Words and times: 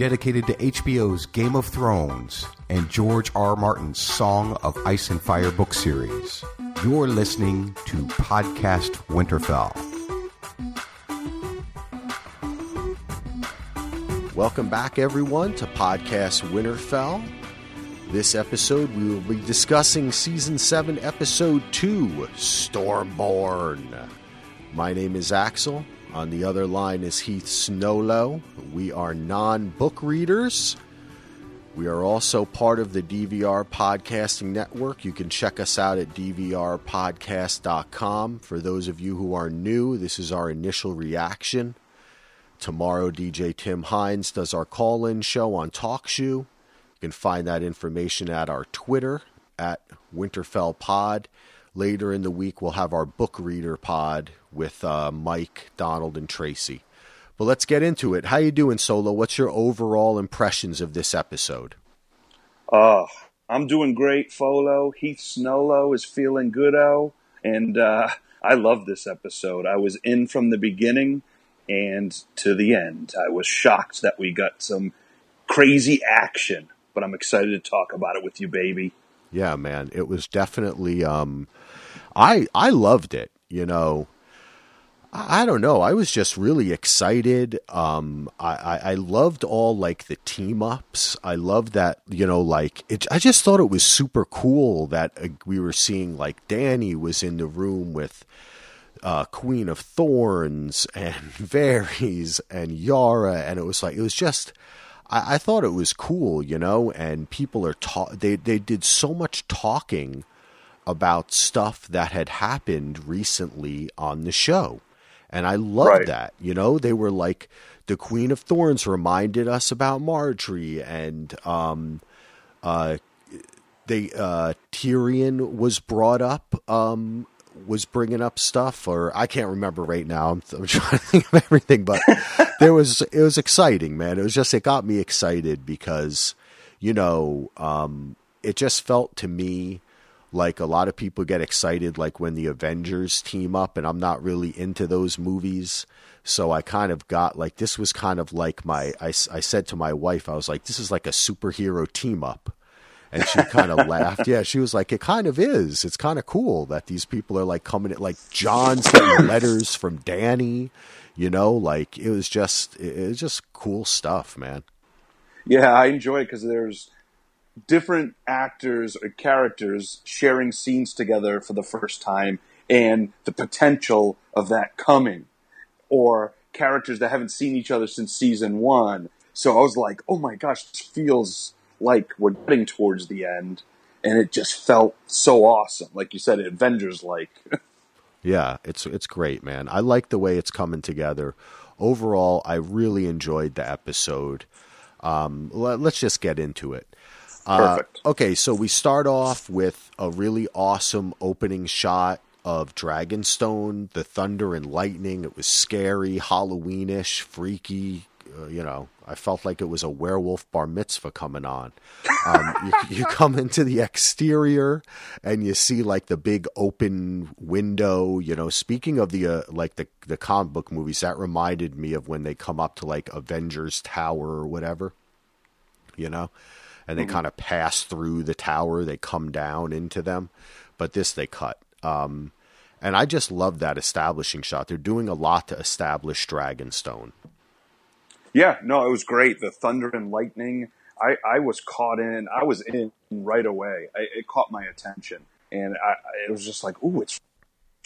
dedicated 0.00 0.46
to 0.46 0.54
HBO's 0.54 1.26
Game 1.26 1.54
of 1.54 1.66
Thrones 1.66 2.46
and 2.70 2.88
George 2.88 3.30
R. 3.34 3.54
Martin's 3.54 4.00
Song 4.00 4.56
of 4.62 4.74
Ice 4.86 5.10
and 5.10 5.20
Fire 5.20 5.50
book 5.50 5.74
series. 5.74 6.42
You're 6.82 7.06
listening 7.06 7.74
to 7.84 7.96
Podcast 8.06 8.92
Winterfell. 9.08 9.76
Welcome 14.34 14.70
back, 14.70 14.98
everyone, 14.98 15.54
to 15.56 15.66
Podcast 15.66 16.48
Winterfell. 16.50 17.22
This 18.10 18.34
episode, 18.34 18.88
we 18.96 19.04
will 19.04 19.20
be 19.20 19.38
discussing 19.44 20.12
Season 20.12 20.56
7, 20.56 20.98
Episode 21.00 21.62
2 21.72 22.06
Stormborn. 22.36 24.08
My 24.72 24.94
name 24.94 25.14
is 25.14 25.30
Axel. 25.30 25.84
On 26.12 26.30
the 26.30 26.42
other 26.42 26.66
line 26.66 27.04
is 27.04 27.20
Heath 27.20 27.46
Snowlow. 27.46 28.40
We 28.72 28.90
are 28.90 29.14
non 29.14 29.68
book 29.68 30.02
readers. 30.02 30.76
We 31.76 31.86
are 31.86 32.02
also 32.02 32.44
part 32.44 32.80
of 32.80 32.92
the 32.92 33.02
DVR 33.02 33.64
Podcasting 33.64 34.48
Network. 34.48 35.04
You 35.04 35.12
can 35.12 35.28
check 35.28 35.60
us 35.60 35.78
out 35.78 35.98
at 35.98 36.14
dvrpodcast.com. 36.14 38.40
For 38.40 38.58
those 38.58 38.88
of 38.88 38.98
you 38.98 39.14
who 39.16 39.34
are 39.34 39.48
new, 39.48 39.96
this 39.96 40.18
is 40.18 40.32
our 40.32 40.50
initial 40.50 40.94
reaction. 40.94 41.76
Tomorrow, 42.58 43.12
DJ 43.12 43.56
Tim 43.56 43.84
Hines 43.84 44.32
does 44.32 44.52
our 44.52 44.64
call 44.64 45.06
in 45.06 45.22
show 45.22 45.54
on 45.54 45.70
TalkShoe. 45.70 46.18
You 46.18 46.46
can 47.00 47.12
find 47.12 47.46
that 47.46 47.62
information 47.62 48.28
at 48.28 48.50
our 48.50 48.64
Twitter 48.72 49.22
at 49.56 49.80
Winterfell 50.14 50.76
Pod. 50.76 51.28
Later 51.74 52.12
in 52.12 52.22
the 52.22 52.30
week, 52.30 52.60
we'll 52.60 52.72
have 52.72 52.92
our 52.92 53.06
book 53.06 53.38
reader 53.38 53.76
pod 53.76 54.30
with 54.50 54.82
uh, 54.82 55.12
Mike, 55.12 55.70
Donald, 55.76 56.16
and 56.16 56.28
Tracy. 56.28 56.82
But 57.36 57.44
let's 57.44 57.64
get 57.64 57.82
into 57.82 58.14
it. 58.14 58.26
How 58.26 58.38
you 58.38 58.50
doing, 58.50 58.76
Solo? 58.76 59.12
What's 59.12 59.38
your 59.38 59.50
overall 59.50 60.18
impressions 60.18 60.80
of 60.80 60.94
this 60.94 61.14
episode? 61.14 61.76
Oh, 62.72 63.06
I'm 63.48 63.66
doing 63.66 63.94
great, 63.94 64.32
Folo. 64.32 64.90
Heath 64.90 65.18
Snowlow 65.18 65.94
is 65.94 66.04
feeling 66.04 66.50
good, 66.50 66.74
oh, 66.74 67.12
and 67.42 67.78
uh, 67.78 68.08
I 68.42 68.54
love 68.54 68.86
this 68.86 69.06
episode. 69.06 69.64
I 69.64 69.76
was 69.76 69.96
in 70.02 70.26
from 70.26 70.50
the 70.50 70.58
beginning 70.58 71.22
and 71.68 72.12
to 72.36 72.54
the 72.54 72.74
end. 72.74 73.14
I 73.16 73.30
was 73.30 73.46
shocked 73.46 74.02
that 74.02 74.18
we 74.18 74.32
got 74.32 74.62
some 74.62 74.92
crazy 75.46 76.00
action, 76.04 76.68
but 76.94 77.04
I'm 77.04 77.14
excited 77.14 77.50
to 77.50 77.70
talk 77.70 77.92
about 77.92 78.16
it 78.16 78.24
with 78.24 78.40
you, 78.40 78.48
baby. 78.48 78.92
Yeah, 79.32 79.56
man, 79.56 79.90
it 79.92 80.08
was 80.08 80.26
definitely. 80.26 81.04
Um, 81.04 81.48
I 82.16 82.46
I 82.54 82.70
loved 82.70 83.14
it. 83.14 83.30
You 83.48 83.66
know, 83.66 84.06
I 85.12 85.44
don't 85.44 85.60
know. 85.60 85.80
I 85.80 85.92
was 85.92 86.10
just 86.12 86.36
really 86.36 86.72
excited. 86.72 87.58
Um, 87.68 88.30
I, 88.38 88.54
I, 88.54 88.76
I 88.90 88.94
loved 88.94 89.42
all 89.42 89.76
like 89.76 90.06
the 90.06 90.16
team 90.24 90.62
ups. 90.62 91.16
I 91.24 91.34
loved 91.34 91.72
that, 91.72 92.00
you 92.08 92.26
know, 92.26 92.40
like 92.40 92.84
it, 92.88 93.06
I 93.10 93.18
just 93.18 93.42
thought 93.42 93.58
it 93.58 93.70
was 93.70 93.82
super 93.82 94.24
cool 94.24 94.86
that 94.88 95.12
uh, 95.20 95.28
we 95.44 95.58
were 95.58 95.72
seeing 95.72 96.16
like 96.16 96.46
Danny 96.46 96.94
was 96.94 97.24
in 97.24 97.38
the 97.38 97.46
room 97.46 97.92
with 97.92 98.24
uh, 99.02 99.24
Queen 99.24 99.68
of 99.68 99.80
Thorns 99.80 100.86
and 100.94 101.14
Varys 101.32 102.40
and 102.48 102.70
Yara. 102.70 103.40
And 103.40 103.58
it 103.58 103.64
was 103.64 103.82
like, 103.82 103.96
it 103.96 104.02
was 104.02 104.14
just, 104.14 104.52
I, 105.10 105.34
I 105.34 105.38
thought 105.38 105.64
it 105.64 105.74
was 105.74 105.92
cool, 105.92 106.42
you 106.42 106.58
know, 106.58 106.90
and 106.92 107.28
people 107.28 107.66
are 107.66 107.74
ta- 107.74 108.12
they, 108.12 108.36
they 108.36 108.58
did 108.58 108.84
so 108.84 109.12
much 109.12 109.46
talking 109.48 110.24
about 110.86 111.32
stuff 111.32 111.86
that 111.88 112.12
had 112.12 112.28
happened 112.28 113.06
recently 113.06 113.90
on 113.98 114.24
the 114.24 114.32
show 114.32 114.80
and 115.30 115.46
I 115.46 115.54
loved 115.54 115.90
right. 115.90 116.06
that. 116.06 116.34
You 116.40 116.54
know, 116.54 116.78
they 116.78 116.92
were 116.92 117.10
like 117.10 117.48
the 117.86 117.96
Queen 117.96 118.30
of 118.30 118.40
Thorns 118.40 118.86
reminded 118.86 119.48
us 119.48 119.70
about 119.70 120.02
Margaery, 120.02 120.86
and 120.86 121.34
um, 121.46 122.00
uh, 122.62 122.98
they 123.86 124.10
uh, 124.16 124.54
Tyrion 124.72 125.56
was 125.56 125.78
brought 125.78 126.20
up. 126.20 126.60
Um, 126.68 127.26
was 127.66 127.84
bringing 127.84 128.22
up 128.22 128.38
stuff, 128.38 128.86
or 128.88 129.14
I 129.14 129.26
can't 129.26 129.48
remember 129.48 129.82
right 129.82 130.06
now. 130.06 130.30
I'm, 130.30 130.42
I'm 130.52 130.66
trying 130.66 130.90
to 130.90 130.98
think 130.98 131.32
of 131.32 131.42
everything, 131.44 131.84
but 131.84 132.00
there 132.60 132.74
was 132.74 133.00
it 133.00 133.20
was 133.20 133.38
exciting, 133.38 133.96
man. 133.96 134.18
It 134.18 134.22
was 134.22 134.34
just 134.34 134.54
it 134.54 134.62
got 134.62 134.84
me 134.84 134.98
excited 134.98 135.66
because 135.66 136.34
you 136.78 136.92
know 136.92 137.50
um, 137.56 138.16
it 138.42 138.54
just 138.54 138.82
felt 138.86 139.16
to 139.16 139.26
me 139.26 139.80
like 140.32 140.60
a 140.60 140.66
lot 140.66 140.86
of 140.86 140.94
people 140.94 141.24
get 141.24 141.40
excited 141.40 141.98
like 141.98 142.20
when 142.20 142.34
the 142.34 142.46
Avengers 142.46 143.20
team 143.22 143.56
up 143.56 143.76
and 143.76 143.86
I'm 143.86 143.98
not 143.98 144.22
really 144.22 144.56
into 144.56 144.86
those 144.86 145.18
movies. 145.18 145.86
So 146.22 146.52
I 146.52 146.60
kind 146.60 146.92
of 146.92 147.08
got 147.08 147.36
like 147.38 147.56
this 147.56 147.78
was 147.78 147.92
kind 147.94 148.20
of 148.20 148.32
like 148.32 148.64
my 148.64 148.92
I, 149.00 149.08
I 149.08 149.40
said 149.40 149.66
to 149.68 149.76
my 149.76 149.92
wife 149.94 150.28
I 150.28 150.36
was 150.36 150.48
like 150.48 150.64
this 150.64 150.78
is 150.78 150.90
like 150.90 151.06
a 151.06 151.10
superhero 151.10 151.90
team 151.90 152.22
up. 152.22 152.54
And 153.12 153.26
she 153.26 153.42
kind 153.44 153.72
of 153.72 153.86
laughed. 153.88 154.28
Yeah, 154.28 154.44
she 154.44 154.60
was 154.60 154.72
like, 154.72 154.92
"It 154.92 155.00
kind 155.00 155.26
of 155.26 155.36
is. 155.36 155.84
It's 155.84 155.96
kind 155.96 156.16
of 156.16 156.26
cool 156.26 156.64
that 156.66 156.86
these 156.86 157.04
people 157.04 157.36
are 157.40 157.44
like 157.44 157.64
coming. 157.64 157.90
At, 157.90 158.00
like 158.00 158.14
getting 158.32 159.26
letters 159.26 159.74
from 159.74 159.98
Dany, 159.98 160.70
you 161.20 161.28
know. 161.28 161.52
Like 161.52 161.98
it 161.98 162.10
was 162.10 162.28
just, 162.28 162.80
it 162.80 163.08
was 163.08 163.20
just 163.20 163.52
cool 163.52 163.84
stuff, 163.84 164.38
man. 164.38 164.64
Yeah, 165.46 165.72
I 165.72 165.86
enjoy 165.86 166.20
it 166.20 166.24
because 166.24 166.42
there's 166.42 166.90
different 167.66 168.14
actors 168.26 168.96
or 168.96 169.10
characters 169.10 170.00
sharing 170.04 170.50
scenes 170.50 170.94
together 170.94 171.40
for 171.40 171.52
the 171.52 171.62
first 171.62 172.00
time 172.00 172.38
and 172.70 173.12
the 173.24 173.32
potential 173.32 174.16
of 174.32 174.48
that 174.48 174.76
coming 174.78 175.26
or 175.88 176.32
characters 176.52 177.00
that 177.00 177.10
haven't 177.10 177.30
seen 177.30 177.54
each 177.54 177.70
other 177.70 177.86
since 177.86 178.14
season 178.14 178.58
one 178.58 179.08
so 179.32 179.58
i 179.58 179.60
was 179.60 179.76
like 179.76 180.02
oh 180.08 180.16
my 180.16 180.36
gosh 180.36 180.64
this 180.64 180.80
feels 180.80 181.54
like 181.80 182.12
we're 182.18 182.30
getting 182.30 182.64
towards 182.64 183.08
the 183.08 183.24
end 183.24 183.62
and 184.02 184.18
it 184.18 184.32
just 184.32 184.54
felt 184.66 184.94
so 185.06 185.44
awesome 185.44 185.88
like 185.92 186.12
you 186.12 186.18
said 186.18 186.40
avengers 186.40 187.02
like 187.02 187.30
yeah 188.22 188.56
it's 188.64 188.86
it's 188.86 189.06
great 189.06 189.42
man 189.42 189.68
i 189.70 189.80
like 189.80 190.08
the 190.08 190.18
way 190.18 190.36
it's 190.36 190.50
coming 190.50 190.82
together 190.82 191.34
overall 191.78 192.42
i 192.44 192.54
really 192.54 193.06
enjoyed 193.06 193.54
the 193.54 193.68
episode 193.68 194.44
um, 195.02 195.48
let, 195.54 195.80
us 195.80 195.98
just 195.98 196.20
get 196.20 196.38
into 196.38 196.74
it 196.74 196.86
uh, 197.46 197.76
Perfect. 197.76 198.00
Uh, 198.04 198.10
okay, 198.10 198.34
so 198.34 198.52
we 198.52 198.68
start 198.68 199.06
off 199.06 199.48
with 199.48 199.90
a 199.98 200.10
really 200.10 200.46
awesome 200.54 201.14
opening 201.22 201.64
shot 201.64 202.20
of 202.44 202.74
Dragonstone, 202.74 203.90
the 203.92 204.04
thunder 204.04 204.54
and 204.54 204.66
lightning. 204.66 205.24
It 205.24 205.36
was 205.36 205.46
scary, 205.46 206.18
Halloweenish, 206.18 207.22
freaky. 207.22 208.06
Uh, 208.38 208.46
you 208.46 208.62
know, 208.62 208.88
I 209.06 209.14
felt 209.14 209.44
like 209.44 209.60
it 209.60 209.66
was 209.66 209.82
a 209.82 209.88
werewolf 209.88 210.50
bar 210.50 210.66
mitzvah 210.66 211.10
coming 211.10 211.44
on. 211.44 211.72
Um, 212.26 212.54
you, 212.90 212.98
you, 212.98 213.04
come 213.06 213.38
into 213.38 213.64
the 213.64 213.80
exterior 213.80 214.82
and 215.22 215.44
you 215.44 215.54
see 215.54 215.82
like 215.82 216.06
the 216.06 216.16
big 216.16 216.46
open 216.56 217.34
window. 217.38 218.18
You 218.18 218.36
know, 218.36 218.48
speaking 218.48 218.98
of 218.98 219.10
the 219.10 219.26
uh, 219.26 219.42
like 219.48 219.76
the 219.76 219.86
the 220.06 220.16
comic 220.16 220.52
book 220.52 220.72
movies, 220.72 221.00
that 221.00 221.18
reminded 221.18 221.76
me 221.76 221.94
of 221.94 222.08
when 222.08 222.22
they 222.22 222.34
come 222.34 222.60
up 222.60 222.76
to 222.76 222.86
like 222.86 223.08
Avengers 223.12 223.82
Tower 223.82 224.28
or 224.28 224.46
whatever. 224.46 224.92
You 225.96 226.08
know, 226.08 226.30
and 226.86 226.98
they 226.98 227.02
mm-hmm. 227.02 227.12
kind 227.12 227.26
of 227.26 227.36
pass 227.36 227.82
through 227.82 228.22
the 228.22 228.34
tower. 228.34 228.84
They 228.84 228.96
come 228.96 229.30
down 229.30 229.72
into 229.72 230.02
them, 230.02 230.30
but 230.78 230.92
this 230.92 231.12
they 231.12 231.26
cut. 231.26 231.58
Um, 231.82 232.32
and 232.82 232.96
I 232.96 233.04
just 233.04 233.30
love 233.30 233.58
that 233.58 233.76
establishing 233.76 234.42
shot. 234.42 234.68
They're 234.68 234.78
doing 234.78 235.08
a 235.08 235.14
lot 235.14 235.48
to 235.48 235.58
establish 235.58 236.26
Dragonstone. 236.26 237.12
Yeah, 238.32 238.58
no, 238.62 238.86
it 238.86 238.90
was 238.90 239.04
great. 239.04 239.40
The 239.40 239.50
thunder 239.50 239.88
and 239.90 240.10
lightning. 240.10 240.68
I, 241.00 241.16
I 241.26 241.38
was 241.38 241.60
caught 241.60 241.98
in. 241.98 242.28
I 242.28 242.44
was 242.44 242.60
in 242.60 242.92
right 243.10 243.46
away. 243.46 243.88
I, 243.96 244.06
it 244.16 244.26
caught 244.26 244.52
my 244.52 244.64
attention, 244.64 245.22
and 245.50 245.76
I, 245.76 245.94
it 246.28 246.30
was 246.30 246.44
just 246.44 246.62
like, 246.62 246.82
"Ooh, 246.82 247.00
it's 247.00 247.18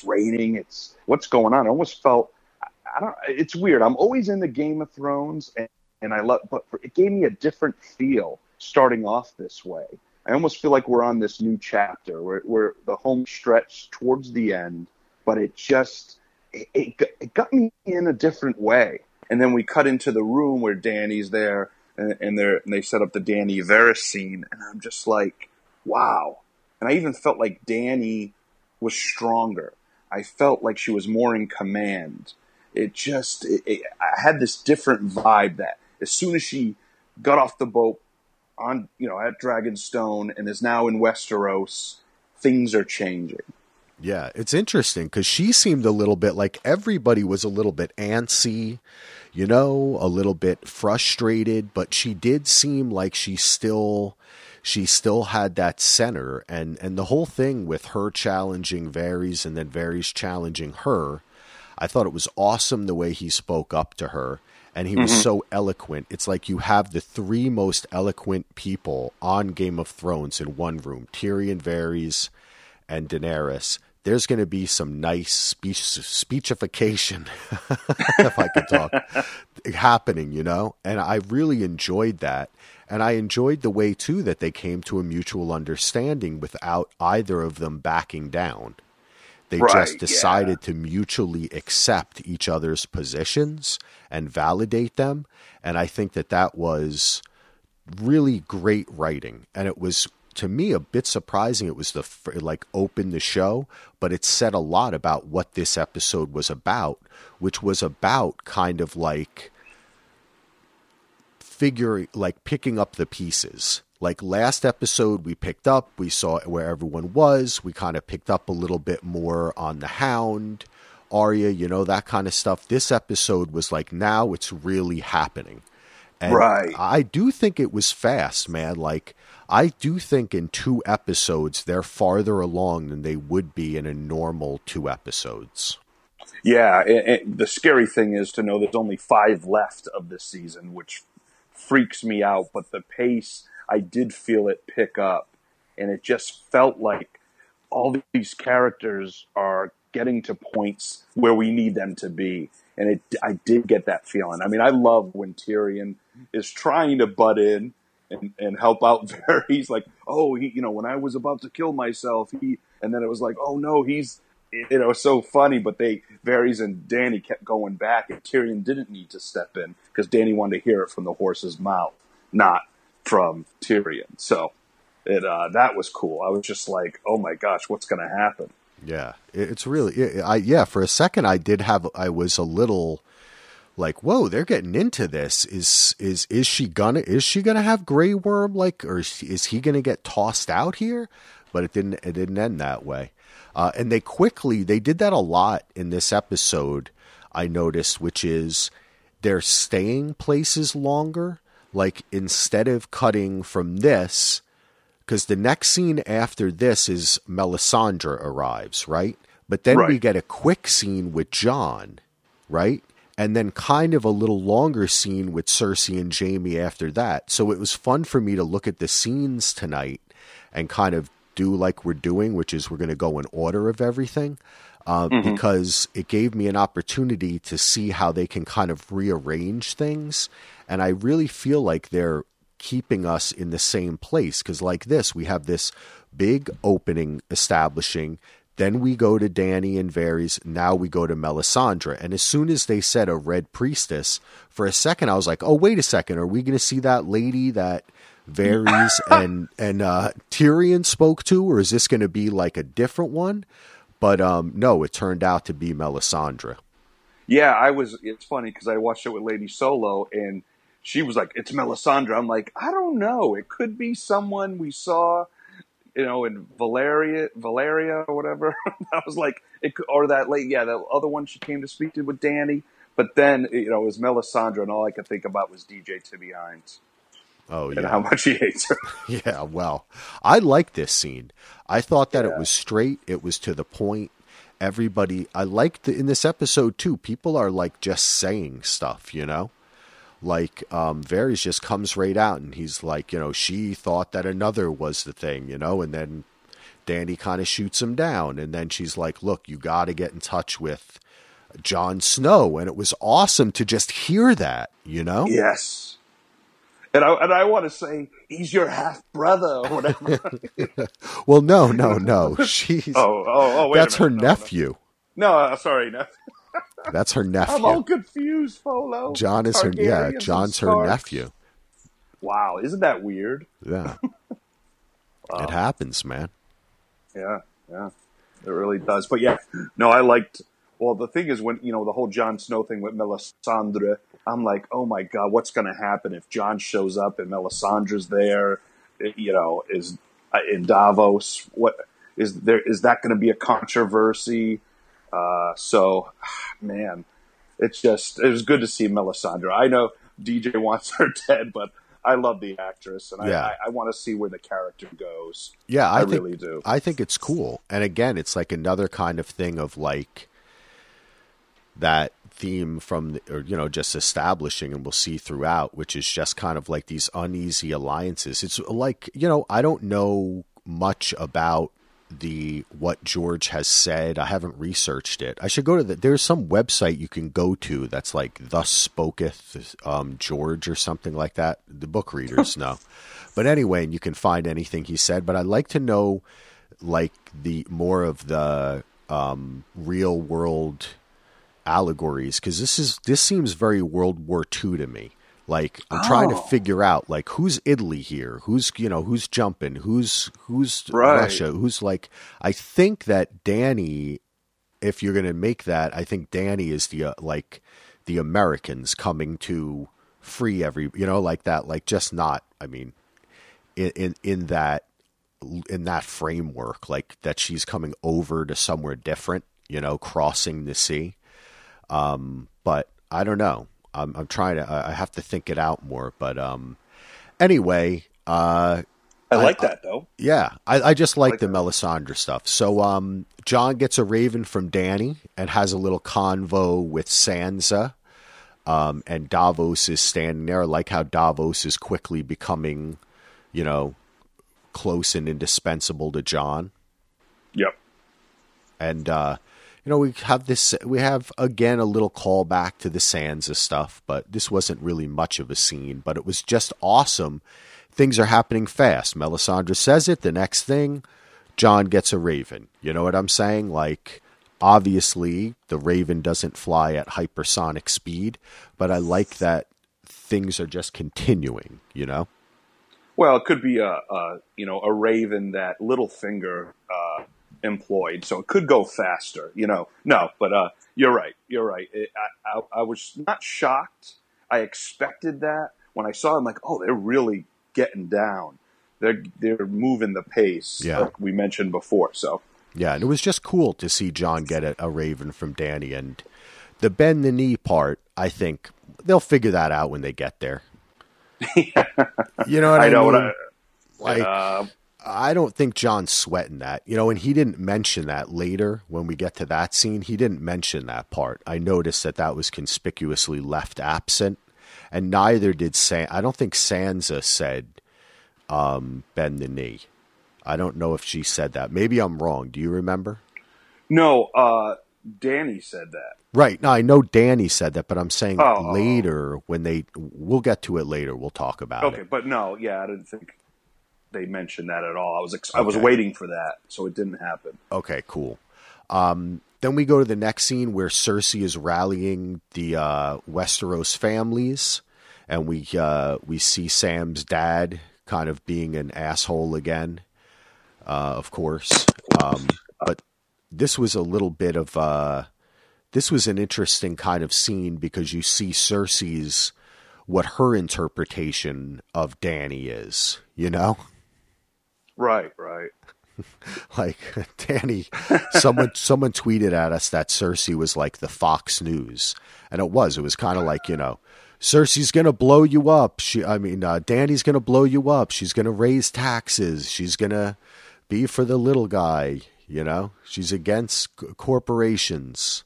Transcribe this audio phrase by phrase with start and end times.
[0.04, 0.56] raining.
[0.56, 2.32] It's what's going on." I almost felt.
[2.62, 3.14] I don't.
[3.28, 3.82] It's weird.
[3.82, 5.68] I'm always in the Game of Thrones, and,
[6.02, 9.86] and I love, but it gave me a different feel starting off this way.
[10.26, 14.32] I almost feel like we're on this new chapter where, where the home stretch towards
[14.32, 14.86] the end,
[15.26, 16.18] but it just
[16.52, 19.00] it, it, it got me in a different way.
[19.30, 23.02] And then we cut into the room where Danny's there, and, and, and they set
[23.02, 25.48] up the Danny Varys scene, and I'm just like,
[25.84, 26.38] wow.
[26.80, 28.32] And I even felt like Danny
[28.80, 29.72] was stronger.
[30.10, 32.34] I felt like she was more in command.
[32.74, 36.76] It just, it, it, I had this different vibe that as soon as she
[37.22, 38.00] got off the boat,
[38.58, 41.96] on you know at Dragonstone and is now in Westeros,
[42.38, 43.42] things are changing.
[44.00, 47.92] Yeah, it's interesting because she seemed a little bit like everybody was a little bit
[47.96, 48.78] antsy.
[49.32, 54.16] you know, a little bit frustrated, but she did seem like she still
[54.64, 59.56] she still had that center and and the whole thing with her challenging Varys and
[59.56, 61.20] then Varys challenging her
[61.76, 64.40] I thought it was awesome the way he spoke up to her
[64.74, 65.20] and he was mm-hmm.
[65.20, 70.40] so eloquent it's like you have the three most eloquent people on Game of Thrones
[70.40, 72.30] in one room Tyrion Varys
[72.88, 77.26] and Daenerys there's going to be some nice speech speechification
[78.18, 78.92] if I could talk
[79.74, 82.50] happening you know and I really enjoyed that
[82.88, 87.42] and I enjoyed the way, too, that they came to a mutual understanding without either
[87.42, 88.76] of them backing down.
[89.48, 90.66] They right, just decided yeah.
[90.66, 93.78] to mutually accept each other's positions
[94.10, 95.26] and validate them.
[95.62, 97.22] And I think that that was
[98.00, 99.46] really great writing.
[99.54, 101.68] And it was, to me, a bit surprising.
[101.68, 102.04] It was the,
[102.40, 103.66] like, opened the show,
[104.00, 107.00] but it said a lot about what this episode was about,
[107.38, 109.50] which was about kind of like
[111.40, 113.82] figuring like picking up the pieces.
[114.00, 117.64] Like last episode, we picked up, we saw where everyone was.
[117.64, 120.64] We kind of picked up a little bit more on the Hound,
[121.10, 122.68] Arya, you know, that kind of stuff.
[122.68, 125.62] This episode was like, now it's really happening.
[126.20, 126.74] And right.
[126.78, 128.76] I do think it was fast, man.
[128.76, 129.14] Like,
[129.54, 133.94] I do think in two episodes, they're farther along than they would be in a
[133.94, 135.78] normal two episodes.
[136.42, 136.82] Yeah,
[137.24, 141.04] the scary thing is to know there's only five left of this season, which
[141.52, 145.28] freaks me out, but the pace, I did feel it pick up.
[145.78, 147.20] And it just felt like
[147.70, 152.50] all these characters are getting to points where we need them to be.
[152.76, 154.40] And it, I did get that feeling.
[154.42, 155.94] I mean, I love when Tyrion
[156.32, 157.72] is trying to butt in
[158.14, 161.50] and, and help out Varys like, oh, he, you know, when I was about to
[161.50, 164.20] kill myself, he, and then it was like, oh no, he's,
[164.52, 168.90] you know, so funny, but they Varys and Danny kept going back, and Tyrion didn't
[168.90, 171.94] need to step in because Danny wanted to hear it from the horse's mouth,
[172.32, 172.62] not
[173.04, 174.06] from Tyrion.
[174.16, 174.52] So
[175.04, 176.22] it uh, that was cool.
[176.22, 178.50] I was just like, oh my gosh, what's going to happen?
[178.84, 180.64] Yeah, it's really, I yeah.
[180.64, 183.00] For a second, I did have, I was a little
[183.76, 185.44] like, whoa, they're getting into this.
[185.46, 189.46] Is is is she gonna is she gonna have Grey Worm like, or is, is
[189.46, 191.08] he gonna get tossed out here?
[191.52, 191.94] But it didn't.
[192.02, 193.12] It didn't end that way.
[193.54, 196.90] Uh, and they quickly they did that a lot in this episode.
[197.32, 198.70] I noticed, which is
[199.22, 201.40] they're staying places longer.
[201.72, 204.42] Like instead of cutting from this,
[205.00, 209.18] because the next scene after this is Melisandre arrives, right?
[209.48, 209.88] But then right.
[209.88, 211.98] we get a quick scene with Jon
[212.48, 212.82] right?
[213.16, 217.30] And then kind of a little longer scene with Cersei and Jaime after that.
[217.30, 220.00] So it was fun for me to look at the scenes tonight
[220.52, 223.68] and kind of do like we're doing, which is we're going to go in order
[223.68, 224.38] of everything,
[224.86, 225.32] uh, mm-hmm.
[225.32, 230.28] because it gave me an opportunity to see how they can kind of rearrange things.
[230.68, 232.24] And I really feel like they're
[232.58, 235.70] keeping us in the same place because, like this, we have this
[236.16, 238.18] big opening establishing.
[238.56, 240.44] Then we go to Danny and Varys.
[240.44, 242.00] Now we go to Melisandre.
[242.00, 245.42] And as soon as they said a red priestess, for a second I was like,
[245.42, 246.18] oh, wait a second.
[246.18, 247.84] Are we going to see that lady that
[248.30, 252.62] Varys and and uh, Tyrion spoke to, or is this going to be like a
[252.62, 253.44] different one?
[254.00, 256.56] But um, no, it turned out to be Melisandre.
[257.26, 257.98] Yeah, I was.
[258.02, 260.42] It's funny because I watched it with Lady Solo, and
[260.82, 263.34] she was like, "It's Melisandre." I'm like, I don't know.
[263.34, 265.24] It could be someone we saw,
[265.94, 268.54] you know, in Valyria, Valyria or whatever.
[268.92, 271.94] I was like, it or that late, yeah, the other one she came to speak
[271.94, 272.62] to with Danny.
[272.96, 276.02] But then, you know, it was Melisandre, and all I could think about was DJ
[276.02, 276.80] Timmy Hines.
[277.50, 278.76] Oh yeah, and how much he hates her.
[279.08, 279.86] yeah, well,
[280.22, 281.30] I like this scene.
[281.68, 282.32] I thought that yeah.
[282.32, 283.00] it was straight.
[283.06, 284.10] It was to the point.
[284.60, 286.96] Everybody, I liked the, in this episode too.
[286.96, 289.50] People are like just saying stuff, you know.
[290.24, 294.26] Like um, Varys just comes right out and he's like, you know, she thought that
[294.26, 296.24] another was the thing, you know, and then
[296.86, 300.12] Dany kind of shoots him down, and then she's like, "Look, you got to get
[300.12, 301.00] in touch with
[301.62, 305.26] Jon Snow," and it was awesome to just hear that, you know.
[305.26, 305.96] Yes,
[306.92, 310.20] and I and I want to say he's your half brother or whatever.
[311.26, 312.36] well, no, no, no.
[312.44, 313.74] She's oh, oh, oh.
[313.74, 314.76] that's her no, nephew.
[315.16, 316.14] No, no uh, sorry, nephew.
[316.92, 317.54] That's her nephew.
[317.54, 319.12] I'm all confused, Polo.
[319.14, 320.18] Jon is Targaryen her yeah.
[320.18, 321.30] Jon's her nephew.
[322.20, 323.46] Wow, isn't that weird?
[323.64, 325.38] Yeah, wow.
[325.38, 326.28] it happens, man.
[327.14, 327.90] Yeah, yeah,
[328.46, 329.06] it really does.
[329.06, 329.38] But yeah,
[329.76, 330.42] no, I liked.
[330.78, 334.44] Well, the thing is, when you know the whole Jon Snow thing with Melisandre I'm
[334.44, 338.60] like, oh my god, what's going to happen if Jon shows up and Melisandre's there?
[338.98, 339.98] You know, is
[340.32, 341.48] uh, in Davos?
[341.52, 341.76] What
[342.16, 342.60] is there?
[342.60, 344.60] Is that going to be a controversy?
[345.14, 346.10] Uh, so,
[346.60, 347.04] man,
[347.58, 349.52] it's just it was good to see Melisandre.
[349.52, 349.90] I know
[350.22, 351.70] DJ wants her dead, but
[352.04, 353.46] I love the actress, and Yeah.
[353.46, 355.52] I, I, I want to see where the character goes.
[355.66, 356.60] Yeah, I, I think, really do.
[356.64, 357.62] I think it's cool.
[357.70, 360.28] And again, it's like another kind of thing of like
[361.76, 366.08] that theme from the, or you know just establishing and we'll see throughout which is
[366.10, 371.14] just kind of like these uneasy alliances it's like you know i don't know much
[371.16, 371.70] about
[372.10, 374.18] the what george has said.
[374.18, 375.38] I haven't researched it.
[375.40, 378.88] I should go to the there's some website you can go to that's like thus
[378.88, 381.60] spoketh um, george or something like that.
[381.68, 382.78] The book readers know.
[383.34, 385.26] But anyway and you can find anything he said.
[385.26, 386.22] But i'd like to know
[386.80, 390.88] like the more of the um, real world
[391.66, 395.12] allegories because this is this seems very World War II to me.
[395.46, 396.46] Like I'm trying to Oh.
[396.48, 401.16] figure out like who's Italy here, who's you know who's jumping, who's who's Right.
[401.22, 402.08] Russia, who's like.
[402.40, 404.20] I think that Danny,
[404.80, 407.60] if you're gonna make that, I think Danny is the uh, like
[408.06, 409.88] the Americans coming to
[410.20, 412.42] free every you know like that like just not.
[412.60, 412.94] I mean,
[413.76, 414.84] in in, in that
[415.68, 420.74] in that framework like that she's coming over to somewhere different you know crossing the
[420.74, 421.16] sea
[421.90, 425.58] um but i don't know i'm, I'm trying to I I have to think it
[425.58, 426.76] out more but um
[427.40, 428.82] anyway uh
[429.30, 430.06] I like that though.
[430.16, 431.52] yeah, I, I just like, like the that.
[431.52, 432.46] Melisandre stuff.
[432.46, 437.94] So, um, Jon gets a raven from Danny and has a little convo with Sansa.
[438.66, 440.62] Um, and Davos is standing there.
[440.62, 442.96] I like how Davos is quickly becoming,
[443.52, 443.94] you know,
[444.72, 446.70] close and indispensable to Jon.
[447.52, 447.76] Yep.
[448.80, 449.36] And uh,
[449.84, 450.74] you know, we have this.
[450.84, 455.38] We have again a little callback to the Sansa stuff, but this wasn't really much
[455.38, 456.00] of a scene.
[456.04, 457.42] But it was just awesome.
[457.90, 459.16] Things are happening fast.
[459.16, 460.22] Melisandre says it.
[460.22, 461.04] The next thing,
[461.56, 462.68] Jon gets a raven.
[462.80, 463.70] You know what I'm saying?
[463.70, 464.22] Like,
[464.60, 468.38] obviously, the raven doesn't fly at hypersonic speed,
[468.78, 469.66] but I like that
[470.04, 471.80] things are just continuing.
[471.92, 472.28] You know?
[473.16, 477.24] Well, it could be a, a you know a raven that Littlefinger uh,
[477.64, 479.50] employed, so it could go faster.
[479.54, 481.34] You know, no, but uh, you're right.
[481.48, 481.88] You're right.
[481.92, 484.14] It, I, I, I was not shocked.
[484.50, 486.44] I expected that when I saw them.
[486.44, 488.58] Like, oh, they're really getting down.
[489.00, 490.82] They're they're moving the pace.
[490.84, 491.00] Yeah.
[491.00, 492.14] like we mentioned before.
[492.14, 492.40] So
[492.74, 495.92] Yeah, and it was just cool to see Jon get a, a raven from Danny.
[495.92, 496.22] And
[496.78, 498.70] the bend the knee part, I think
[499.04, 500.62] they'll figure that out when they get there.
[502.46, 503.12] You know what I, I know mean?
[503.12, 503.32] what I.
[503.98, 504.66] like, Uh,
[505.06, 506.82] I don't think Jon's sweating that.
[506.86, 510.02] You know, and he didn't mention that later when we get to that scene.
[510.02, 511.42] He didn't mention that part.
[511.46, 514.38] I noticed that that was conspicuously left absent,
[514.90, 516.08] and neither did San.
[516.10, 517.66] I don't think Sansa said
[518.48, 519.80] um, bend the knee.
[520.46, 521.72] I don't know if she said that.
[521.72, 522.48] Maybe I'm wrong.
[522.48, 523.20] Do you remember?
[523.90, 524.76] no, uh,
[525.20, 526.14] Danny said that.
[526.32, 526.60] Right.
[526.62, 528.72] No, I know Danny said that, but I'm saying Oh.
[528.72, 531.14] later when they we'll get to it later.
[531.14, 532.00] We'll talk about Okay, it.
[532.00, 533.36] Okay, but no, yeah, I didn't think
[534.14, 535.16] they mentioned that at all.
[535.16, 537.58] I was ex- I was waiting for that, so it didn't happen.
[537.70, 538.38] Okay, cool.
[538.88, 543.96] Um, then we go to the next scene where Cersei is rallying the uh, Westeros
[543.96, 544.82] families,
[545.28, 550.00] and we uh, we see Sam's dad kind of being an asshole again.
[550.86, 551.86] Uh, of course,
[552.22, 552.46] um,
[552.78, 553.00] but
[553.50, 555.24] this was a little bit of uh,
[555.92, 559.52] this was an interesting kind of scene because you see Cersei's
[560.06, 563.20] what her interpretation of Danny is.
[563.34, 563.78] You know.
[564.96, 565.70] Right, right.
[566.78, 566.98] like
[567.36, 567.86] Danny,
[568.32, 572.14] someone someone tweeted at us that Cersei was like the Fox News,
[572.50, 572.98] and it was.
[572.98, 573.98] It was kind of like you know,
[574.40, 576.00] Cersei's gonna blow you up.
[576.00, 578.10] She, I mean, uh, Danny's gonna blow you up.
[578.10, 579.70] She's gonna raise taxes.
[579.70, 580.36] She's gonna
[580.88, 582.20] be for the little guy.
[582.46, 585.44] You know, she's against c- corporations.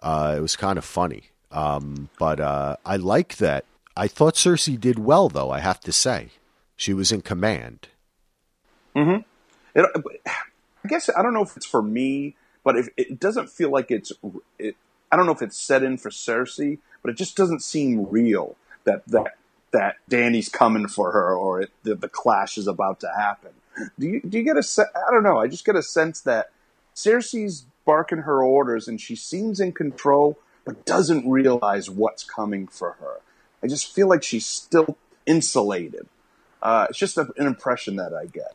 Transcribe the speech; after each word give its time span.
Uh, 0.00 0.34
it 0.36 0.40
was 0.40 0.56
kind 0.56 0.78
of 0.78 0.84
funny, 0.84 1.24
um, 1.50 2.08
but 2.18 2.40
uh, 2.40 2.76
I 2.84 2.96
like 2.96 3.36
that. 3.36 3.64
I 3.96 4.08
thought 4.08 4.34
Cersei 4.34 4.80
did 4.80 4.98
well, 4.98 5.28
though. 5.28 5.50
I 5.50 5.60
have 5.60 5.80
to 5.80 5.92
say, 5.92 6.30
she 6.76 6.94
was 6.94 7.12
in 7.12 7.20
command. 7.20 7.88
It, 9.74 9.86
I 10.84 10.88
guess 10.88 11.08
I 11.16 11.22
don't 11.22 11.34
know 11.34 11.42
if 11.42 11.56
it's 11.56 11.66
for 11.66 11.82
me, 11.82 12.36
but 12.64 12.76
if 12.76 12.88
it 12.96 13.18
doesn't 13.20 13.50
feel 13.50 13.70
like 13.70 13.90
it's, 13.90 14.12
it, 14.58 14.76
I 15.10 15.16
don't 15.16 15.26
know 15.26 15.32
if 15.32 15.42
it's 15.42 15.58
set 15.58 15.82
in 15.82 15.98
for 15.98 16.10
Cersei, 16.10 16.78
but 17.02 17.10
it 17.10 17.16
just 17.16 17.36
doesn't 17.36 17.62
seem 17.62 18.08
real 18.08 18.56
that 18.84 19.06
that 19.08 19.36
that 19.72 19.96
Danny's 20.08 20.48
coming 20.48 20.86
for 20.86 21.12
her 21.12 21.34
or 21.34 21.62
it, 21.62 21.70
the, 21.82 21.94
the 21.94 22.08
clash 22.08 22.58
is 22.58 22.66
about 22.66 23.00
to 23.00 23.10
happen. 23.16 23.52
Do 23.98 24.06
you 24.06 24.20
do 24.20 24.38
you 24.38 24.44
get 24.44 24.56
a 24.56 24.86
I 24.94 25.10
don't 25.10 25.22
know. 25.22 25.38
I 25.38 25.48
just 25.48 25.64
get 25.64 25.76
a 25.76 25.82
sense 25.82 26.20
that 26.22 26.50
Cersei's 26.94 27.66
barking 27.84 28.18
her 28.18 28.42
orders 28.42 28.86
and 28.86 29.00
she 29.00 29.16
seems 29.16 29.60
in 29.60 29.72
control, 29.72 30.38
but 30.64 30.84
doesn't 30.84 31.28
realize 31.28 31.90
what's 31.90 32.22
coming 32.22 32.66
for 32.66 32.92
her. 33.00 33.20
I 33.62 33.66
just 33.66 33.92
feel 33.92 34.08
like 34.08 34.22
she's 34.22 34.46
still 34.46 34.96
insulated. 35.26 36.06
Uh, 36.62 36.86
it's 36.90 36.98
just 36.98 37.18
a, 37.18 37.32
an 37.36 37.46
impression 37.46 37.96
that 37.96 38.14
I 38.14 38.26
get. 38.26 38.54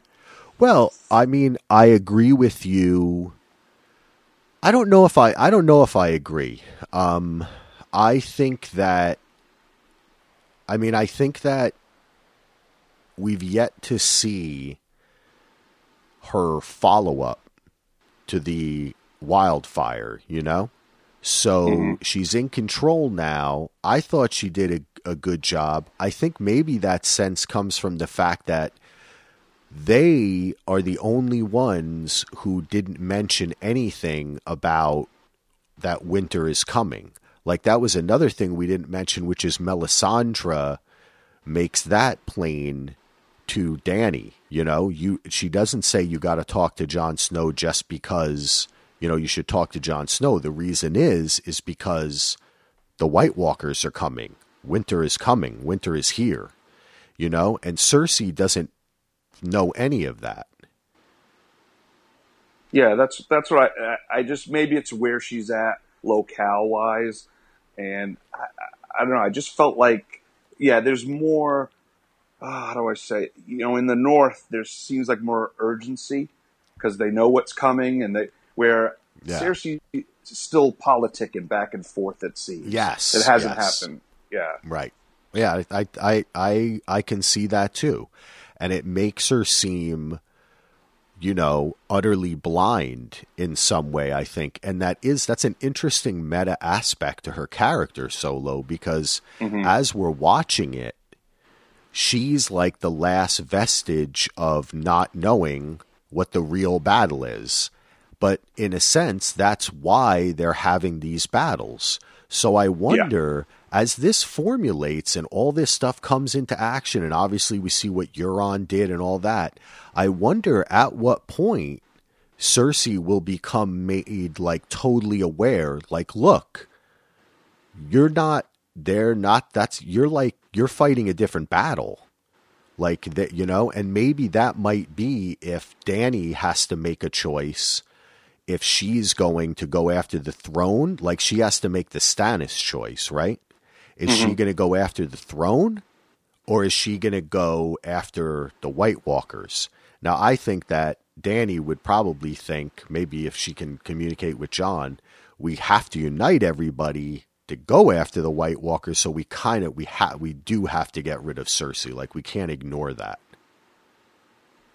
Well, 0.60 0.94
I 1.12 1.26
mean, 1.26 1.58
I 1.70 1.86
agree 1.86 2.34
with 2.34 2.66
you. 2.66 3.34
I 4.64 4.72
don't 4.72 4.90
know 4.90 5.06
if 5.06 5.18
I 5.18 5.34
I 5.38 5.50
don't 5.50 5.66
know 5.66 5.84
if 5.84 5.96
I 5.96 6.08
agree. 6.10 6.62
Um 6.92 7.46
I 7.94 8.20
think 8.20 8.72
that 8.72 9.20
I 10.68 10.78
mean, 10.78 10.94
I 10.94 11.06
think 11.06 11.42
that 11.42 11.74
we've 13.18 13.44
yet 13.44 13.82
to 13.84 13.98
see 13.98 14.80
her 16.32 16.60
follow 16.60 17.22
up 17.22 17.50
to 18.28 18.40
the 18.40 18.94
wildfire, 19.22 20.22
you 20.28 20.42
know? 20.42 20.70
So 21.22 21.68
mm-hmm. 21.68 21.94
she's 22.02 22.34
in 22.34 22.50
control 22.50 23.10
now. 23.10 23.70
I 23.84 24.02
thought 24.02 24.34
she 24.34 24.50
did 24.50 24.86
a, 25.06 25.12
a 25.12 25.16
good 25.16 25.42
job. 25.42 25.90
I 26.00 26.10
think 26.10 26.40
maybe 26.40 26.78
that 26.80 27.06
sense 27.06 27.46
comes 27.46 27.78
from 27.78 27.98
the 27.98 28.08
fact 28.08 28.46
that 28.48 28.74
they 29.70 30.54
are 30.68 30.82
the 30.82 31.00
only 31.00 31.42
ones 31.42 32.26
who 32.38 32.62
didn't 32.64 33.00
mention 33.00 33.54
anything 33.62 34.40
about 34.46 35.08
that 35.78 36.06
winter 36.06 36.48
is 36.48 36.64
coming. 36.64 37.12
Like 37.46 37.64
that 37.64 37.82
was 37.82 37.96
another 37.96 38.30
thing 38.30 38.56
we 38.56 38.68
didn't 38.68 38.90
mention, 38.90 39.26
which 39.26 39.46
is 39.46 39.58
Melisandre 39.58 40.80
makes 41.46 41.82
that 41.82 42.26
plain 42.26 42.96
to 43.48 43.78
Danny. 43.78 44.34
You 44.50 44.64
know, 44.64 44.90
you 44.90 45.22
she 45.30 45.50
doesn't 45.50 45.84
say 45.84 46.02
you 46.02 46.20
got 46.20 46.36
to 46.36 46.44
talk 46.44 46.76
to 46.76 46.88
Jon 46.88 47.18
Snow 47.18 47.52
just 47.52 47.88
because 47.88 48.68
you 49.00 49.08
know 49.08 49.16
you 49.16 49.28
should 49.28 49.48
talk 49.48 49.72
to 49.72 49.80
Jon 49.80 50.08
Snow. 50.08 50.40
The 50.40 50.52
reason 50.52 50.96
is 50.96 51.40
is 51.46 51.62
because 51.62 52.38
the 52.98 53.08
White 53.08 53.38
Walkers 53.38 53.86
are 53.86 53.92
coming. 53.92 54.36
Winter 54.64 55.04
is 55.04 55.18
coming. 55.18 55.64
Winter 55.64 55.96
is 55.96 56.12
here. 56.12 56.52
You 57.18 57.30
know, 57.30 57.58
and 57.64 57.78
Cersei 57.78 58.34
doesn't 58.34 58.72
know 59.42 59.72
any 59.72 60.04
of 60.06 60.22
that. 60.22 60.48
Yeah, 62.72 62.96
that's 62.96 63.26
that's 63.30 63.50
what 63.50 63.72
I, 63.80 63.96
I 64.12 64.24
just 64.24 64.50
maybe 64.50 64.76
it's 64.76 64.92
where 64.92 65.20
she's 65.20 65.50
at 65.50 65.76
locale 66.04 66.68
wise, 66.68 67.28
and 67.78 68.18
I, 68.34 68.46
I 68.98 69.00
don't 69.02 69.14
know. 69.14 69.20
I 69.20 69.30
just 69.30 69.56
felt 69.56 69.78
like 69.78 70.22
yeah, 70.58 70.80
there's 70.80 71.06
more. 71.06 71.70
Uh, 72.42 72.68
how 72.68 72.74
do 72.74 72.88
I 72.88 72.94
say? 72.94 73.24
It? 73.24 73.34
You 73.48 73.58
know, 73.58 73.78
in 73.78 73.88
the 73.88 73.96
north, 73.96 74.46
there 74.50 74.66
seems 74.66 75.08
like 75.08 75.22
more 75.22 75.52
urgency 75.60 76.30
because 76.76 76.98
they 76.98 77.10
know 77.10 77.30
what's 77.30 77.54
coming, 77.54 78.04
and 78.04 78.16
they 78.16 78.30
where 78.56 78.98
yeah. 79.24 79.40
Cersei 79.40 79.80
still 80.24 80.74
politicking 80.74 81.48
back 81.48 81.74
and 81.74 81.86
forth 81.86 82.24
at 82.24 82.38
sea. 82.38 82.64
Yes, 82.66 83.16
it 83.16 83.26
hasn't 83.26 83.56
yes. 83.56 83.80
happened. 83.80 84.02
Yeah, 84.32 84.58
right. 84.64 84.94
Yeah, 85.34 85.64
I, 85.70 85.88
I, 86.02 86.26
I, 86.34 86.82
I 86.88 87.02
can 87.02 87.22
see 87.22 87.48
that 87.48 87.74
too, 87.74 88.08
and 88.60 88.74
it 88.74 88.86
makes 88.86 89.30
her 89.30 89.46
seem 89.46 90.20
you 91.20 91.34
know, 91.34 91.76
utterly 91.90 92.36
blind 92.36 93.22
in 93.38 93.56
some 93.56 93.92
way, 93.92 94.14
I 94.14 94.24
think. 94.24 94.60
And 94.62 94.82
that 94.82 94.98
is 95.02 95.26
that's 95.26 95.46
an 95.46 95.56
interesting 95.60 96.28
meta 96.28 96.58
aspect 96.64 97.24
to 97.24 97.32
her 97.32 97.48
character 97.48 98.10
solo 98.10 98.62
because 98.62 99.22
mm-hmm. 99.40 99.66
as 99.66 99.96
we're 99.96 100.12
watching 100.12 100.74
it, 100.74 100.96
she's 101.92 102.52
like 102.52 102.80
the 102.80 102.92
last 102.92 103.40
vestige 103.40 104.30
of 104.38 104.74
not 104.74 105.16
knowing 105.16 105.82
what 106.10 106.32
the 106.32 106.42
real 106.42 106.80
battle 106.80 107.24
is. 107.24 107.72
But 108.20 108.42
in 108.56 108.74
a 108.74 108.80
sense, 108.80 109.32
that's 109.32 109.72
why 109.72 110.32
they're 110.32 110.54
having 110.54 111.00
these 111.00 111.26
battles. 111.26 112.00
So 112.30 112.56
I 112.56 112.68
wonder 112.68 113.46
yeah. 113.48 113.56
As 113.72 113.98
this 113.98 114.24
formulates 114.24 115.16
and 115.16 115.28
all 115.32 115.52
this 115.52 115.72
stuff 115.72 116.02
comes 116.02 116.36
into 116.36 116.60
action, 116.60 117.04
and 117.04 117.14
obviously 117.14 117.60
we 117.60 117.70
see 117.70 117.90
what 117.90 118.14
Euron 118.14 118.68
did 118.68 118.90
and 118.90 119.02
all 119.02 119.20
that. 119.20 119.60
I 119.94 120.08
wonder 120.08 120.66
at 120.70 120.94
what 120.94 121.28
point 121.28 121.84
Cersei 122.40 122.98
will 122.98 123.22
become 123.22 123.86
made 123.86 124.40
like 124.40 124.70
totally 124.70 125.22
aware, 125.22 125.80
like, 125.90 126.16
look, 126.16 126.68
you're 127.90 128.10
not 128.10 128.48
they're 128.76 129.16
not 129.16 129.52
that's 129.54 129.82
you're 129.82 130.08
like 130.08 130.36
you're 130.54 130.68
fighting 130.68 131.10
a 131.10 131.14
different 131.14 131.50
battle 131.50 132.08
like 132.78 133.06
that 133.16 133.34
you 133.34 133.46
know 133.46 133.72
and 133.72 133.94
maybe 133.94 134.28
that 134.28 134.58
might 134.58 134.96
be 134.96 135.38
if 135.42 135.76
Dany 135.86 136.34
has 136.34 136.68
to 136.68 136.76
make 136.76 137.04
a 137.04 137.10
choice 137.10 137.82
if 138.46 138.62
she's 138.64 139.14
going 139.14 139.56
to 139.56 139.66
go 139.66 139.90
after 139.90 140.20
the 140.20 140.32
throne 140.32 140.98
like 141.02 141.20
she 141.20 141.40
has 141.40 141.60
to 141.60 141.70
make 141.70 141.90
the 141.90 142.00
Stannis 142.00 142.58
choice 142.58 143.12
right 143.12 143.42
is 143.98 144.10
mm-hmm. 144.10 144.30
she 144.30 144.36
going 144.36 144.48
to 144.48 144.54
go 144.54 144.76
after 144.76 145.06
the 145.06 145.18
throne 145.18 145.84
or 146.46 146.64
is 146.64 146.74
she 146.74 146.98
going 146.98 147.14
to 147.14 147.22
go 147.22 147.78
after 147.84 148.52
the 148.62 148.70
White 148.70 149.06
Walkers 149.06 149.70
now, 150.02 150.18
I 150.20 150.36
think 150.36 150.68
that 150.68 151.00
Danny 151.20 151.60
would 151.60 151.84
probably 151.84 152.36
think 152.36 152.84
maybe 152.90 153.26
if 153.26 153.36
she 153.36 153.54
can 153.54 153.80
communicate 153.80 154.38
with 154.38 154.52
Jon, 154.52 155.00
we 155.40 155.56
have 155.56 155.90
to 155.92 156.00
unite 156.00 156.44
everybody 156.44 157.26
to 157.48 157.56
go 157.56 157.92
after 157.92 158.22
the 158.22 158.32
White 158.32 158.62
Walkers. 158.62 159.00
So 159.00 159.10
we 159.10 159.24
kind 159.24 159.64
of 159.64 159.76
we 159.76 159.86
have 159.86 160.20
we 160.22 160.34
do 160.34 160.66
have 160.66 160.92
to 160.94 161.02
get 161.02 161.24
rid 161.24 161.40
of 161.40 161.48
Cersei. 161.48 161.94
Like 161.94 162.14
we 162.14 162.22
can't 162.22 162.52
ignore 162.52 162.94
that. 162.94 163.20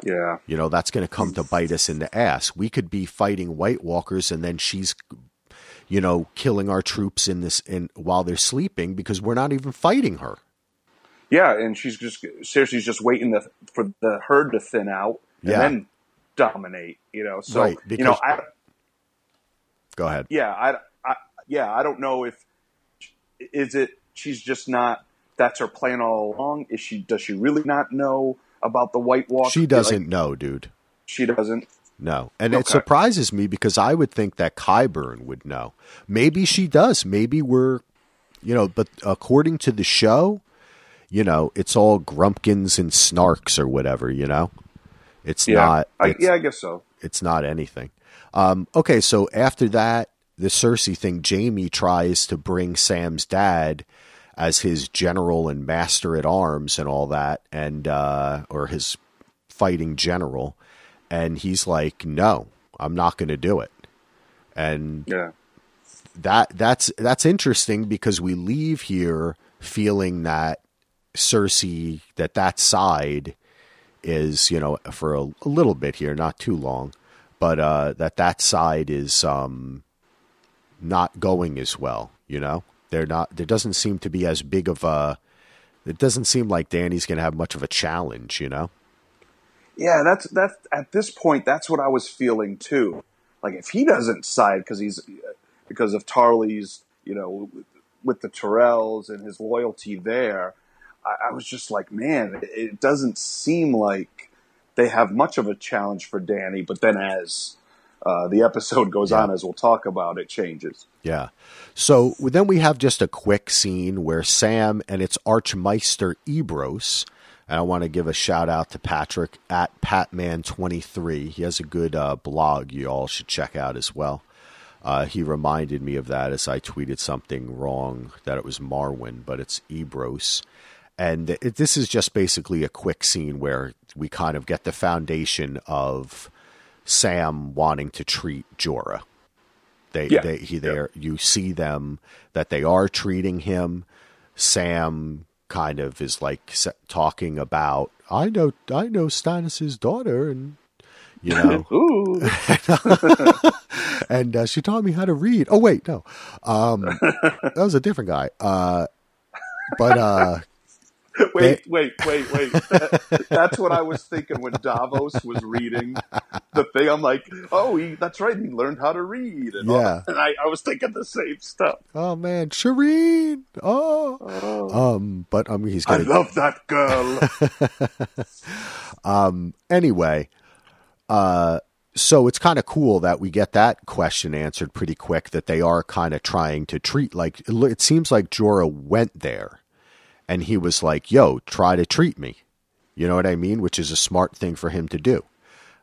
Yeah, 0.05 0.39
you 0.47 0.57
know 0.57 0.69
that's 0.69 0.91
going 0.91 1.07
to 1.07 1.15
come 1.15 1.33
to 1.35 1.45
bite 1.45 1.71
us 1.71 1.89
in 1.89 2.01
the 2.01 2.13
ass. 2.17 2.57
We 2.57 2.69
could 2.69 2.91
be 2.91 3.07
fighting 3.07 3.57
White 3.57 3.85
Walkers, 3.85 4.33
and 4.33 4.43
then 4.43 4.59
she's, 4.59 4.97
you 5.93 6.01
know, 6.01 6.27
killing 6.35 6.71
our 6.71 6.81
troops 6.81 7.29
in 7.29 7.43
this 7.43 7.61
in 7.61 7.91
while 7.95 8.25
they're 8.25 8.35
sleeping 8.35 8.95
because 8.95 9.21
we're 9.21 9.35
not 9.35 9.53
even 9.53 9.73
fighting 9.73 10.19
her. 10.19 10.39
Yeah, 11.29 11.53
and 11.53 11.77
she's 11.77 11.99
just 11.99 12.25
Cersei's 12.41 12.87
just 12.87 13.03
waiting 13.03 13.33
to, 13.33 13.43
for 13.75 13.93
the 14.01 14.19
herd 14.27 14.53
to 14.53 14.61
thin 14.61 14.89
out 14.89 15.21
and 15.43 15.51
yeah. 15.51 15.59
then 15.59 15.87
dominate. 16.35 16.97
You 17.13 17.25
know, 17.25 17.43
so 17.43 17.61
right, 17.61 17.77
you 17.91 17.99
know, 17.99 18.19
I, 18.23 18.41
go 19.95 20.07
ahead. 20.07 20.29
Yeah, 20.31 20.51
I, 20.51 20.77
I, 21.05 21.17
yeah, 21.47 21.71
I 21.71 21.83
don't 21.83 22.01
know 22.01 22.25
if 22.25 22.43
is 23.53 23.75
it 23.75 23.91
she's 24.15 24.41
just 24.41 24.71
not. 24.71 25.05
That's 25.37 25.61
her 25.61 25.69
plan 25.69 26.01
all 26.01 26.35
along. 26.35 26.69
Is 26.71 26.81
she? 26.81 27.01
Does 27.01 27.21
she 27.21 27.35
really 27.35 27.65
not 27.67 27.93
know 27.93 28.39
about 28.63 28.95
the 28.95 28.99
White 28.99 29.29
Walker? 29.29 29.51
She 29.51 29.67
doesn't 29.67 30.05
like, 30.05 30.09
know, 30.09 30.35
dude. 30.35 30.71
She 31.05 31.27
doesn't. 31.27 31.69
No, 31.99 32.33
and 32.41 32.55
okay. 32.55 32.61
it 32.61 32.67
surprises 32.67 33.33
me 33.33 33.47
because 33.47 33.79
I 33.79 33.95
would 33.95 34.11
think 34.11 34.37
that 34.37 34.57
Qyburn 34.57 35.25
would 35.25 35.45
know. 35.45 35.73
Maybe 36.09 36.45
she 36.45 36.67
does. 36.67 37.05
Maybe 37.05 37.43
we're, 37.43 37.81
you 38.43 38.55
know, 38.55 38.67
but 38.67 38.89
according 39.05 39.59
to 39.59 39.73
the 39.73 39.85
show, 39.85 40.41
you 41.11 41.23
know, 41.23 41.53
it's 41.55 41.77
all 41.77 42.01
grumpkins 42.01 42.79
and 42.79 42.91
snarks 42.91 43.59
or 43.59 43.69
whatever, 43.69 44.11
you 44.11 44.27
know? 44.27 44.51
It's 45.25 45.47
yeah, 45.47 45.55
not. 45.55 45.89
I, 46.01 46.15
yeah, 46.19 46.33
I 46.33 46.39
guess 46.39 46.59
so. 46.59 46.83
It's 47.01 47.23
not 47.23 47.45
anything. 47.45 47.91
Um, 48.35 48.67
okay, 48.75 49.01
so 49.01 49.29
after 49.33 49.69
that, 49.69 50.09
the 50.39 50.49
Cersei 50.49 50.97
thing, 50.97 51.23
Jaime 51.29 51.69
tries 51.69 52.27
to 52.27 52.37
bring 52.37 52.77
Sam's 52.77 53.27
dad 53.27 53.85
as 54.37 54.61
his 54.61 54.89
general 54.89 55.49
and 55.49 55.67
master 55.67 56.17
at 56.17 56.25
arms 56.25 56.79
and 56.79 56.89
all 56.89 57.07
that, 57.09 57.43
and 57.53 57.87
uh, 57.87 58.45
or 58.49 58.69
his 58.69 58.97
fighting 59.49 59.97
general, 59.97 60.57
and 61.13 61.37
he's 61.39 61.67
like, 61.67 62.07
"No, 62.07 62.49
I'm 62.81 62.95
not 62.95 63.19
going 63.19 63.29
to 63.29 63.37
do 63.37 63.61
it." 63.61 63.71
And 64.57 65.05
yeah. 65.07 65.33
that 66.17 66.57
that's 66.57 66.91
that's 66.97 67.27
interesting 67.27 67.85
because 67.85 68.21
we 68.21 68.35
leave 68.35 68.83
here 68.83 69.37
feeling 69.61 70.23
that 70.23 70.61
Cersei 71.15 72.01
that 72.17 72.33
that 72.35 72.59
side 72.59 73.37
is 74.03 74.51
you 74.51 74.59
know 74.59 74.79
for 74.91 75.15
a, 75.15 75.23
a 75.43 75.49
little 75.49 75.75
bit 75.75 75.97
here, 75.97 76.15
not 76.15 76.39
too 76.39 76.57
long, 76.57 76.95
but 77.39 77.61
uh, 77.61 77.93
that 77.93 78.17
that 78.17 78.41
side 78.41 78.89
is 78.89 79.23
um, 79.23 79.85
not 80.81 81.21
going 81.21 81.59
as 81.59 81.79
well. 81.79 82.11
You 82.27 82.41
know, 82.41 82.65
they're 82.89 83.07
not. 83.07 83.37
There 83.37 83.47
doesn't 83.47 83.75
seem 83.75 83.99
to 83.99 84.09
be 84.09 84.25
as 84.25 84.41
big 84.41 84.67
of 84.67 84.83
a. 84.83 85.19
It 85.85 85.99
doesn't 85.99 86.25
seem 86.25 86.49
like 86.49 86.71
Danny's 86.71 87.05
going 87.05 87.19
to 87.19 87.23
have 87.23 87.35
much 87.35 87.55
of 87.55 87.63
a 87.63 87.69
challenge. 87.69 88.41
You 88.41 88.49
know. 88.49 88.71
Yeah, 89.77 90.03
that's 90.05 90.29
that's 90.31 90.55
at 90.73 90.93
this 90.93 91.11
point. 91.11 91.45
That's 91.45 91.69
what 91.71 91.81
I 91.81 91.89
was 91.89 92.09
feeling 92.09 92.57
too. 92.57 93.03
Like 93.43 93.55
if 93.55 93.69
he 93.69 93.85
doesn't 93.85 94.25
side 94.25 94.59
because 94.59 94.79
he's 94.79 95.01
because 95.69 95.95
of 95.95 96.07
Tarly's, 96.07 96.83
you 97.05 97.15
know, 97.15 97.51
with 98.05 98.21
the 98.21 98.29
Tyrells 98.29 99.09
and 99.09 99.25
his 99.25 99.41
loyalty 99.41 99.97
there, 99.97 100.55
I, 101.05 101.29
I 101.29 101.33
was 101.33 101.45
just 101.45 101.71
like, 101.71 101.91
man, 101.91 102.35
it, 102.43 102.51
it 102.55 102.81
doesn't 102.81 103.19
seem 103.19 103.75
like 103.75 104.31
they 104.75 104.89
have 104.89 105.11
much 105.11 105.39
of 105.39 105.49
a 105.49 105.55
challenge 105.55 106.07
for 106.07 106.21
Danny. 106.21 106.63
But 106.63 106.81
then 106.81 106.97
as 106.97 107.57
uh, 108.05 108.29
the 108.29 108.43
episode 108.43 108.91
goes 108.91 109.11
yeah. 109.11 109.23
on, 109.23 109.31
as 109.31 109.45
we'll 109.45 109.53
talk 109.53 109.87
about, 109.87 110.19
it 110.19 110.29
changes. 110.29 110.87
Yeah. 111.03 111.29
So 111.75 112.15
then 112.19 112.47
we 112.47 112.59
have 112.59 112.79
just 112.79 113.03
a 113.03 113.09
quick 113.09 113.51
scene 113.51 114.05
where 114.05 114.23
Sam 114.23 114.83
and 114.89 115.03
its 115.03 115.19
Archmaester 115.25 116.17
Ebrose, 116.27 117.07
and 117.53 117.59
I 117.59 117.63
want 117.65 117.83
to 117.83 117.91
give 117.91 118.07
a 118.07 118.15
shout 118.15 118.49
out 118.49 118.71
to 118.71 118.79
Patrick 118.79 119.37
at 119.51 119.79
Patman23. 119.83 121.29
He 121.29 121.43
has 121.43 121.61
a 121.61 121.65
good 121.65 121.95
uh, 121.95 122.17
blog 122.17 122.73
you 122.73 122.87
all 122.87 123.07
should 123.07 123.29
check 123.29 123.55
out 123.55 123.77
as 123.77 123.95
well. 123.95 124.23
Uh, 124.83 125.05
he 125.05 125.23
reminded 125.23 125.83
me 125.83 125.97
of 125.97 126.07
that 126.07 126.33
as 126.33 126.49
I 126.49 126.61
tweeted 126.61 126.99
something 126.99 127.55
wrong 127.55 128.11
that 128.25 128.39
it 128.39 128.45
was 128.47 128.59
Marwyn, 128.59 129.23
but 129.27 129.39
it's 129.39 129.61
Ebrose. 129.69 130.43
And 130.97 131.29
it, 131.29 131.57
this 131.57 131.77
is 131.77 131.91
just 131.91 132.15
basically 132.15 132.65
a 132.65 132.71
quick 132.71 133.05
scene 133.05 133.39
where 133.39 133.75
we 133.95 134.09
kind 134.09 134.35
of 134.35 134.47
get 134.47 134.65
the 134.65 134.73
foundation 134.73 135.61
of 135.67 136.31
Sam 136.87 137.55
wanting 137.55 137.91
to 137.91 138.03
treat 138.03 138.47
Jorah. 138.57 139.03
They, 139.93 140.09
yeah. 140.09 140.23
they, 140.23 140.39
he, 140.39 140.59
there, 140.59 140.89
yeah. 140.95 141.03
you 141.03 141.19
see 141.19 141.53
them 141.53 141.99
that 142.33 142.49
they 142.49 142.65
are 142.65 142.89
treating 142.89 143.41
him. 143.41 143.85
Sam 144.35 145.27
kind 145.53 145.81
of 145.81 146.01
is 146.01 146.23
like 146.23 146.55
talking 146.89 147.39
about, 147.39 147.91
I 148.11 148.31
know, 148.31 148.53
I 148.73 148.89
know 148.89 149.07
Stannis's 149.07 149.77
daughter, 149.77 150.31
and 150.31 150.57
you 151.23 151.35
know, 151.35 151.67
and 154.09 154.35
uh, 154.35 154.47
she 154.47 154.63
taught 154.63 154.83
me 154.83 154.93
how 154.93 155.05
to 155.05 155.13
read. 155.13 155.49
Oh 155.51 155.59
wait, 155.59 155.87
no, 155.87 156.05
um, 156.43 156.81
that 156.81 157.53
was 157.55 157.75
a 157.75 157.81
different 157.81 158.09
guy. 158.09 158.31
Uh, 158.41 158.87
but 159.79 159.99
uh, 159.99 160.39
wait, 161.35 161.67
wait, 161.67 161.93
wait, 162.07 162.33
wait. 162.33 162.53
That, 162.53 163.27
that's 163.29 163.59
what 163.59 163.73
I 163.73 163.83
was 163.83 164.03
thinking 164.05 164.41
when 164.41 164.53
Davos 164.63 165.23
was 165.25 165.43
reading 165.43 165.95
the 166.55 166.65
thing. 166.65 166.89
I'm 166.89 167.03
like, 167.03 167.29
oh, 167.51 167.77
he, 167.77 167.95
that's 167.97 168.21
right. 168.21 168.37
He 168.37 168.49
learned 168.49 168.79
how 168.79 168.93
to 168.93 169.03
read. 169.03 169.55
And 169.55 169.69
Yeah. 169.69 170.03
and 170.07 170.19
I, 170.19 170.35
I 170.43 170.49
was 170.49 170.63
thinking 170.63 170.93
the 170.93 171.05
same 171.05 171.39
stuff. 171.41 171.79
oh 171.95 172.17
man, 172.17 172.49
Shireen. 172.51 173.43
Oh, 173.63 174.69
um, 174.73 175.27
but 175.31 175.51
I 175.51 175.57
mean, 175.57 175.73
he's 175.73 175.87
I 175.87 175.99
gonna 175.99 176.09
love 176.09 176.35
that 176.35 176.67
girl. 176.67 177.21
um, 179.05 179.55
anyway, 179.71 180.29
uh, 181.09 181.61
so 181.95 182.27
it's 182.27 182.39
kind 182.39 182.59
of 182.59 182.65
cool 182.67 183.01
that 183.01 183.21
we 183.21 183.29
get 183.31 183.53
that 183.53 183.85
question 183.87 184.35
answered 184.35 184.73
pretty 184.73 184.95
quick. 184.95 185.31
That 185.31 185.47
they 185.47 185.61
are 185.61 185.83
kind 185.83 186.15
of 186.15 186.23
trying 186.23 186.67
to 186.67 186.79
treat 186.79 187.15
like 187.15 187.41
it 187.41 187.53
it 187.55 187.81
seems 187.83 188.11
like 188.11 188.31
Jorah 188.31 188.73
went 188.73 189.19
there, 189.21 189.61
and 190.33 190.45
he 190.45 190.57
was 190.57 190.83
like, 190.83 191.11
"Yo, 191.11 191.41
try 191.41 191.77
to 191.77 191.85
treat 191.85 192.19
me," 192.19 192.37
you 192.95 193.07
know 193.07 193.17
what 193.17 193.27
I 193.27 193.37
mean? 193.37 193.61
Which 193.61 193.79
is 193.79 193.91
a 193.91 193.97
smart 193.97 194.35
thing 194.35 194.55
for 194.55 194.71
him 194.71 194.89
to 194.89 194.99
do. 194.99 195.25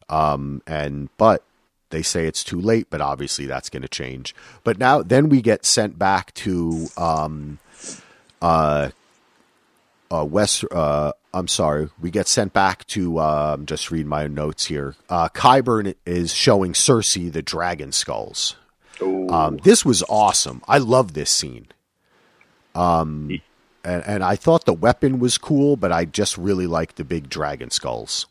Um, 0.10 0.64
and 0.66 1.10
but 1.18 1.44
they 1.92 2.02
say 2.02 2.26
it's 2.26 2.44
too 2.44 2.60
late, 2.60 2.88
but 2.90 3.00
obviously 3.00 3.46
that's 3.46 3.70
going 3.70 3.84
to 3.84 3.88
change. 3.88 4.34
But 4.64 4.80
now, 4.80 5.04
then 5.04 5.30
we 5.30 5.42
get 5.42 5.66
sent 5.66 6.00
back 6.00 6.34
to 6.36 6.88
um, 6.98 7.60
uh, 8.42 8.90
West. 10.12 10.66
Uh, 10.72 11.12
I'm 11.32 11.48
sorry, 11.48 11.90
we 12.02 12.10
get 12.10 12.28
sent 12.28 12.52
back 12.54 12.88
to. 12.88 13.20
Uh, 13.20 13.56
I'm 13.56 13.68
just 13.68 13.92
reading 13.92 14.08
my 14.08 14.28
notes 14.28 14.66
here. 14.66 14.96
Uh, 15.10 15.30
Qyburn 15.30 15.94
is 16.06 16.34
showing 16.34 16.74
Cersei 16.74 17.32
the 17.32 17.44
dragon 17.44 17.92
skulls. 17.92 18.56
Um, 19.02 19.58
this 19.58 19.86
was 19.86 20.04
awesome. 20.10 20.64
I 20.68 20.80
love 20.80 21.14
this 21.14 21.32
scene. 21.32 21.68
Um, 22.76 23.40
and, 23.84 24.04
and 24.06 24.24
I 24.24 24.36
thought 24.36 24.66
the 24.66 24.74
weapon 24.74 25.20
was 25.20 25.38
cool, 25.38 25.76
but 25.76 25.92
I 25.92 26.06
just 26.06 26.38
really 26.38 26.68
liked 26.68 26.96
the 26.96 27.04
big 27.04 27.30
dragon 27.30 27.70
skulls. 27.70 28.28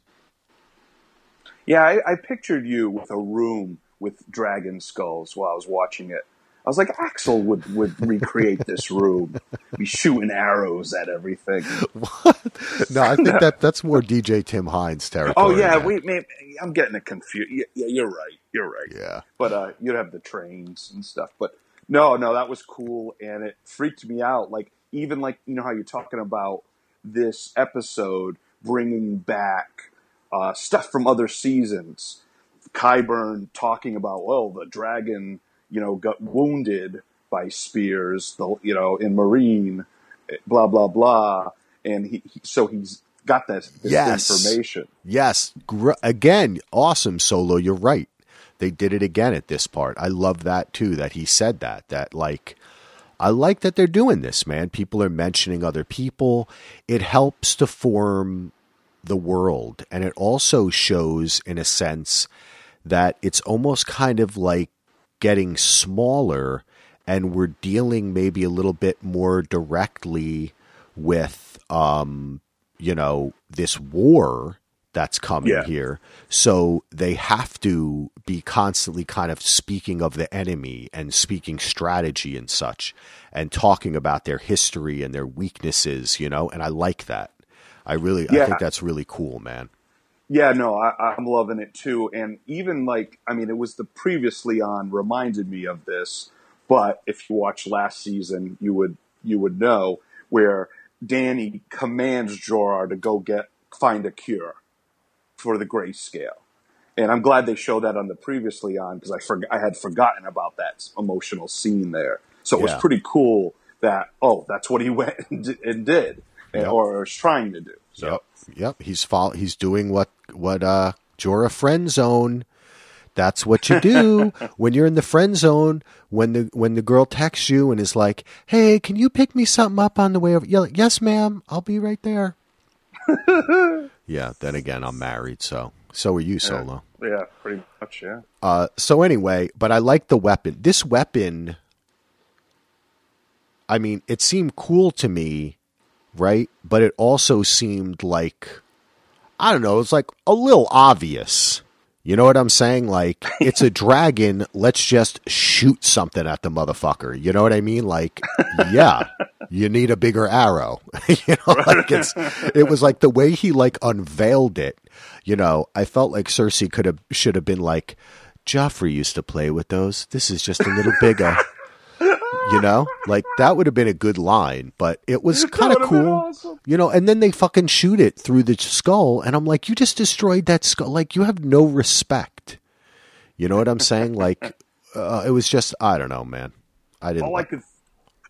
Yeah, 1.66 1.82
I, 1.82 2.12
I 2.12 2.14
pictured 2.16 2.66
you 2.66 2.88
with 2.90 3.11
a 3.11 3.18
room 3.18 3.78
with 4.00 4.30
dragon 4.30 4.80
skulls 4.80 5.37
while 5.37 5.50
I 5.50 5.54
was 5.54 5.66
watching 5.66 6.11
it. 6.11 6.22
I 6.64 6.70
was 6.70 6.76
like, 6.76 6.90
Axel 6.98 7.40
would, 7.42 7.74
would 7.74 7.98
recreate 8.06 8.66
this 8.66 8.90
room, 8.90 9.37
be 9.76 9.87
shooting 9.87 10.30
arrows 10.30 10.92
at 10.92 11.08
everything. 11.08 11.62
What? 11.94 12.90
No, 12.90 13.02
I 13.02 13.16
think 13.16 13.28
that 13.40 13.61
that's 13.61 13.82
more 13.82 14.02
DJ 14.02 14.44
Tim 14.44 14.66
Hines 14.66 15.08
territory. 15.08 15.34
Oh 15.37 15.56
yeah, 15.56 15.78
man, 16.04 16.24
I'm 16.61 16.74
getting 16.74 16.94
it 16.94 17.06
confused. 17.06 17.50
Yeah, 17.50 17.64
yeah, 17.74 17.87
you're 17.87 18.11
right. 18.11 18.38
You're 18.52 18.70
right. 18.70 18.92
yeah. 18.94 19.22
But 19.38 19.52
uh, 19.52 19.72
you'd 19.80 19.94
have 19.94 20.12
the 20.12 20.18
trains 20.18 20.90
and 20.94 21.04
stuff. 21.04 21.30
But 21.38 21.52
no, 21.88 22.16
no, 22.16 22.34
that 22.34 22.50
was 22.50 22.62
cool, 22.62 23.14
and 23.18 23.44
it 23.44 23.56
freaked 23.64 24.04
me 24.04 24.20
out. 24.20 24.50
Like 24.50 24.70
even 24.92 25.20
like 25.20 25.38
you 25.46 25.55
know 25.55 25.62
how 25.62 25.70
you're 25.70 25.85
talking 25.85 26.20
about 26.20 26.62
this 27.05 27.53
episode 27.57 28.37
bringing 28.62 29.16
back 29.16 29.90
uh, 30.33 30.53
stuff 30.53 30.90
from 30.90 31.07
other 31.07 31.29
seasons. 31.29 32.22
Qyburn 32.74 33.48
talking 33.55 33.96
about 33.96 34.24
well, 34.24 34.51
the 34.51 34.66
dragon, 34.66 35.40
you 35.70 35.81
know, 35.81 35.94
got 35.96 36.20
wounded 36.20 37.03
by 37.31 37.48
spears, 37.48 38.35
the 38.37 38.55
you 38.62 38.74
know, 38.74 38.96
in 38.96 39.14
Meereen, 39.16 39.87
blah 40.46 40.66
blah 40.66 40.88
blah, 40.88 41.51
and 41.85 42.07
he, 42.07 42.22
he 42.31 42.40
so 42.42 42.66
he's 42.66 43.03
got 43.27 43.46
this, 43.46 43.68
this 43.83 43.92
Yes. 43.92 44.31
information. 44.31 44.88
Yes. 45.05 45.53
Gr- 45.66 45.92
again, 46.03 46.59
awesome 46.72 47.18
solo. 47.18 47.57
You're 47.57 47.74
right. 47.74 48.09
They 48.59 48.70
did 48.70 48.92
it 48.92 49.03
again 49.03 49.35
at 49.35 49.48
this 49.48 49.66
part. 49.66 49.96
I 50.01 50.09
love 50.09 50.44
that 50.44 50.72
too, 50.72 50.96
that 50.96 51.12
he 51.12 51.24
said 51.27 51.61
that. 51.61 51.87
That, 51.88 52.12
like, 52.14 52.57
I 53.20 53.31
like 53.31 53.61
that 53.61 53.74
they're 53.76 53.87
doing 53.87 54.20
this, 54.20 54.46
man. 54.46 54.70
People 54.70 55.02
are 55.02 55.11
mentioning 55.11 55.64
other 55.64 55.85
people. 55.85 56.48
It 56.87 57.02
helps 57.02 57.54
to 57.57 57.66
form 57.66 58.52
the 59.02 59.16
world. 59.16 59.85
And 59.90 60.04
it 60.04 60.12
also 60.16 60.70
shows, 60.70 61.40
in 61.44 61.59
a 61.59 61.64
sense, 61.64 62.28
that 62.85 63.16
it's 63.22 63.40
almost 63.42 63.87
kind 63.87 64.20
of 64.20 64.37
like 64.37 64.70
getting 65.20 65.57
smaller 65.57 66.64
and 67.07 67.35
we're 67.35 67.48
dealing 67.48 68.12
maybe 68.12 68.44
a 68.44 68.50
little 68.50 68.74
bit 68.74 69.02
more 69.02 69.42
directly 69.42 70.52
with 70.94 71.59
um 71.70 72.40
you 72.78 72.94
know 72.94 73.33
this 73.50 73.81
war 73.81 74.59
that's 74.98 75.20
coming 75.20 75.52
Yeah. 75.52 75.62
here. 75.62 76.00
So 76.28 76.82
they 76.90 77.14
have 77.14 77.61
to 77.61 78.11
be 78.26 78.40
constantly 78.40 79.04
kind 79.04 79.30
of 79.30 79.40
speaking 79.40 80.02
of 80.02 80.14
the 80.14 80.32
enemy 80.34 80.88
and 80.92 81.14
speaking 81.14 81.61
strategy 81.61 82.37
and 82.37 82.50
such 82.50 82.96
and 83.32 83.52
talking 83.52 83.94
about 83.94 84.24
their 84.24 84.38
history 84.38 85.04
and 85.04 85.14
their 85.14 85.26
weaknesses 85.26 86.18
you 86.18 86.28
know 86.28 86.48
and 86.50 86.62
i 86.64 86.68
like 86.68 87.06
that. 87.06 87.30
I 87.87 87.94
really 87.94 88.28
i 88.28 88.44
think 88.44 88.58
that's 88.58 88.82
really 88.82 89.04
cool 89.06 89.38
man. 89.38 89.68
Yeah, 90.28 90.52
no, 90.52 90.74
I, 90.76 91.14
I'm 91.16 91.24
loving 91.24 91.58
it 91.58 91.72
too. 91.72 92.11
And 92.12 92.38
even 92.46 92.84
like, 92.84 93.18
I 93.26 93.32
mean, 93.32 93.48
it 93.48 93.56
was 93.56 93.76
the 93.76 93.84
previously 93.84 94.61
on 94.61 94.90
reminded 94.90 95.48
me 95.48 95.64
of 95.66 95.87
this, 95.87 96.30
but 96.68 97.02
if 97.06 97.30
you 97.30 97.37
watch 97.37 97.66
last 97.66 98.02
season, 98.02 98.58
you 98.61 98.74
would 98.74 98.96
you 99.24 99.38
would 99.38 99.58
know 99.61 100.00
where 100.28 100.68
Danny 101.04 101.62
commands 101.70 102.37
Jorah 102.38 102.88
to 102.90 102.96
go 102.96 103.20
get 103.20 103.48
find 103.72 104.04
a 104.04 104.11
cure 104.11 104.54
for 105.38 105.57
the 105.57 105.64
grayscale. 105.66 106.37
And 106.98 107.11
I'm 107.12 107.22
glad 107.22 107.46
they 107.46 107.55
showed 107.55 107.85
that 107.85 107.96
on 107.96 108.09
the 108.09 108.14
previously 108.16 108.77
on 108.77 108.98
because 108.98 109.12
I 109.12 109.18
forg- 109.18 109.44
I 109.51 109.59
had 109.59 109.77
forgotten 109.77 110.27
about 110.27 110.57
that 110.57 110.88
emotional 110.98 111.48
scene 111.48 111.92
there. 111.92 112.20
So 112.42 112.59
it 112.59 112.62
was 112.62 112.74
pretty 112.74 113.01
cool 113.05 113.55
that 113.81 114.11
oh, 114.20 114.44
that's 114.48 114.68
what 114.68 114.81
he 114.83 114.90
went 115.01 115.14
and 115.31 115.44
di- 115.44 115.59
and 115.64 115.87
did, 115.87 116.22
and, 116.53 116.62
Yep. 116.62 116.72
or 116.72 117.05
is 117.05 117.14
trying 117.14 117.53
to 117.53 117.61
do. 117.61 117.74
So 117.92 118.11
Yep. 118.11 118.22
Yep. 118.57 118.83
He's 118.83 119.05
fol- 119.05 119.31
he's 119.31 119.55
doing 119.55 119.90
what 119.90 120.11
what 120.33 120.62
uh 120.64 120.92
Jorah 121.18 121.51
friend 121.53 121.88
zone. 121.90 122.44
That's 123.14 123.44
what 123.46 123.68
you 123.68 123.81
do 123.81 124.33
when 124.57 124.72
you're 124.74 124.87
in 124.87 124.94
the 124.94 125.03
friend 125.03 125.37
zone. 125.37 125.83
When 126.11 126.33
the 126.33 126.51
when 126.53 126.74
the 126.74 126.83
girl 126.83 127.05
texts 127.05 127.48
you 127.51 127.70
and 127.70 127.81
is 127.81 127.94
like, 127.94 128.24
"Hey, 128.46 128.81
can 128.81 128.96
you 128.96 129.09
pick 129.11 129.35
me 129.37 129.44
something 129.44 129.79
up 129.79 129.98
on 130.01 130.12
the 130.14 130.20
way 130.20 130.35
over?" 130.35 130.46
You're 130.46 130.62
like, 130.62 130.77
"Yes, 130.79 131.01
ma'am. 131.01 131.42
I'll 131.48 131.61
be 131.61 131.79
right 131.79 132.03
there." 132.03 132.35
yeah. 134.08 134.32
Then 134.40 134.56
again, 134.56 134.82
I'm 134.82 134.98
married, 134.98 135.40
so 135.42 135.72
so 135.92 136.16
are 136.16 136.20
you, 136.20 136.38
Solo. 136.38 136.82
yeah, 137.02 137.24
pretty 137.42 137.62
much, 137.80 138.02
yeah. 138.02 138.20
Uh, 138.42 138.68
so 138.76 139.02
anyway, 139.02 139.48
but 139.56 139.70
I 139.70 139.78
like 139.78 140.08
the 140.08 140.16
weapon. 140.16 140.56
This 140.60 140.84
weapon, 140.84 141.56
I 143.68 143.78
mean, 143.78 144.02
it 144.08 144.20
seemed 144.20 144.56
cool 144.56 144.90
to 144.92 145.08
me, 145.08 145.56
right? 146.14 146.48
But 146.64 146.82
it 146.82 146.94
also 146.96 147.42
seemed 147.42 148.02
like, 148.02 148.60
I 149.40 149.52
don't 149.52 149.62
know, 149.62 149.80
it's 149.80 149.92
like 149.92 150.06
a 150.26 150.34
little 150.34 150.68
obvious. 150.70 151.62
You 152.08 152.16
know 152.16 152.24
what 152.24 152.38
I'm 152.38 152.48
saying? 152.48 152.88
Like, 152.88 153.22
it's 153.40 153.60
a 153.60 153.68
dragon. 153.68 154.46
Let's 154.54 154.82
just 154.82 155.20
shoot 155.28 155.84
something 155.84 156.26
at 156.26 156.40
the 156.40 156.50
motherfucker. 156.50 157.22
You 157.22 157.34
know 157.34 157.42
what 157.42 157.52
I 157.52 157.60
mean? 157.60 157.84
Like, 157.84 158.22
yeah, 158.70 159.08
you 159.50 159.68
need 159.68 159.90
a 159.90 159.96
bigger 159.96 160.26
arrow. 160.26 160.80
you 161.06 161.36
know, 161.46 161.52
like 161.66 161.90
it's, 161.90 162.14
it 162.54 162.66
was 162.66 162.80
like 162.80 163.00
the 163.00 163.10
way 163.10 163.32
he 163.32 163.52
like 163.52 163.76
unveiled 163.82 164.58
it. 164.58 164.78
You 165.26 165.36
know, 165.36 165.66
I 165.74 165.84
felt 165.84 166.10
like 166.10 166.28
Cersei 166.28 166.72
could 166.72 166.86
have, 166.86 166.98
should 167.10 167.34
have 167.34 167.44
been 167.44 167.60
like, 167.60 167.96
Joffrey 168.46 168.94
used 168.94 169.14
to 169.16 169.22
play 169.22 169.50
with 169.50 169.68
those. 169.68 170.06
This 170.06 170.30
is 170.30 170.40
just 170.40 170.60
a 170.60 170.70
little 170.70 170.94
bigger. 171.02 171.36
You 172.00 172.61
know, 172.62 172.87
like 173.06 173.24
that 173.38 173.56
would 173.56 173.66
have 173.66 173.74
been 173.74 173.88
a 173.88 173.92
good 173.94 174.16
line, 174.18 174.72
but 174.78 175.00
it 175.06 175.22
was 175.22 175.44
kind 175.46 175.74
of 175.76 175.82
cool. 175.88 176.08
awesome. 176.08 176.58
You 176.66 176.76
know, 176.76 176.88
and 176.90 177.08
then 177.08 177.20
they 177.20 177.30
fucking 177.30 177.66
shoot 177.66 178.00
it 178.00 178.18
through 178.18 178.44
the 178.44 178.54
skull, 178.54 179.20
and 179.20 179.34
I'm 179.37 179.44
like, 179.44 179.68
you 179.68 179.74
just 179.74 179.96
destroyed 179.96 180.46
that 180.46 180.64
skull. 180.64 180.88
Like 180.90 181.14
you 181.16 181.24
have 181.24 181.44
no 181.44 181.64
respect. 181.64 182.58
You 183.37 183.48
know 183.48 183.56
what 183.56 183.68
I'm 183.68 183.80
saying? 183.80 184.14
Like 184.18 184.54
uh, 184.94 185.24
it 185.26 185.30
was 185.30 185.48
just 185.48 185.74
I 185.80 185.98
don't 185.98 186.08
know, 186.08 186.24
man. 186.24 186.52
I 187.02 187.12
didn't. 187.12 187.26
all 187.28 187.37
I 187.37 187.44
could 187.44 187.62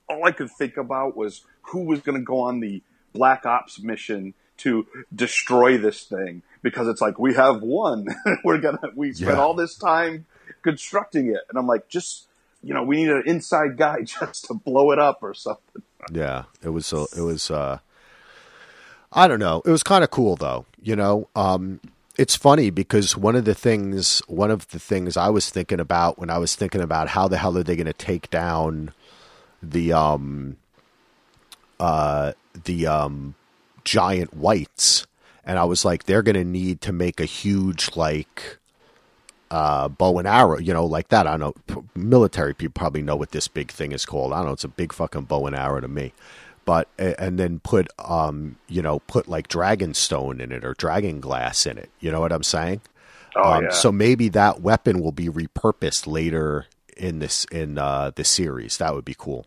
all 0.08 0.24
I 0.24 0.32
could 0.32 0.50
think 0.50 0.76
about 0.76 1.16
was 1.16 1.42
who 1.62 1.84
was 1.84 2.00
going 2.00 2.18
to 2.18 2.24
go 2.24 2.40
on 2.40 2.60
the 2.60 2.82
Black 3.12 3.46
Ops 3.46 3.80
mission 3.80 4.34
to 4.58 4.86
destroy 5.14 5.78
this 5.78 6.04
thing 6.04 6.42
because 6.62 6.88
it's 6.88 7.00
like 7.00 7.18
we 7.18 7.34
have 7.34 7.62
one. 7.62 8.06
We're 8.44 8.58
gonna 8.58 8.80
we 8.96 9.12
spent 9.12 9.36
Yeah. 9.36 9.40
all 9.42 9.54
this 9.54 9.76
time 9.76 10.26
constructing 10.62 11.28
it, 11.28 11.40
and 11.48 11.58
I'm 11.58 11.66
like, 11.66 11.88
just 11.88 12.26
you 12.62 12.74
know, 12.74 12.82
we 12.82 12.96
need 12.96 13.10
an 13.10 13.22
inside 13.26 13.76
guy 13.76 14.02
just 14.04 14.46
to 14.46 14.54
blow 14.54 14.90
it 14.90 14.98
up 14.98 15.18
or 15.22 15.34
something. 15.34 15.82
Yeah, 16.12 16.44
it 16.62 16.70
was. 16.70 16.92
Uh, 16.92 17.06
it 17.16 17.22
was. 17.22 17.50
Uh, 17.50 17.78
I 19.12 19.26
don't 19.26 19.40
know. 19.40 19.62
It 19.64 19.70
was 19.70 19.82
kind 19.82 20.04
of 20.04 20.10
cool 20.10 20.36
though. 20.36 20.66
You 20.80 20.96
know, 20.96 21.28
um, 21.34 21.80
it's 22.16 22.36
funny 22.36 22.70
because 22.70 23.16
one 23.16 23.36
of 23.36 23.44
the 23.44 23.54
things, 23.54 24.20
one 24.26 24.50
of 24.50 24.68
the 24.68 24.78
things 24.78 25.16
I 25.16 25.28
was 25.28 25.50
thinking 25.50 25.80
about 25.80 26.18
when 26.18 26.30
I 26.30 26.38
was 26.38 26.54
thinking 26.54 26.80
about 26.80 27.08
how 27.08 27.28
the 27.28 27.38
hell 27.38 27.56
are 27.56 27.62
they 27.62 27.76
going 27.76 27.86
to 27.86 27.92
take 27.92 28.30
down 28.30 28.92
the 29.62 29.92
um, 29.92 30.56
uh, 31.80 32.32
the 32.64 32.86
um, 32.86 33.34
giant 33.84 34.34
whites, 34.34 35.06
and 35.44 35.58
I 35.58 35.64
was 35.64 35.84
like, 35.84 36.04
they're 36.04 36.22
going 36.22 36.34
to 36.34 36.44
need 36.44 36.80
to 36.82 36.92
make 36.92 37.20
a 37.20 37.24
huge 37.24 37.96
like 37.96 38.58
uh, 39.50 39.88
bow 39.88 40.18
and 40.18 40.28
arrow, 40.28 40.58
you 40.58 40.72
know, 40.72 40.84
like 40.84 41.08
that. 41.08 41.26
I 41.26 41.36
don't 41.36 41.68
know. 41.68 41.84
Military 41.94 42.54
people 42.54 42.74
probably 42.74 43.02
know 43.02 43.16
what 43.16 43.30
this 43.32 43.48
big 43.48 43.70
thing 43.70 43.92
is 43.92 44.04
called. 44.04 44.32
I 44.32 44.38
don't 44.38 44.46
know. 44.46 44.52
It's 44.52 44.64
a 44.64 44.68
big 44.68 44.92
fucking 44.92 45.22
bow 45.22 45.46
and 45.46 45.56
arrow 45.56 45.80
to 45.80 45.88
me. 45.88 46.12
But 46.64 46.88
and 46.98 47.38
then 47.38 47.60
put 47.60 47.88
um 47.98 48.56
you 48.68 48.82
know 48.82 48.98
put 49.00 49.26
like 49.26 49.48
dragon 49.48 49.94
stone 49.94 50.38
in 50.40 50.52
it 50.52 50.64
or 50.64 50.74
dragon 50.74 51.18
glass 51.20 51.64
in 51.64 51.78
it. 51.78 51.88
You 52.00 52.10
know 52.10 52.20
what 52.20 52.32
I'm 52.32 52.42
saying? 52.42 52.82
Oh, 53.36 53.52
um, 53.52 53.64
yeah. 53.64 53.70
So 53.70 53.90
maybe 53.90 54.28
that 54.30 54.60
weapon 54.60 55.00
will 55.00 55.12
be 55.12 55.28
repurposed 55.28 56.06
later 56.06 56.66
in 56.96 57.20
this 57.20 57.46
in 57.46 57.78
uh, 57.78 58.10
the 58.14 58.24
series. 58.24 58.76
That 58.78 58.94
would 58.94 59.04
be 59.04 59.16
cool. 59.16 59.46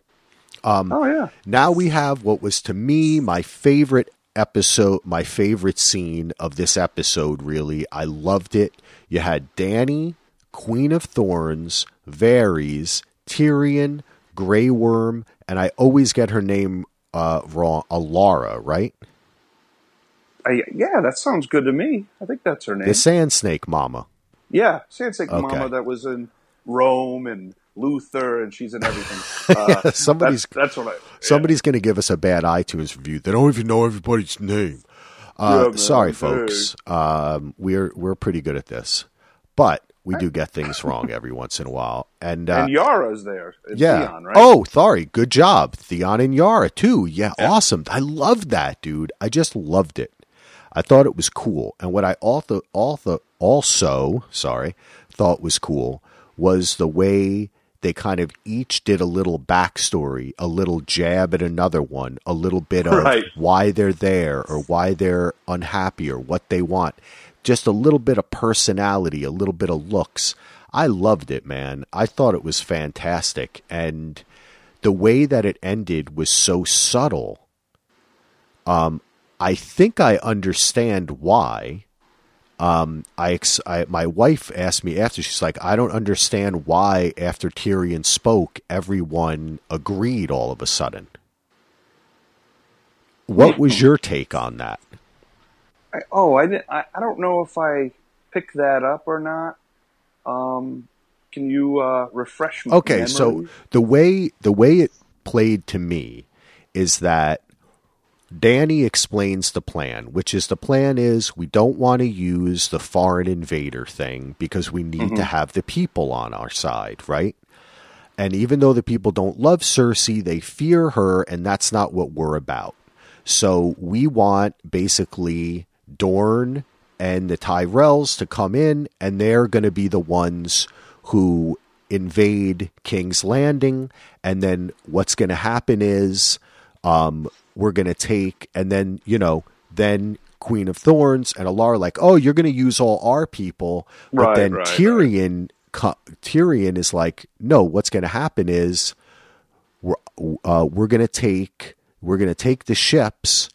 oh 0.92 1.06
yeah. 1.06 1.30
Now 1.46 1.72
we 1.72 1.90
have 1.90 2.24
what 2.24 2.42
was 2.42 2.62
to 2.64 2.74
me 2.74 3.20
my 3.20 3.42
favorite 3.42 4.12
episode, 4.36 5.02
my 5.04 5.24
favorite 5.24 5.80
scene 5.80 6.32
of 6.40 6.56
this 6.56 6.78
episode, 6.78 7.42
really. 7.44 7.86
I 7.92 8.06
loved 8.06 8.56
it. 8.56 8.74
You 9.10 9.20
had 9.20 9.54
Danny, 9.56 10.16
Queen 10.52 10.92
of 10.92 11.04
Thorns, 11.04 11.86
Varys, 12.10 13.04
Tyrion, 13.28 14.02
Grey 14.36 14.70
Worm, 14.70 15.26
and 15.48 15.60
I 15.60 15.70
always 15.78 16.14
get 16.14 16.30
her 16.30 16.42
name 16.42 16.86
uh, 17.14 17.42
wrong, 17.48 17.84
Alara, 17.92 18.60
right? 18.64 18.94
I, 20.46 20.64
yeah, 20.74 21.02
that 21.02 21.18
sounds 21.18 21.46
good 21.46 21.66
to 21.66 21.72
me. 21.72 22.06
I 22.22 22.26
think 22.26 22.44
that's 22.44 22.66
her 22.66 22.76
name. 22.76 22.88
The 22.88 22.94
Sand 22.94 23.32
Snake 23.32 23.68
Mama. 23.68 24.08
yeah, 24.50 24.82
Sansa 24.90 25.30
Okay. 25.30 25.40
Mama 25.40 25.70
that 25.70 25.86
was 25.86 26.06
in 26.06 26.30
Rome 26.66 27.28
and 27.28 27.54
Luther, 27.76 28.44
and 28.44 28.54
she's 28.54 28.74
in 28.74 28.84
everything. 28.84 29.18
Uh, 29.58 29.92
somebody's- 29.92 30.46
that's, 30.52 30.76
that's 30.76 30.78
what 30.78 30.88
I. 30.88 30.92
yeah. 30.98 30.98
Somebody's 31.20 31.62
going 31.62 31.74
to 31.74 31.80
give 31.82 31.98
us 31.98 32.10
a 32.10 32.16
bad 32.18 32.44
iTunes 32.44 32.96
review. 32.96 33.20
They 33.20 33.32
don't 33.32 33.50
even 33.50 33.68
know 33.68 33.86
everybody's 33.86 34.40
name. 34.40 34.82
Uh, 35.38 35.70
Yeah, 35.72 35.76
sorry, 35.78 36.14
folks. 36.14 36.76
Um, 36.88 37.54
we're 37.58 37.92
we're 37.96 38.16
pretty 38.16 38.42
good 38.42 38.56
at 38.56 38.68
this, 38.68 39.06
but 39.56 39.84
we 40.04 40.16
do 40.16 40.30
get 40.32 40.50
things 40.52 40.84
wrong 40.86 41.12
every 41.12 41.32
once 41.32 41.60
in 41.60 41.68
a 41.68 41.72
while. 41.72 42.08
And, 42.22 42.50
uh, 42.50 42.62
and 42.64 42.70
Yara's 42.72 43.24
there. 43.24 43.56
Yeah. 43.76 44.08
Theon, 44.08 44.24
right? 44.24 44.36
Oh, 44.40 44.64
sorry. 44.66 45.06
Good 45.06 45.30
job, 45.32 45.76
Theon 45.76 46.20
and 46.22 46.34
Yara 46.34 46.70
too. 46.70 47.06
Yeah, 47.06 47.34
awesome. 47.40 47.84
I 47.90 48.00
loved 48.00 48.50
that, 48.50 48.82
dude. 48.82 49.12
I 49.22 49.30
just 49.30 49.56
loved 49.56 50.00
it. 50.00 50.14
I 50.74 50.82
thought 50.82 51.06
it 51.06 51.16
was 51.18 51.30
cool. 51.30 51.76
And 51.80 51.92
what 51.92 52.04
I 52.06 52.14
also 52.22 52.62
also 52.74 53.22
also 53.40 54.24
sorry 54.32 54.76
thought 55.12 55.42
was 55.42 55.60
cool 55.60 56.02
was 56.38 56.78
the 56.78 56.88
way 56.88 57.50
they 57.82 57.94
kind 57.94 58.20
of 58.20 58.32
each 58.46 58.84
did 58.84 59.02
a 59.02 59.06
little 59.06 59.40
backstory, 59.40 60.34
a 60.40 60.48
little 60.48 60.82
jab 60.82 61.34
at 61.34 61.42
another 61.42 61.82
one, 61.82 62.18
a 62.26 62.34
little 62.34 62.62
bit 62.62 62.88
of 62.88 62.94
Right. 63.04 63.26
why 63.36 63.72
they're 63.72 63.94
there 63.94 64.44
or 64.48 64.62
why 64.64 64.94
they're 64.94 65.34
unhappy 65.48 66.10
or 66.10 66.20
what 66.20 66.48
they 66.50 66.62
want. 66.62 66.96
Just 67.44 67.66
a 67.68 67.72
little 67.72 68.00
bit 68.00 68.18
of 68.18 68.30
personality, 68.30 69.24
a 69.24 69.32
little 69.32 69.54
bit 69.54 69.70
of 69.70 69.92
looks. 69.92 70.36
I 70.72 70.88
loved 70.88 71.32
it, 71.32 71.46
man. 71.46 71.86
I 71.92 72.06
thought 72.06 72.36
it 72.36 72.44
was 72.44 72.62
fantastic. 72.62 73.64
And 73.70 74.24
the 74.82 74.92
way 74.92 75.26
that 75.26 75.44
it 75.46 75.58
ended 75.62 76.16
was 76.16 76.30
so 76.30 76.64
subtle. 76.64 77.48
Um, 78.66 79.02
I 79.40 79.56
think 79.56 80.00
I 80.00 80.18
understand 80.18 81.20
why. 81.20 81.86
Um, 82.62 83.06
I, 83.18 83.34
ex- 83.34 83.60
I 83.66 83.86
my 83.90 84.06
wife 84.06 84.52
asked 84.56 84.84
me 84.84 85.00
after. 85.00 85.24
She's 85.24 85.42
like, 85.42 85.58
I 85.64 85.76
don't 85.76 85.92
understand 85.92 86.68
why 86.68 87.12
after 87.18 87.50
Tyrion 87.50 88.06
spoke, 88.06 88.60
everyone 88.70 89.58
agreed 89.72 90.30
all 90.30 90.52
of 90.52 90.62
a 90.62 90.68
sudden. 90.68 91.08
What 93.26 93.58
was 93.58 93.82
your 93.82 93.98
take 93.98 94.36
on 94.36 94.58
that? 94.58 94.80
I, 95.92 96.02
oh, 96.12 96.36
I, 96.36 96.46
didn't, 96.46 96.66
I 96.70 96.84
I 96.94 97.00
don't 97.00 97.18
know 97.18 97.42
if 97.42 97.58
I 97.58 97.94
picked 98.32 98.56
that 98.56 98.84
up 98.84 99.08
or 99.08 99.20
not. 99.20 99.58
Um, 100.24 100.88
can 101.32 101.50
you 101.50 101.80
uh, 101.80 102.10
refresh 102.14 102.68
my 102.68 102.76
Okay, 102.76 103.08
so 103.08 103.48
the 103.72 103.82
way 103.82 104.30
the 104.42 104.52
way 104.52 104.82
it 104.82 104.92
played 105.24 105.66
to 105.66 105.80
me 105.80 106.26
is 106.76 107.00
that 107.00 107.42
Danny 108.38 108.84
explains 108.84 109.52
the 109.52 109.62
plan, 109.62 110.14
which 110.14 110.34
is 110.34 110.48
the 110.48 110.58
plan 110.58 110.98
is 110.98 111.36
we 111.36 111.46
don't 111.46 111.78
want 111.78 112.00
to 112.00 112.08
use 112.08 112.70
the 112.70 112.80
foreign 112.80 113.28
invader 113.28 113.86
thing 113.86 114.36
because 114.40 114.72
we 114.72 114.84
need 114.84 115.16
to 115.16 115.24
have 115.24 115.52
the 115.52 115.64
people 115.64 116.14
on 116.14 116.34
our 116.34 116.50
side, 116.50 117.08
right? 117.08 117.36
And 118.18 118.34
even 118.34 118.60
though 118.60 118.74
the 118.74 118.84
people 118.84 119.12
don't 119.12 119.40
love 119.40 119.62
Cersei, 119.62 120.24
they 120.24 120.40
fear 120.40 120.92
her, 120.92 121.24
and 121.24 121.46
that's 121.46 121.72
not 121.72 121.94
what 121.94 122.12
we're 122.12 122.36
about. 122.36 122.76
So 123.26 123.76
we 123.78 124.08
want 124.08 124.56
basically 124.70 125.66
Dorne 125.98 126.64
and 127.00 127.30
the 127.30 127.38
Tyrells 127.38 128.18
to 128.20 128.26
come 128.26 128.56
in, 128.56 128.88
and 129.00 129.20
they're 129.20 129.48
going 129.48 129.64
to 129.64 129.72
be 129.72 129.88
the 129.88 130.00
ones 130.00 130.68
who 131.06 131.60
invade 131.90 132.72
King's 132.84 133.24
Landing. 133.24 133.92
And 134.24 134.42
then 134.42 134.72
what's 134.86 135.16
going 135.16 135.30
to 135.30 135.36
happen 135.36 135.82
is 135.82 136.40
um, 136.84 137.28
we're 137.56 137.72
going 137.72 137.88
to 137.88 137.94
take, 137.94 138.50
and 138.56 138.72
then, 138.72 139.02
you 139.06 139.18
know, 139.18 139.44
then 139.74 140.18
Queen 140.40 140.68
of 140.68 140.78
Thorns 140.78 141.34
and 141.38 141.48
Alara 141.48 141.80
like, 141.80 141.98
oh, 142.02 142.16
you're 142.16 142.34
going 142.34 142.46
to 142.46 142.52
use 142.52 142.80
all 142.80 143.00
our 143.08 143.26
people. 143.28 143.88
But 144.12 144.28
Right, 144.28 144.36
then 144.36 144.54
right, 144.54 144.68
right. 144.68 144.78
Tyrion, 144.78 145.50
co- 145.72 145.98
Tyrion 146.22 146.78
is 146.78 146.94
like, 146.94 147.26
no, 147.40 147.64
what's 147.64 147.90
going 147.90 148.04
to 148.04 148.10
happen 148.10 148.50
is 148.50 148.96
we're 149.82 149.96
uh, 150.44 150.68
we're 150.70 150.88
going 150.88 151.02
to 151.02 151.08
take 151.08 151.76
we're 152.02 152.18
going 152.18 152.30
to 152.30 152.36
take 152.36 152.66
the 152.66 152.76
ships 152.76 153.50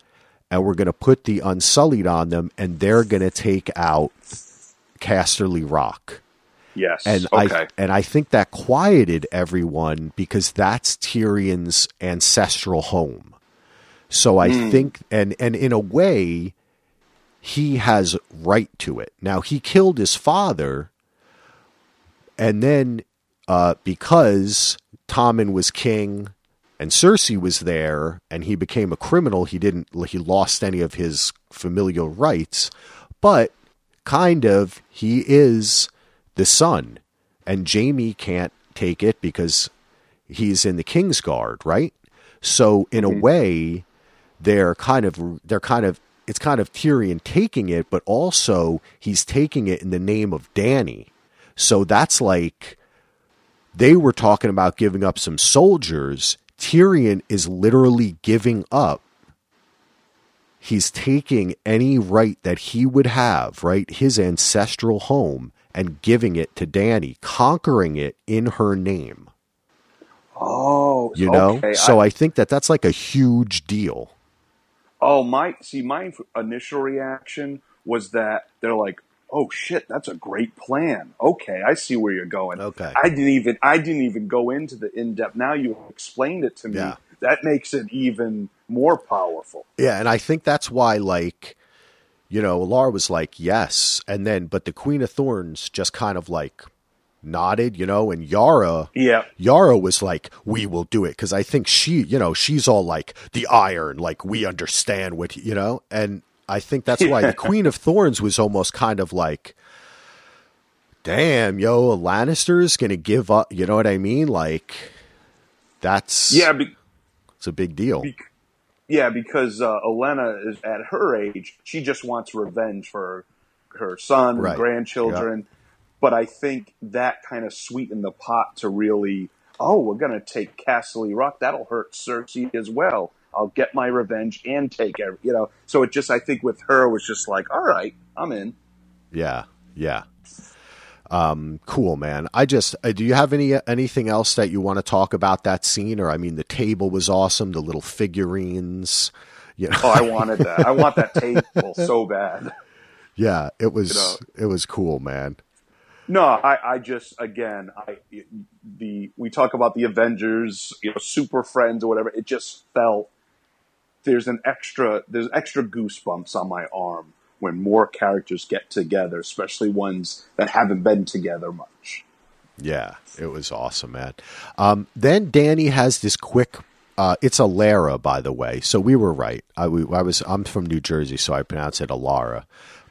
and 0.51 0.65
we're 0.65 0.75
going 0.75 0.87
to 0.87 0.93
put 0.93 1.25
the 1.25 1.41
Unsullied 1.41 2.07
on 2.07 2.29
them, 2.29 2.51
and 2.57 2.79
they're 2.79 3.05
going 3.05 3.23
to 3.23 3.31
take 3.31 3.71
out 3.77 4.13
Casterly 5.01 5.69
Rock. 5.69 6.21
yes. 6.75 7.03
And 7.05 7.27
okay. 7.33 7.55
I 7.55 7.67
and 7.77 7.91
I 7.91 8.03
think 8.03 8.31
that 8.31 8.51
quieted 8.51 9.27
everyone 9.33 10.13
because 10.17 10.53
that's 10.53 10.97
Tyrion's 10.97 11.89
ancestral 12.01 12.83
home. 12.83 13.35
So 14.09 14.39
I 14.39 14.51
Hmm. 14.51 14.71
think 14.71 15.01
and 15.11 15.35
and 15.39 15.57
in 15.57 15.73
a 15.73 15.79
way 15.79 16.55
he 17.41 17.77
has 17.77 18.17
right 18.33 18.71
to 18.79 18.99
it. 18.99 19.13
Now 19.21 19.41
he 19.41 19.61
killed 19.61 19.99
his 19.99 20.15
father 20.15 20.91
and 22.39 22.63
then 22.63 23.03
uh, 23.49 23.75
because 23.85 24.77
Tommen 25.09 25.53
was 25.53 25.71
king 25.71 26.29
and 26.79 26.91
Cersei 26.91 27.41
was 27.41 27.61
there 27.61 28.21
and 28.31 28.45
he 28.45 28.55
became 28.55 28.93
a 28.93 28.97
criminal, 28.97 29.45
he 29.45 29.59
didn't 29.59 29.89
he 30.09 30.19
lost 30.19 30.63
any 30.65 30.81
of 30.81 30.95
his 30.95 31.33
familial 31.53 32.09
rights, 32.09 32.71
but 33.21 33.53
kind 34.05 34.45
of 34.45 34.83
he 34.91 35.25
is 35.27 35.89
the 36.35 36.47
son 36.47 36.99
and 37.47 37.71
Jaime 37.71 38.13
can't 38.15 38.53
take 38.75 39.03
it 39.03 39.21
because 39.21 39.71
he's 40.29 40.65
in 40.67 40.77
the 40.77 40.85
king's 40.85 41.21
guard, 41.21 41.61
right? 41.65 41.95
So 42.43 42.89
in 42.91 43.05
a 43.05 43.09
way 43.09 43.85
they're 44.41 44.75
kind 44.75 45.05
of 45.05 45.41
they're 45.45 45.61
kind 45.61 45.85
of 45.85 46.01
it's 46.27 46.39
kind 46.39 46.61
of 46.61 46.73
Tyrion 46.73 47.23
taking 47.23 47.69
it, 47.69 47.89
but 47.91 48.03
also 48.05 48.81
he's 48.99 49.25
taking 49.25 49.69
it 49.69 49.83
in 49.83 49.91
the 49.91 49.99
name 49.99 50.33
of 50.33 50.53
Danny. 50.55 51.09
So 51.55 51.85
that's 51.85 52.21
like 52.21 52.77
they 53.75 53.95
were 53.95 54.13
talking 54.13 54.51
about 54.51 54.77
giving 54.77 55.05
up 55.05 55.19
some 55.19 55.39
soldiers. 55.39 56.39
Tyrion 56.59 57.23
is 57.29 57.49
literally 57.49 58.17
giving 58.23 58.65
up. 58.73 59.03
He's 60.59 60.91
taking 60.91 61.55
any 61.65 61.99
right 61.99 62.39
that 62.43 62.59
he 62.59 62.87
would 62.87 63.07
have, 63.07 63.63
right? 63.63 63.89
His 63.89 64.19
ancestral 64.19 64.99
home 64.99 65.53
and 65.73 66.01
giving 66.03 66.35
it 66.35 66.57
to 66.57 66.67
Danny, 66.67 67.19
conquering 67.21 67.97
it 67.97 68.17
in 68.27 68.47
her 68.47 68.75
name. 68.75 69.29
oh, 70.35 71.13
You 71.15 71.31
know? 71.31 71.59
okay. 71.59 71.75
so 71.75 72.01
I 72.01 72.11
think 72.11 72.35
that 72.35 72.49
that's 72.49 72.69
like 72.69 72.85
a 72.85 72.91
huge 72.91 73.65
deal. 73.67 74.11
Oh, 75.01 75.23
my 75.23 75.55
see, 75.61 75.83
my 75.83 76.13
initial 76.37 76.81
reaction 76.81 77.63
was 77.85 78.11
that 78.11 78.49
they're 78.61 78.75
like, 78.75 79.03
"Oh 79.31 79.51
shit, 79.51 79.87
that's 79.89 80.09
a 80.09 80.15
great 80.15 80.57
plan." 80.57 81.15
Okay, 81.21 81.63
I 81.67 81.75
see 81.75 81.97
where 81.97 82.13
you're 82.13 82.25
going. 82.25 82.61
Okay. 82.61 82.93
I 82.97 83.09
didn't 83.09 83.29
even 83.29 83.59
I 83.63 83.79
didn't 83.79 84.03
even 84.03 84.29
go 84.29 84.51
into 84.51 84.77
the 84.77 84.91
in 84.99 85.15
depth. 85.15 85.37
Now 85.37 85.53
you 85.55 85.77
explained 85.91 86.45
it 86.45 86.57
to 86.59 86.69
me. 86.69 86.77
Yeah. 86.77 86.97
That 87.21 87.43
makes 87.43 87.73
it 87.73 87.91
even 87.91 88.51
more 88.69 88.99
powerful. 88.99 89.67
Yeah, 89.79 89.99
and 89.99 90.09
I 90.09 90.19
think 90.19 90.45
that's 90.45 90.71
why, 90.71 90.97
like, 90.99 91.57
you 92.29 92.43
know, 92.43 92.61
Laura 92.61 92.91
was 92.91 93.09
like, 93.09 93.39
yes. 93.39 94.01
And 94.07 94.27
then, 94.27 94.47
but 94.47 94.65
the 94.65 94.73
Queen 94.73 95.03
of 95.03 95.11
Thorns 95.11 95.71
just 95.71 95.93
kind 95.93 96.19
of 96.19 96.29
like 96.29 96.63
nodded, 97.27 97.77
you 97.77 97.85
know, 97.87 98.11
and 98.11 98.25
Yara. 98.25 98.89
Yeah. 98.95 99.25
Yara 99.37 99.77
was 99.77 100.01
like, 100.03 100.31
"We 100.45 100.65
will 100.67 100.85
do 100.85 101.05
it," 101.05 101.11
because 101.11 101.33
I 101.33 101.43
think 101.43 101.67
she, 101.67 102.03
you 102.03 102.19
know, 102.19 102.33
she's 102.35 102.67
all 102.69 102.85
like 102.85 103.15
the 103.33 103.47
iron, 103.49 103.99
like 103.99 104.25
we 104.25 104.47
understand 104.47 105.17
what 105.17 105.37
you 105.37 105.55
know, 105.55 105.83
and 105.91 106.23
I 106.49 106.61
think 106.61 106.85
that's 106.85 107.05
why 107.05 107.23
the 107.23 107.35
Queen 107.47 107.67
of 107.67 107.75
Thorns 107.75 108.23
was 108.23 108.39
almost 108.39 108.73
kind 108.73 109.01
of 109.01 109.13
like, 109.13 109.55
"Damn, 111.03 111.59
yo, 111.59 111.93
a 111.93 111.97
Lannister's 111.99 112.77
gonna 112.77 112.97
give 112.97 113.31
up." 113.31 113.53
You 113.53 113.67
know 113.67 113.77
what 113.77 113.87
I 113.87 113.99
mean? 113.99 114.29
Like, 114.29 114.75
that's 115.81 116.33
Yeah. 116.33 116.53
Be- 116.53 116.77
it's 117.37 117.47
a 117.47 117.53
big 117.53 117.77
deal. 117.77 118.03
be- 118.03 118.17
yeah, 118.89 119.11
because 119.11 119.61
uh, 119.61 119.81
Olenna 119.85 120.49
is 120.49 120.59
at 120.63 120.81
her 120.91 121.17
age, 121.17 121.57
she 121.65 121.83
just 121.83 122.05
wants 122.05 122.35
revenge 122.35 122.89
for 122.89 123.25
her 123.71 123.99
son 123.99 124.39
Right. 124.39 124.51
and 124.51 124.57
grandchildren. 124.59 125.47
But 126.01 126.13
I 126.13 126.25
think 126.25 126.75
that 126.83 127.23
kind 127.23 127.45
of 127.45 127.55
sweetened 127.55 128.05
the 128.05 128.13
pot 128.13 128.57
to 128.57 128.69
really, 128.69 129.31
oh, 129.59 129.81
we're 129.81 129.95
going 129.95 130.13
to 130.13 130.21
take 130.21 130.57
Casterly 130.57 131.15
Rock. 131.17 131.41
That'll 131.41 131.65
hurt 131.65 131.93
Cersei 131.93 132.55
as 132.55 132.71
well. 132.71 133.13
I'll 133.35 133.49
get 133.49 133.75
my 133.75 133.87
revenge 133.87 134.43
and 134.47 134.73
take 134.73 134.99
every, 134.99 135.19
you 135.23 135.33
know. 135.33 135.51
So 135.67 135.83
it 135.83 135.93
just, 135.93 136.11
I 136.11 136.19
think 136.19 136.43
with 136.43 136.61
her 136.69 136.89
was 136.89 137.07
just 137.07 137.29
like, 137.29 137.51
all 137.51 137.63
right, 137.63 137.95
I'm 138.17 138.33
in. 138.33 138.55
Yeah, 139.13 139.45
yeah. 139.75 140.05
Um, 141.11 141.61
cool, 141.67 141.97
man. 141.97 142.29
I 142.35 142.47
just, 142.47 142.75
uh, 142.83 142.93
do 142.93 143.05
you 143.05 143.15
have 143.15 143.33
any 143.33 143.55
anything 143.67 144.09
else 144.09 144.35
that 144.35 144.51
you 144.51 144.61
want 144.61 144.79
to 144.79 144.83
talk 144.83 145.15
about 145.15 145.45
that 145.45 145.65
scene? 145.65 146.01
Or 146.01 146.11
I 146.11 146.17
mean, 146.17 146.35
the 146.35 146.45
table 146.45 146.91
was 146.91 147.09
awesome. 147.09 147.53
The 147.53 147.61
little 147.61 147.81
figurines. 147.81 149.13
You 149.57 149.69
know? 149.69 149.79
Oh, 149.85 149.91
I 149.91 150.01
wanted 150.03 150.41
that. 150.41 150.67
I 150.67 150.73
want 150.73 150.97
that 150.97 151.15
table 151.15 151.75
so 151.75 152.07
bad. 152.07 152.53
Yeah, 153.15 153.51
it 153.59 153.73
was. 153.73 153.95
You 153.95 154.01
know? 154.01 154.45
it 154.45 154.47
was 154.47 154.67
cool, 154.67 154.99
man. 154.99 155.37
No, 156.09 156.23
I, 156.25 156.75
I 156.75 156.79
just 156.79 157.15
again, 157.19 157.71
I 157.77 157.99
the 158.79 159.11
we 159.17 159.31
talk 159.31 159.55
about 159.55 159.75
the 159.75 159.85
Avengers, 159.85 160.73
you 160.83 160.91
know, 160.91 160.99
Super 161.01 161.43
Friends 161.43 161.83
or 161.83 161.89
whatever. 161.89 162.11
It 162.11 162.27
just 162.27 162.65
felt 162.75 163.11
there's 164.05 164.29
an 164.29 164.41
extra 164.45 165.03
there's 165.09 165.29
extra 165.33 165.65
goosebumps 165.65 166.37
on 166.37 166.49
my 166.49 166.67
arm 166.73 167.13
when 167.41 167.63
more 167.63 167.87
characters 167.87 168.45
get 168.45 168.71
together, 168.71 169.19
especially 169.21 169.69
ones 169.69 170.27
that 170.37 170.51
haven't 170.51 170.83
been 170.83 171.05
together 171.05 171.53
much. 171.53 172.05
Yeah, 172.59 172.95
it 173.19 173.27
was 173.27 173.53
awesome, 173.53 173.93
man. 173.93 174.15
Um, 174.57 174.87
then 174.97 175.31
Danny 175.31 175.67
has 175.67 176.01
this 176.01 176.17
quick. 176.17 176.57
Uh, 176.97 177.17
it's 177.21 177.39
a 177.39 177.45
Lara, 177.45 177.99
by 177.99 178.23
the 178.23 178.33
way. 178.33 178.61
So 178.61 178.81
we 178.81 178.97
were 178.97 179.13
right. 179.13 179.45
I, 179.57 179.69
we, 179.69 179.83
I 179.95 180.01
was. 180.01 180.23
I'm 180.27 180.45
from 180.45 180.65
New 180.65 180.81
Jersey, 180.81 181.19
so 181.19 181.35
I 181.35 181.43
pronounce 181.43 181.83
it 181.83 181.91
Alara, 181.91 182.45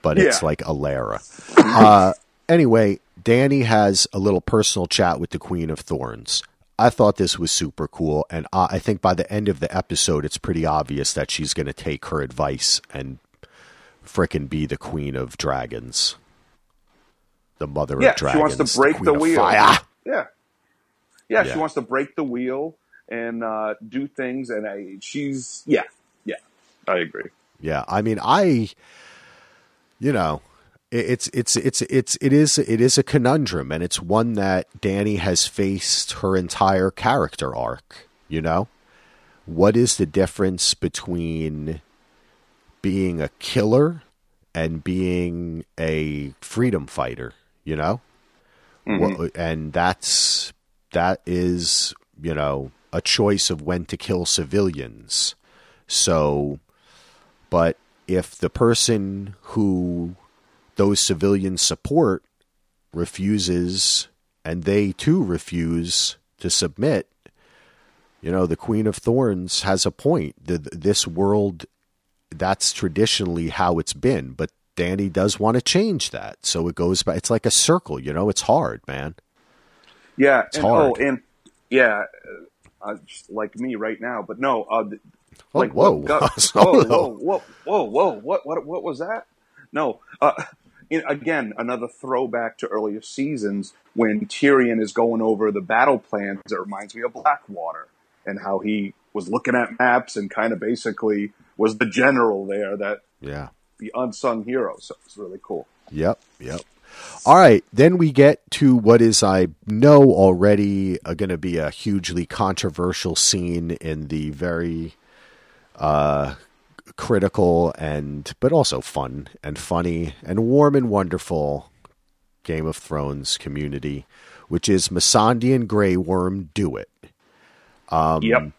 but 0.04 0.20
it's 0.20 0.42
Yeah. 0.42 0.46
like 0.46 0.60
Alara. 0.60 1.22
Uh, 1.58 2.14
anyway, 2.50 3.00
Danny 3.22 3.62
has 3.64 4.08
a 4.14 4.20
little 4.20 4.42
personal 4.42 4.88
chat 4.88 5.20
with 5.20 5.32
the 5.32 5.40
Queen 5.40 5.70
of 5.70 5.80
Thorns. 5.80 6.44
I 6.78 6.90
thought 6.90 7.16
this 7.16 7.40
was 7.40 7.52
super 7.52 7.88
cool, 7.88 8.26
and 8.30 8.46
I 8.52 8.68
I 8.72 8.80
think 8.80 9.02
by 9.02 9.14
the 9.14 9.32
end 9.32 9.48
of 9.48 9.60
the 9.62 9.76
episode, 9.76 10.26
it's 10.26 10.38
pretty 10.38 10.66
obvious 10.66 11.14
that 11.14 11.32
she's 11.32 11.54
going 11.54 11.68
to 11.68 11.74
take 11.74 12.06
her 12.08 12.22
advice 12.22 12.82
and 12.94 13.20
frickin' 14.06 14.50
be 14.50 14.66
the 14.66 14.78
Queen 14.78 15.16
of 15.16 15.38
Dragons, 15.38 16.16
the 17.60 17.68
Mother 17.68 17.98
Yeah, 18.02 18.10
of 18.12 18.16
dragons. 18.18 18.38
she 18.52 18.58
wants 18.58 18.74
to 18.74 18.78
break 18.80 18.96
Queen 18.98 19.06
the 19.06 19.14
wheel. 19.14 19.36
Fire. 19.38 19.78
Yeah. 20.06 20.26
yeah, 21.30 21.44
Yeah. 21.44 21.54
she 21.54 21.58
wants 21.60 21.76
to 21.76 21.82
break 21.82 22.16
the 22.16 22.24
wheel 22.24 22.76
and 23.08 23.44
uh, 23.44 23.76
do 23.88 24.08
things, 24.08 24.50
and 24.50 24.68
I, 24.68 24.98
she's 25.00 25.64
yeah, 25.66 25.84
yeah. 26.26 26.36
I 26.88 26.98
agree. 26.98 27.30
Yeah, 27.62 27.86
I 27.88 28.02
mean, 28.02 28.20
I, 28.22 28.70
you 30.00 30.12
know, 30.12 30.42
it's 30.92 31.28
it's 31.34 31.56
it's 31.56 31.82
it's 31.84 32.18
it 32.22 32.32
is 32.32 32.58
it 32.58 32.80
is 32.80 32.98
a 32.98 33.04
conundrum, 33.04 33.72
and 33.72 33.84
it's 33.84 34.02
one 34.02 34.34
that 34.34 34.68
Danny 34.80 35.18
has 35.18 35.48
faced 35.48 36.14
her 36.14 36.36
entire 36.36 36.92
character 36.92 37.56
arc. 37.56 38.08
You 38.28 38.42
know, 38.42 38.68
what 39.46 39.76
is 39.76 39.98
the 39.98 40.06
difference 40.06 40.74
between 40.74 41.82
being 42.82 43.22
a 43.22 43.30
killer 43.40 44.04
and 44.54 44.84
being 44.84 45.66
a 45.80 46.34
freedom 46.42 46.88
fighter? 46.88 47.34
You 47.64 47.76
know, 47.76 48.02
mm-hmm. 48.88 49.24
Wha- 49.24 49.30
and 49.36 49.74
that's 49.74 50.54
that 50.92 51.22
is 51.26 51.94
you 52.22 52.34
know 52.34 52.72
a 52.94 53.02
choice 53.02 53.50
of 53.50 53.62
when 53.62 53.86
to 53.86 53.98
kill 53.98 54.26
civilians. 54.26 55.36
So 55.88 56.60
but 57.50 57.78
if 58.08 58.36
the 58.36 58.50
person 58.50 59.36
who 59.42 60.16
those 60.76 61.06
civilians 61.06 61.62
support 61.62 62.24
refuses 62.94 64.08
and 64.44 64.64
they 64.64 64.92
too 64.92 65.24
refuse 65.24 66.18
to 66.40 66.50
submit, 66.50 67.10
you 68.22 68.32
know, 68.32 68.46
the 68.46 68.56
Queen 68.56 68.88
of 68.88 68.96
Thorns 68.96 69.62
has 69.64 69.86
a 69.86 69.92
point. 69.92 70.36
The, 70.46 70.58
this 70.58 71.08
world, 71.08 71.66
that's 72.30 72.74
traditionally 72.74 73.50
how 73.50 73.80
it's 73.80 73.94
been, 73.94 74.32
but 74.32 74.52
Danny 74.76 75.10
does 75.10 75.40
want 75.40 75.56
to 75.56 75.62
change 75.62 76.12
that. 76.12 76.46
So 76.46 76.68
it 76.68 76.76
goes 76.76 77.04
by 77.04 77.16
It's 77.16 77.30
like 77.30 77.46
a 77.46 77.52
circle, 77.52 78.00
you 78.00 78.14
know, 78.14 78.30
it's 78.30 78.42
hard, 78.42 78.82
man. 78.88 79.16
Yeah, 80.18 80.46
and, 80.54 80.64
hard. 80.64 80.92
oh, 80.92 80.96
and 80.96 81.22
yeah, 81.70 82.06
uh, 82.82 82.96
like 83.30 83.58
me 83.58 83.76
right 83.76 84.00
now. 84.00 84.22
But 84.22 84.40
no, 84.40 84.64
uh, 84.64 84.86
Oh, 85.54 85.60
like 85.60 85.74
whoa. 85.74 85.92
what 85.92 86.22
whoa, 86.54 86.84
whoa, 86.84 87.10
whoa, 87.18 87.42
whoa, 87.66 87.84
whoa! 87.84 88.10
What, 88.20 88.46
what, 88.46 88.66
what 88.66 88.84
was 88.84 89.00
that? 89.00 89.26
No, 89.72 90.00
uh, 90.22 90.32
in, 90.90 91.04
again, 91.08 91.54
another 91.58 91.88
throwback 91.88 92.58
to 92.60 92.68
earlier 92.68 93.02
seasons 93.02 93.74
when 93.94 94.26
Tyrion 94.28 94.82
is 94.82 94.92
going 94.92 95.22
over 95.22 95.52
the 95.52 95.62
battle 95.62 96.00
plans. 96.00 96.42
It 96.50 96.60
reminds 96.60 96.96
me 96.96 97.02
of 97.04 97.14
Blackwater 97.14 97.88
and 98.26 98.40
how 98.42 98.60
he 98.60 98.94
was 99.14 99.30
looking 99.30 99.56
at 99.56 99.80
maps 99.80 100.16
and 100.16 100.30
kind 100.30 100.52
of 100.54 100.60
basically 100.60 101.32
was 101.58 101.78
the 101.78 101.86
general 101.86 102.46
there 102.46 102.76
that 102.78 103.02
Yeah. 103.22 103.50
the 103.80 103.92
unsung 103.96 104.44
hero. 104.44 104.78
So 104.80 104.96
it's 105.06 105.18
really 105.18 105.40
cool. 105.42 105.68
Yep, 105.92 106.20
yep. 106.40 106.62
All 107.26 107.36
right, 107.36 107.64
then 107.74 107.98
we 107.98 108.12
get 108.12 108.40
to 108.52 108.76
what 108.76 109.02
is 109.02 109.22
I 109.22 109.48
know 109.68 110.02
already 110.04 110.98
uh, 111.04 111.14
going 111.14 111.30
to 111.30 111.38
be 111.38 111.58
a 111.58 111.70
hugely 111.70 112.26
controversial 112.26 113.16
scene 113.16 113.72
in 113.72 114.08
the 114.08 114.30
very 114.32 114.94
uh, 115.76 116.36
critical 116.98 117.74
and 117.78 118.34
but 118.40 118.52
also 118.52 118.82
fun 118.82 119.28
and 119.44 119.58
funny 119.58 120.14
and 120.24 120.46
warm 120.46 120.76
and 120.76 120.90
wonderful 120.90 121.72
Game 122.44 122.66
of 122.66 122.78
Thrones 122.78 123.38
community, 123.38 124.06
which 124.48 124.70
is 124.70 124.90
Missandei 124.90 125.56
and 125.56 125.68
Grey 125.68 125.98
Worm 125.98 126.50
do 126.54 126.76
it. 126.78 126.90
Um, 127.90 128.24
yep. 128.24 128.52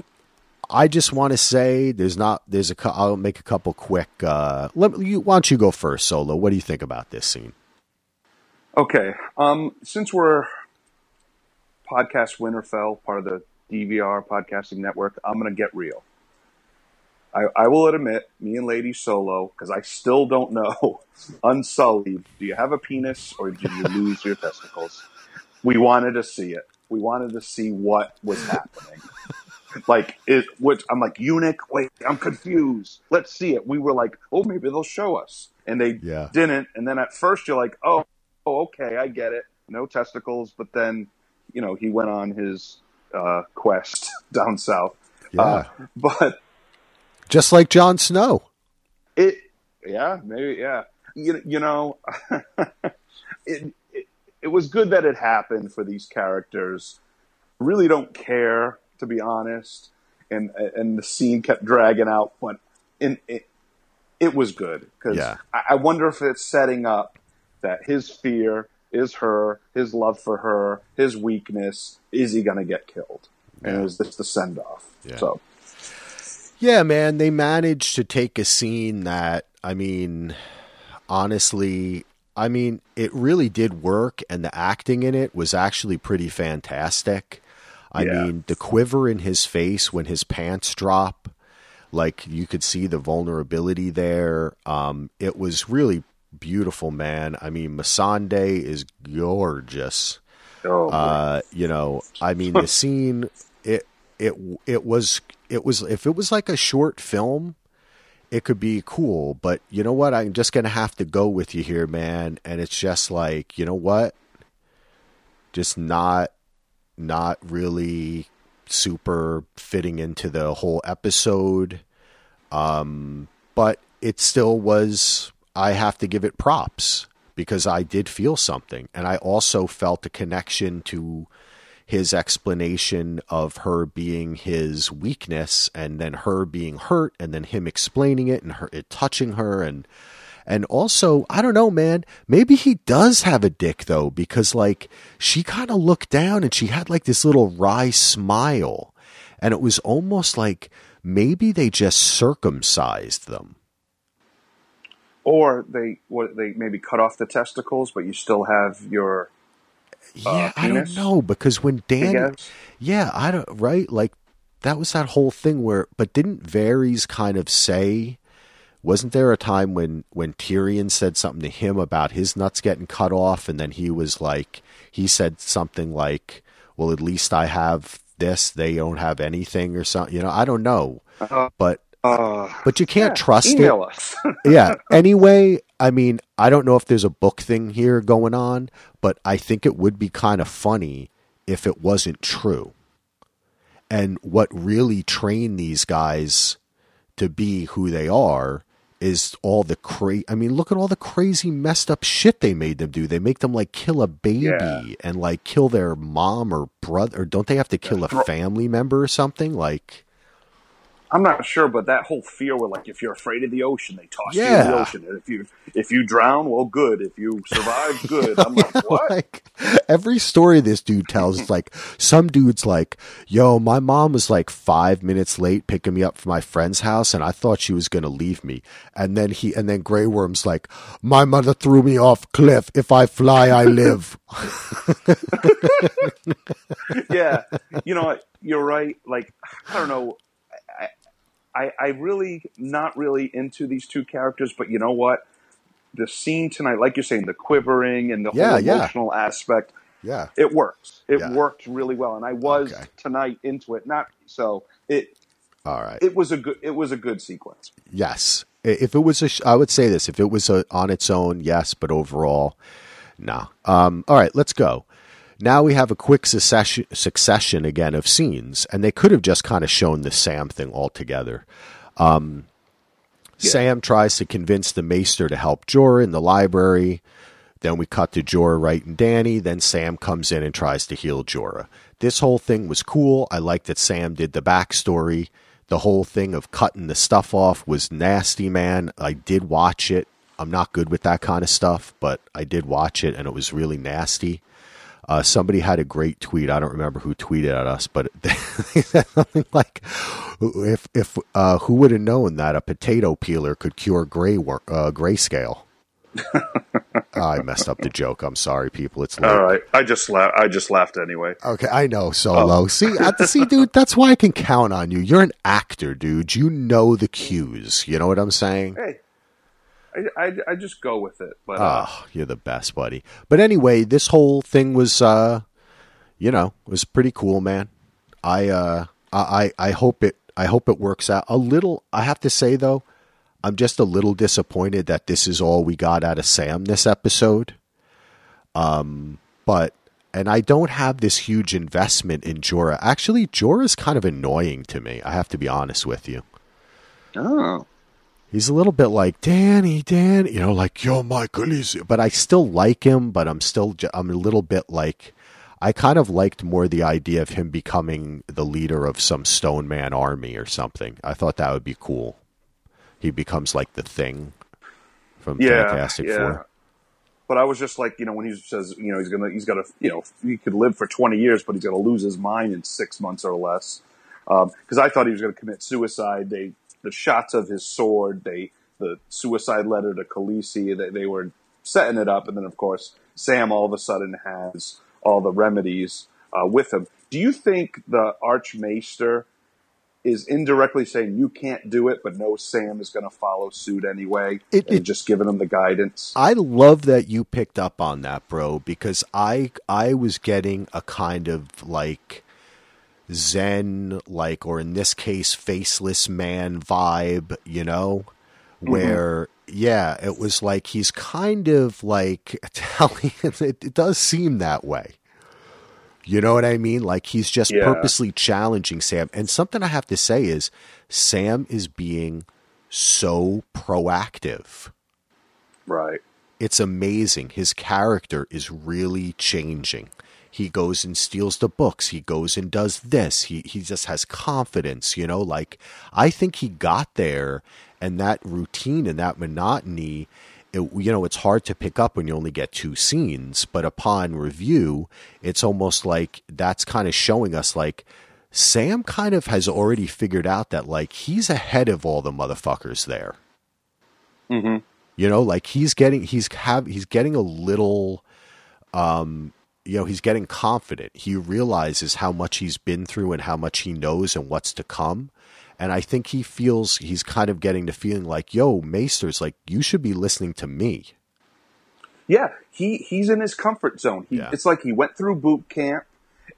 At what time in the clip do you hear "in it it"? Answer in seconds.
63.00-64.34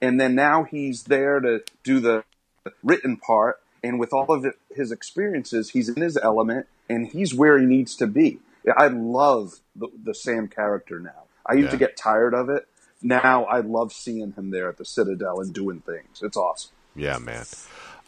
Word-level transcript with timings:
and 0.01 0.21
then 0.21 0.35
now 0.35 0.65
he's 0.65 1.05
there 1.05 1.41
to 1.41 1.63
do 1.83 2.01
the 2.01 2.25
written 2.83 3.17
part. 3.17 3.61
And 3.83 4.01
with 4.01 4.13
all 4.13 4.33
of 4.33 4.47
his 4.75 4.91
experiences, 4.91 5.71
he's 5.71 5.89
in 5.89 6.01
his 6.01 6.17
element, 6.17 6.67
and 6.89 7.07
he's 7.07 7.35
where 7.35 7.59
he 7.59 7.67
needs 7.67 7.95
to 7.97 8.07
be. 8.07 8.39
I 8.77 8.89
love 8.89 9.61
the, 9.77 9.89
the 10.03 10.15
Sam 10.15 10.49
character 10.49 10.99
now. 10.99 11.25
I 11.47 11.55
used 11.55 11.71
to 11.71 11.77
get 11.77 11.97
tired 11.97 12.35
of 12.35 12.49
it. 12.51 12.67
Now 13.03 13.45
I 13.45 13.61
love 13.61 13.93
seeing 13.93 14.33
him 14.33 14.51
there 14.51 14.69
at 14.69 14.77
the 14.77 14.85
Citadel 14.85 15.41
and 15.41 15.53
doing 15.53 15.81
things. 15.81 16.21
It's 16.23 16.37
awesome. 16.37 16.73
Yeah, 16.97 17.19
man. 17.19 17.45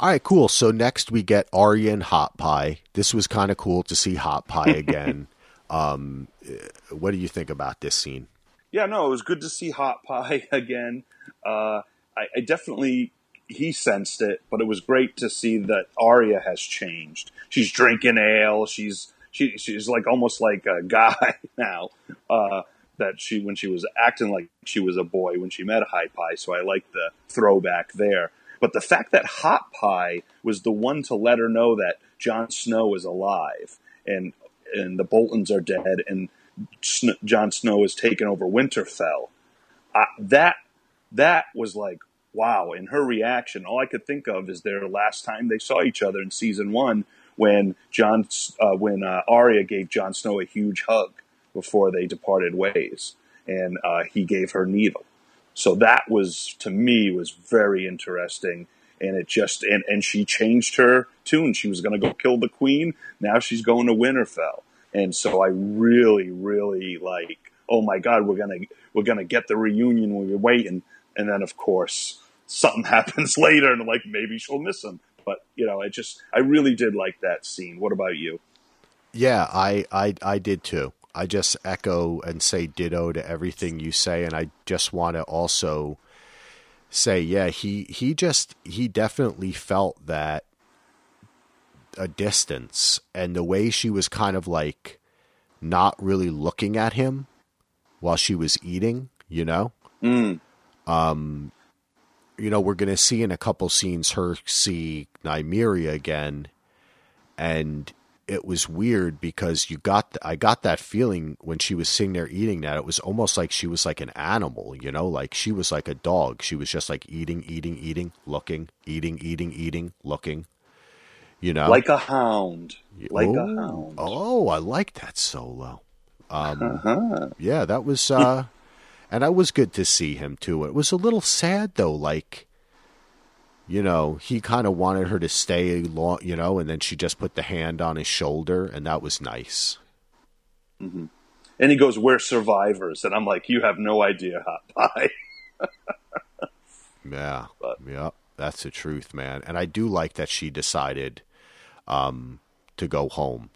All 0.01 0.09
right, 0.09 0.23
cool. 0.23 0.49
So 0.49 0.71
next 0.71 1.13
we 1.13 1.23
get 1.23 1.49
Arya 1.53 1.93
and 1.93 2.03
Hot 2.03 2.37
Pie. 2.37 2.81
This 2.95 3.15
was 3.15 3.27
kind 3.27 3.51
of 3.51 3.57
cool 3.57 3.83
to 3.85 3.95
see 3.95 4.15
Hot 4.15 4.49
Pie 4.49 4.71
again. 4.71 5.29
um, 5.69 6.29
uh, 6.49 6.55
what 6.97 7.13
do 7.13 7.19
you 7.19 7.29
think 7.29 7.51
about 7.51 7.81
this 7.81 7.95
scene? 7.95 8.27
Yeah, 8.73 8.87
no, 8.87 9.07
it 9.07 9.11
was 9.11 9.23
good 9.23 9.41
to 9.43 9.49
see 9.49 9.71
Hot 9.71 10.03
Pie 10.05 10.49
again. 10.53 11.05
Uh, 11.45 11.83
I, 12.17 12.27
I 12.37 12.41
definitely 12.45 13.13
he 13.47 13.73
sensed 13.73 14.23
it, 14.23 14.43
but 14.51 14.61
it 14.61 14.67
was 14.67 14.81
great 14.81 15.17
to 15.19 15.29
see 15.29 15.59
that 15.59 15.87
Arya 15.99 16.41
has 16.47 16.61
changed. 16.61 17.31
She's 17.49 17.71
drinking 17.71 18.17
ale. 18.19 18.67
She's 18.67 19.13
she 19.31 19.59
she's 19.59 19.89
like 19.89 20.07
almost 20.07 20.41
like 20.41 20.67
a 20.67 20.83
guy 20.87 21.37
now. 21.59 21.91
Uh, 22.29 22.63
that 23.01 23.21
she 23.21 23.41
when 23.41 23.57
she 23.57 23.67
was 23.67 23.85
acting 23.97 24.31
like 24.31 24.49
she 24.65 24.79
was 24.79 24.97
a 24.97 25.03
boy 25.03 25.39
when 25.39 25.51
she 25.51 25.65
met 25.65 25.83
High 25.91 26.07
Pie. 26.07 26.37
So 26.37 26.55
I 26.55 26.63
like 26.63 26.85
the 26.93 27.11
throwback 27.29 27.93
there. 27.93 28.31
But 28.61 28.73
the 28.73 28.81
fact 28.81 29.11
that 29.13 29.25
Hot 29.27 29.73
Pie 29.73 30.23
was 30.43 30.63
the 30.63 30.71
one 30.71 31.03
to 31.05 31.15
let 31.15 31.39
her 31.39 31.49
know 31.49 31.75
that 31.77 31.97
Jon 32.19 32.51
Snow 32.51 32.95
is 32.95 33.05
alive 33.05 33.79
and 34.07 34.33
and 34.73 34.99
the 34.99 35.05
Boltons 35.05 35.51
are 35.51 35.61
dead 35.61 36.05
and 36.07 36.29
Sn- 36.83 37.17
Jon 37.25 37.51
Snow 37.51 37.83
has 37.83 37.95
taken 37.95 38.29
over 38.29 38.47
Winterfell. 38.47 39.31
Uh, 39.95 40.05
that 40.19 40.57
that 41.11 41.47
was 41.55 41.75
like 41.75 41.99
wow. 42.33 42.73
In 42.73 42.87
her 42.89 43.05
reaction, 43.05 43.65
all 43.65 43.81
I 43.81 43.87
could 43.87 44.07
think 44.07 44.29
of 44.29 44.49
is 44.49 44.61
their 44.61 44.87
last 44.87 45.25
time 45.25 45.49
they 45.49 45.59
saw 45.59 45.83
each 45.83 46.03
other 46.03 46.21
in 46.21 46.31
season 46.31 46.71
one 46.71 47.05
when 47.37 47.75
Jon 47.91 48.29
uh, 48.61 48.77
when 48.77 49.03
uh, 49.03 49.23
Arya 49.27 49.65
gave 49.65 49.89
Jon 49.89 50.15
Snow 50.15 50.41
a 50.41 50.45
huge 50.45 50.85
hug 50.87 51.13
before 51.53 51.91
they 51.91 52.07
departed 52.07 52.55
ways, 52.55 53.17
and 53.47 53.79
uh, 53.85 54.05
he 54.05 54.25
gave 54.25 54.53
her 54.53 54.67
needle. 54.67 55.05
So 55.55 55.75
that 55.77 56.05
was 56.09 56.55
to 56.61 56.71
me 56.71 57.11
was 57.11 57.31
very 57.31 57.87
interesting. 57.87 58.67
And 59.01 59.17
it 59.17 59.27
just 59.27 59.63
and, 59.63 59.83
and 59.89 60.05
she 60.05 60.25
changed 60.25 60.77
her 60.77 61.09
tune. 61.25 61.55
She 61.55 61.69
was 61.69 61.81
going 61.81 61.99
to 61.99 62.07
go 62.07 62.15
kill 62.15 62.39
the 62.39 62.49
queen. 62.49 62.95
Now 63.19 63.39
she's 63.39 63.63
going 63.63 63.87
to 63.87 63.95
Winterfell. 63.95 64.63
And 64.93 65.15
so 65.15 65.43
I 65.43 65.49
really, 65.49 66.31
really 66.31 66.99
like. 66.99 67.53
Oh 67.69 67.83
my 67.83 67.99
God, 67.99 68.27
we're 68.27 68.37
gonna 68.37 68.67
we're 68.93 69.05
gonna 69.05 69.25
get 69.25 69.47
the 69.47 69.57
reunion. 69.57 70.17
We 70.17 70.33
were 70.33 70.39
waiting, 70.39 70.83
and 71.17 71.29
then 71.29 71.43
of 71.43 71.57
course 71.57 72.21
something 72.47 72.85
happens 72.97 73.39
later, 73.39 73.73
and 73.73 73.87
like 73.87 74.03
maybe 74.05 74.39
she'll 74.39 74.59
miss 74.59 74.83
him. 74.83 75.01
But 75.25 75.45
you 75.55 75.67
know, 75.67 75.81
I 75.81 75.89
just 75.89 76.21
I 76.35 76.41
really 76.41 76.75
did 76.75 76.95
like 76.95 77.21
that 77.21 77.47
scene. 77.47 77.79
What 77.79 77.93
about 77.93 78.17
you? 78.17 78.41
Yeah, 79.13 79.49
I, 79.53 79.85
I, 79.91 80.15
I 80.23 80.39
did 80.39 80.63
too. 80.63 80.93
I 81.15 81.27
just 81.27 81.57
echo 81.65 82.21
and 82.21 82.43
say 82.43 82.67
ditto 82.67 83.13
to 83.13 83.29
everything 83.29 83.81
you 83.81 83.93
say, 83.93 84.25
and 84.25 84.35
I 84.35 84.51
just 84.67 84.93
want 84.93 85.17
to 85.17 85.23
also 85.23 85.99
say, 86.89 87.21
yeah, 87.21 87.49
he 87.49 87.85
he 87.85 88.15
just 88.15 88.55
he 88.65 88.89
definitely 88.89 89.53
felt 89.53 90.05
that 90.07 90.45
a 91.97 92.09
distance, 92.09 93.01
and 93.15 93.35
the 93.35 93.45
way 93.45 93.71
she 93.71 93.91
was 93.91 94.09
kind 94.09 94.37
of 94.37 94.47
like 94.47 94.99
not 95.61 95.95
really 96.03 96.31
looking 96.31 96.77
at 96.77 96.95
him 96.95 97.27
while 98.01 98.17
she 98.17 98.35
was 98.35 98.59
eating, 98.63 99.09
you 99.29 99.45
know. 99.45 99.73
Mm. 100.03 100.41
Um, 100.87 101.53
you 102.39 102.51
know, 102.51 102.61
we're 102.61 102.75
gonna 102.75 102.97
see 102.97 103.23
in 103.23 103.31
a 103.31 103.37
couple 103.37 103.69
scenes 103.69 104.13
her 104.13 104.37
see 104.47 105.09
Nymeria 105.25 105.93
again, 105.93 106.49
and 107.37 107.93
it 108.31 108.45
was 108.45 108.69
weird 108.69 109.21
because 109.21 109.71
you 109.71 109.79
got 109.79 110.17
I 110.23 110.37
got 110.37 110.63
that 110.63 110.79
feeling 110.79 111.37
when 111.41 111.59
she 111.59 111.75
was 111.75 111.89
sitting 111.89 112.13
there 112.13 112.29
eating 112.29 112.61
that 112.61 112.77
it 112.77 112.85
was 112.85 113.01
almost 113.01 113.37
like 113.37 113.51
she 113.51 113.67
was 113.67 113.85
like 113.85 114.01
an 114.01 114.11
animal, 114.11 114.77
you 114.81 114.93
know, 114.93 115.09
like 115.09 115.35
she 115.35 115.51
was 115.51 115.73
like 115.73 115.89
a 115.89 115.95
dog. 115.95 116.43
She 116.43 116.55
was 116.55 116.71
just 116.71 116.89
like 116.89 117.05
eating, 117.09 117.43
eating, 117.47 117.77
eating, 117.77 118.13
looking, 118.27 118.69
eating, 118.87 119.19
eating, 119.21 119.53
eating, 119.53 119.93
looking. 120.05 120.47
You 121.41 121.55
know, 121.55 121.69
Like 121.71 121.89
a 121.89 121.97
hound. 121.97 122.77
Like 123.11 123.29
oh, 123.29 123.35
a 123.35 123.47
hound. 123.61 123.95
Oh, 123.99 124.49
I 124.49 124.59
like 124.59 124.93
that 124.95 125.19
solo. 125.19 125.81
Um, 126.29 126.63
Uh-huh. 126.63 127.29
yeah, 127.39 127.65
that 127.65 127.85
was, 127.85 128.11
uh, 128.11 128.45
and 129.11 129.23
that 129.25 129.35
was 129.35 129.51
good 129.51 129.73
to 129.73 129.85
see 129.85 130.15
him 130.15 130.37
too. 130.37 130.65
It 130.65 130.75
was 130.75 130.93
a 130.93 130.97
little 130.97 131.23
sad 131.23 131.75
though, 131.75 131.95
like, 131.95 132.47
you 133.71 133.83
know, 133.85 134.17
he 134.17 134.41
kind 134.41 134.67
of 134.67 134.77
wanted 134.77 135.07
her 135.09 135.19
to 135.21 135.29
stay 135.29 135.81
long, 135.83 136.19
you 136.23 136.35
know, 136.35 136.59
and 136.59 136.69
then 136.69 136.81
she 136.81 136.97
just 136.97 137.19
put 137.21 137.37
the 137.37 137.43
hand 137.43 137.81
on 137.81 137.95
his 137.95 138.07
shoulder, 138.09 138.67
and 138.67 138.85
that 138.85 139.01
was 139.01 139.21
nice. 139.21 139.79
And 140.81 141.09
he 141.71 141.77
goes, 141.77 141.97
"We're 141.99 142.19
survivors," 142.19 143.05
and 143.05 143.15
I'm 143.15 143.25
like, 143.25 143.49
"You 143.49 143.61
have 143.63 143.79
no 143.79 144.03
idea, 144.03 144.43
Hot 144.47 144.93
Pie." 144.95 145.11
Yeah, 147.11 147.47
But- 147.61 147.79
yeah, 147.89 148.11
that's 148.37 148.63
the 148.63 148.71
truth, 148.71 149.15
man. 149.15 149.43
And 149.47 149.57
I 149.57 149.65
do 149.65 149.89
like 149.89 150.15
that 150.15 150.29
she 150.29 150.51
decided 150.51 151.23
um, 151.89 152.41
to 152.77 152.87
go 152.87 153.09
home. 153.09 153.51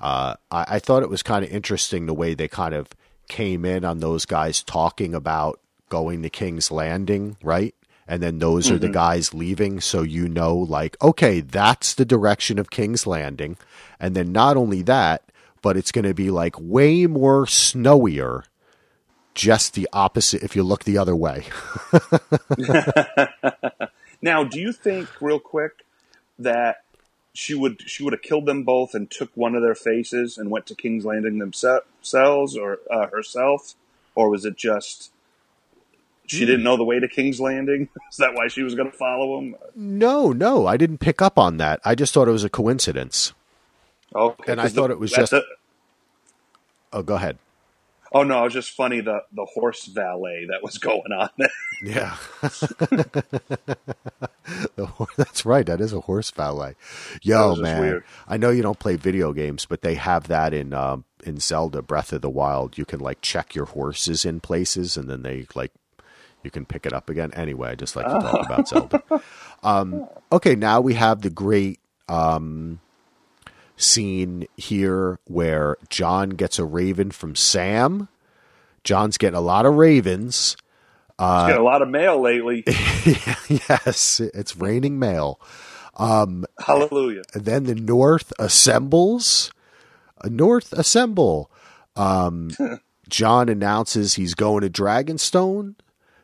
Uh, 0.00 0.34
I, 0.50 0.64
I 0.68 0.78
thought 0.78 1.02
it 1.02 1.08
was 1.10 1.22
kind 1.22 1.44
of 1.44 1.50
interesting 1.50 2.06
the 2.06 2.14
way 2.14 2.34
they 2.34 2.48
kind 2.48 2.74
of 2.74 2.88
came 3.28 3.64
in 3.64 3.84
on 3.84 4.00
those 4.00 4.26
guys 4.26 4.62
talking 4.62 5.14
about 5.14 5.58
going 5.88 6.22
to 6.22 6.28
King's 6.30 6.70
Landing, 6.70 7.36
right? 7.42 7.74
And 8.06 8.22
then 8.22 8.38
those 8.38 8.70
are 8.70 8.78
the 8.78 8.88
guys 8.88 9.32
leaving, 9.32 9.80
so 9.80 10.02
you 10.02 10.28
know, 10.28 10.56
like, 10.56 10.96
okay, 11.00 11.40
that's 11.40 11.94
the 11.94 12.04
direction 12.04 12.58
of 12.58 12.70
King's 12.70 13.06
Landing. 13.06 13.56
And 14.00 14.16
then 14.16 14.32
not 14.32 14.56
only 14.56 14.82
that, 14.82 15.22
but 15.62 15.76
it's 15.76 15.92
going 15.92 16.04
to 16.04 16.12
be 16.12 16.30
like 16.30 16.56
way 16.58 17.06
more 17.06 17.46
snowier, 17.46 18.44
just 19.34 19.74
the 19.74 19.88
opposite 19.92 20.42
if 20.42 20.56
you 20.56 20.62
look 20.62 20.84
the 20.84 20.98
other 20.98 21.16
way. 21.16 21.46
Now, 24.22 24.44
do 24.44 24.60
you 24.60 24.72
think, 24.72 25.08
real 25.20 25.40
quick, 25.40 25.84
that 26.38 26.84
she 27.34 27.54
would 27.54 27.82
she 27.82 28.04
would 28.04 28.12
have 28.12 28.22
killed 28.22 28.46
them 28.46 28.62
both 28.62 28.94
and 28.94 29.10
took 29.10 29.30
one 29.34 29.54
of 29.54 29.62
their 29.62 29.74
faces 29.74 30.38
and 30.38 30.50
went 30.50 30.66
to 30.66 30.74
King's 30.74 31.04
Landing 31.04 31.38
themselves 31.38 32.56
or 32.56 32.78
uh, 32.90 33.08
herself, 33.08 33.74
or 34.14 34.30
was 34.30 34.44
it 34.44 34.56
just 34.56 35.10
she 36.26 36.46
didn't 36.46 36.62
know 36.62 36.76
the 36.76 36.84
way 36.84 36.98
to 37.00 37.08
King's 37.08 37.40
Landing? 37.40 37.88
Is 38.10 38.16
that 38.18 38.34
why 38.34 38.48
she 38.48 38.62
was 38.62 38.74
going 38.74 38.90
to 38.90 38.96
follow 38.96 39.38
him? 39.38 39.54
No, 39.74 40.32
no, 40.32 40.66
I 40.66 40.76
didn't 40.76 40.98
pick 40.98 41.20
up 41.22 41.38
on 41.38 41.56
that. 41.58 41.80
I 41.84 41.94
just 41.94 42.14
thought 42.14 42.28
it 42.28 42.32
was 42.32 42.44
a 42.44 42.50
coincidence. 42.50 43.32
Okay, 44.14 44.52
And 44.52 44.60
I 44.60 44.68
thought 44.68 44.90
it 44.90 44.98
was 44.98 45.10
just- 45.10 45.30
the- 45.32 45.44
Oh, 46.92 47.02
go 47.02 47.14
ahead. 47.14 47.38
oh 48.12 48.22
no, 48.22 48.40
it 48.40 48.44
was 48.44 48.52
just 48.52 48.72
funny 48.72 49.00
the 49.00 49.22
the 49.32 49.46
horse 49.54 49.86
valet 49.86 50.44
that 50.50 50.62
was 50.62 50.76
going 50.76 51.10
on 51.12 51.30
there. 51.38 51.48
Yeah. 51.82 52.16
The 54.76 54.88
That's 55.16 55.44
right. 55.46 55.64
That 55.64 55.80
is 55.80 55.92
a 55.92 56.00
horse 56.00 56.30
valet. 56.30 56.74
Yo, 57.22 57.54
man. 57.56 57.80
weird. 57.80 58.04
I 58.28 58.36
know 58.36 58.50
you 58.50 58.62
don't 58.62 58.78
play 58.78 58.96
video 58.96 59.32
games, 59.32 59.66
but 59.66 59.82
they 59.82 59.94
have 59.94 60.28
that 60.28 60.52
in 60.52 60.74
um, 60.74 61.04
in 61.24 61.38
Zelda 61.40 61.80
Breath 61.82 62.12
of 62.12 62.22
the 62.22 62.30
Wild. 62.30 62.76
You 62.76 62.84
can 62.84 63.00
like 63.00 63.20
check 63.20 63.54
your 63.54 63.66
horses 63.66 64.24
in 64.24 64.40
places, 64.40 64.96
and 64.96 65.08
then 65.08 65.22
they 65.22 65.46
like 65.54 65.70
you 66.44 66.50
can 66.50 66.64
pick 66.64 66.86
it 66.86 66.92
up 66.92 67.10
again. 67.10 67.32
Anyway, 67.34 67.70
I 67.70 67.74
just 67.74 67.96
like 67.96 68.06
to 68.06 68.12
talk 68.12 68.46
about 68.46 68.68
Zelda. 68.68 69.02
Um, 69.62 70.08
okay, 70.30 70.54
now 70.54 70.80
we 70.80 70.94
have 70.94 71.22
the 71.22 71.30
great 71.30 71.80
um, 72.08 72.80
scene 73.76 74.46
here 74.56 75.18
where 75.24 75.76
Jon 75.88 76.30
gets 76.30 76.58
a 76.58 76.64
raven 76.64 77.10
from 77.10 77.34
Sam. 77.34 78.08
Jon's 78.84 79.18
getting 79.18 79.36
a 79.36 79.40
lot 79.42 79.66
of 79.66 79.74
ravens. 79.74 80.56
Uh, 81.18 81.46
He's 81.46 81.54
got 81.54 81.60
a 81.60 81.64
lot 81.64 81.82
of 81.82 81.88
mail 81.88 82.20
lately. 82.20 82.64
yes, 82.66 84.20
it's 84.20 84.56
raining 84.56 84.98
mail. 84.98 85.40
Um, 85.96 86.44
Hallelujah. 86.58 87.22
And 87.34 87.44
then 87.44 87.64
the 87.64 87.74
North 87.74 88.32
assembles. 88.38 89.52
North 90.24 90.72
assemble. 90.72 91.50
Um, 91.96 92.50
Jon 93.08 93.48
announces 93.48 94.14
he's 94.14 94.34
going 94.34 94.62
to 94.62 94.70
Dragonstone. 94.70 95.74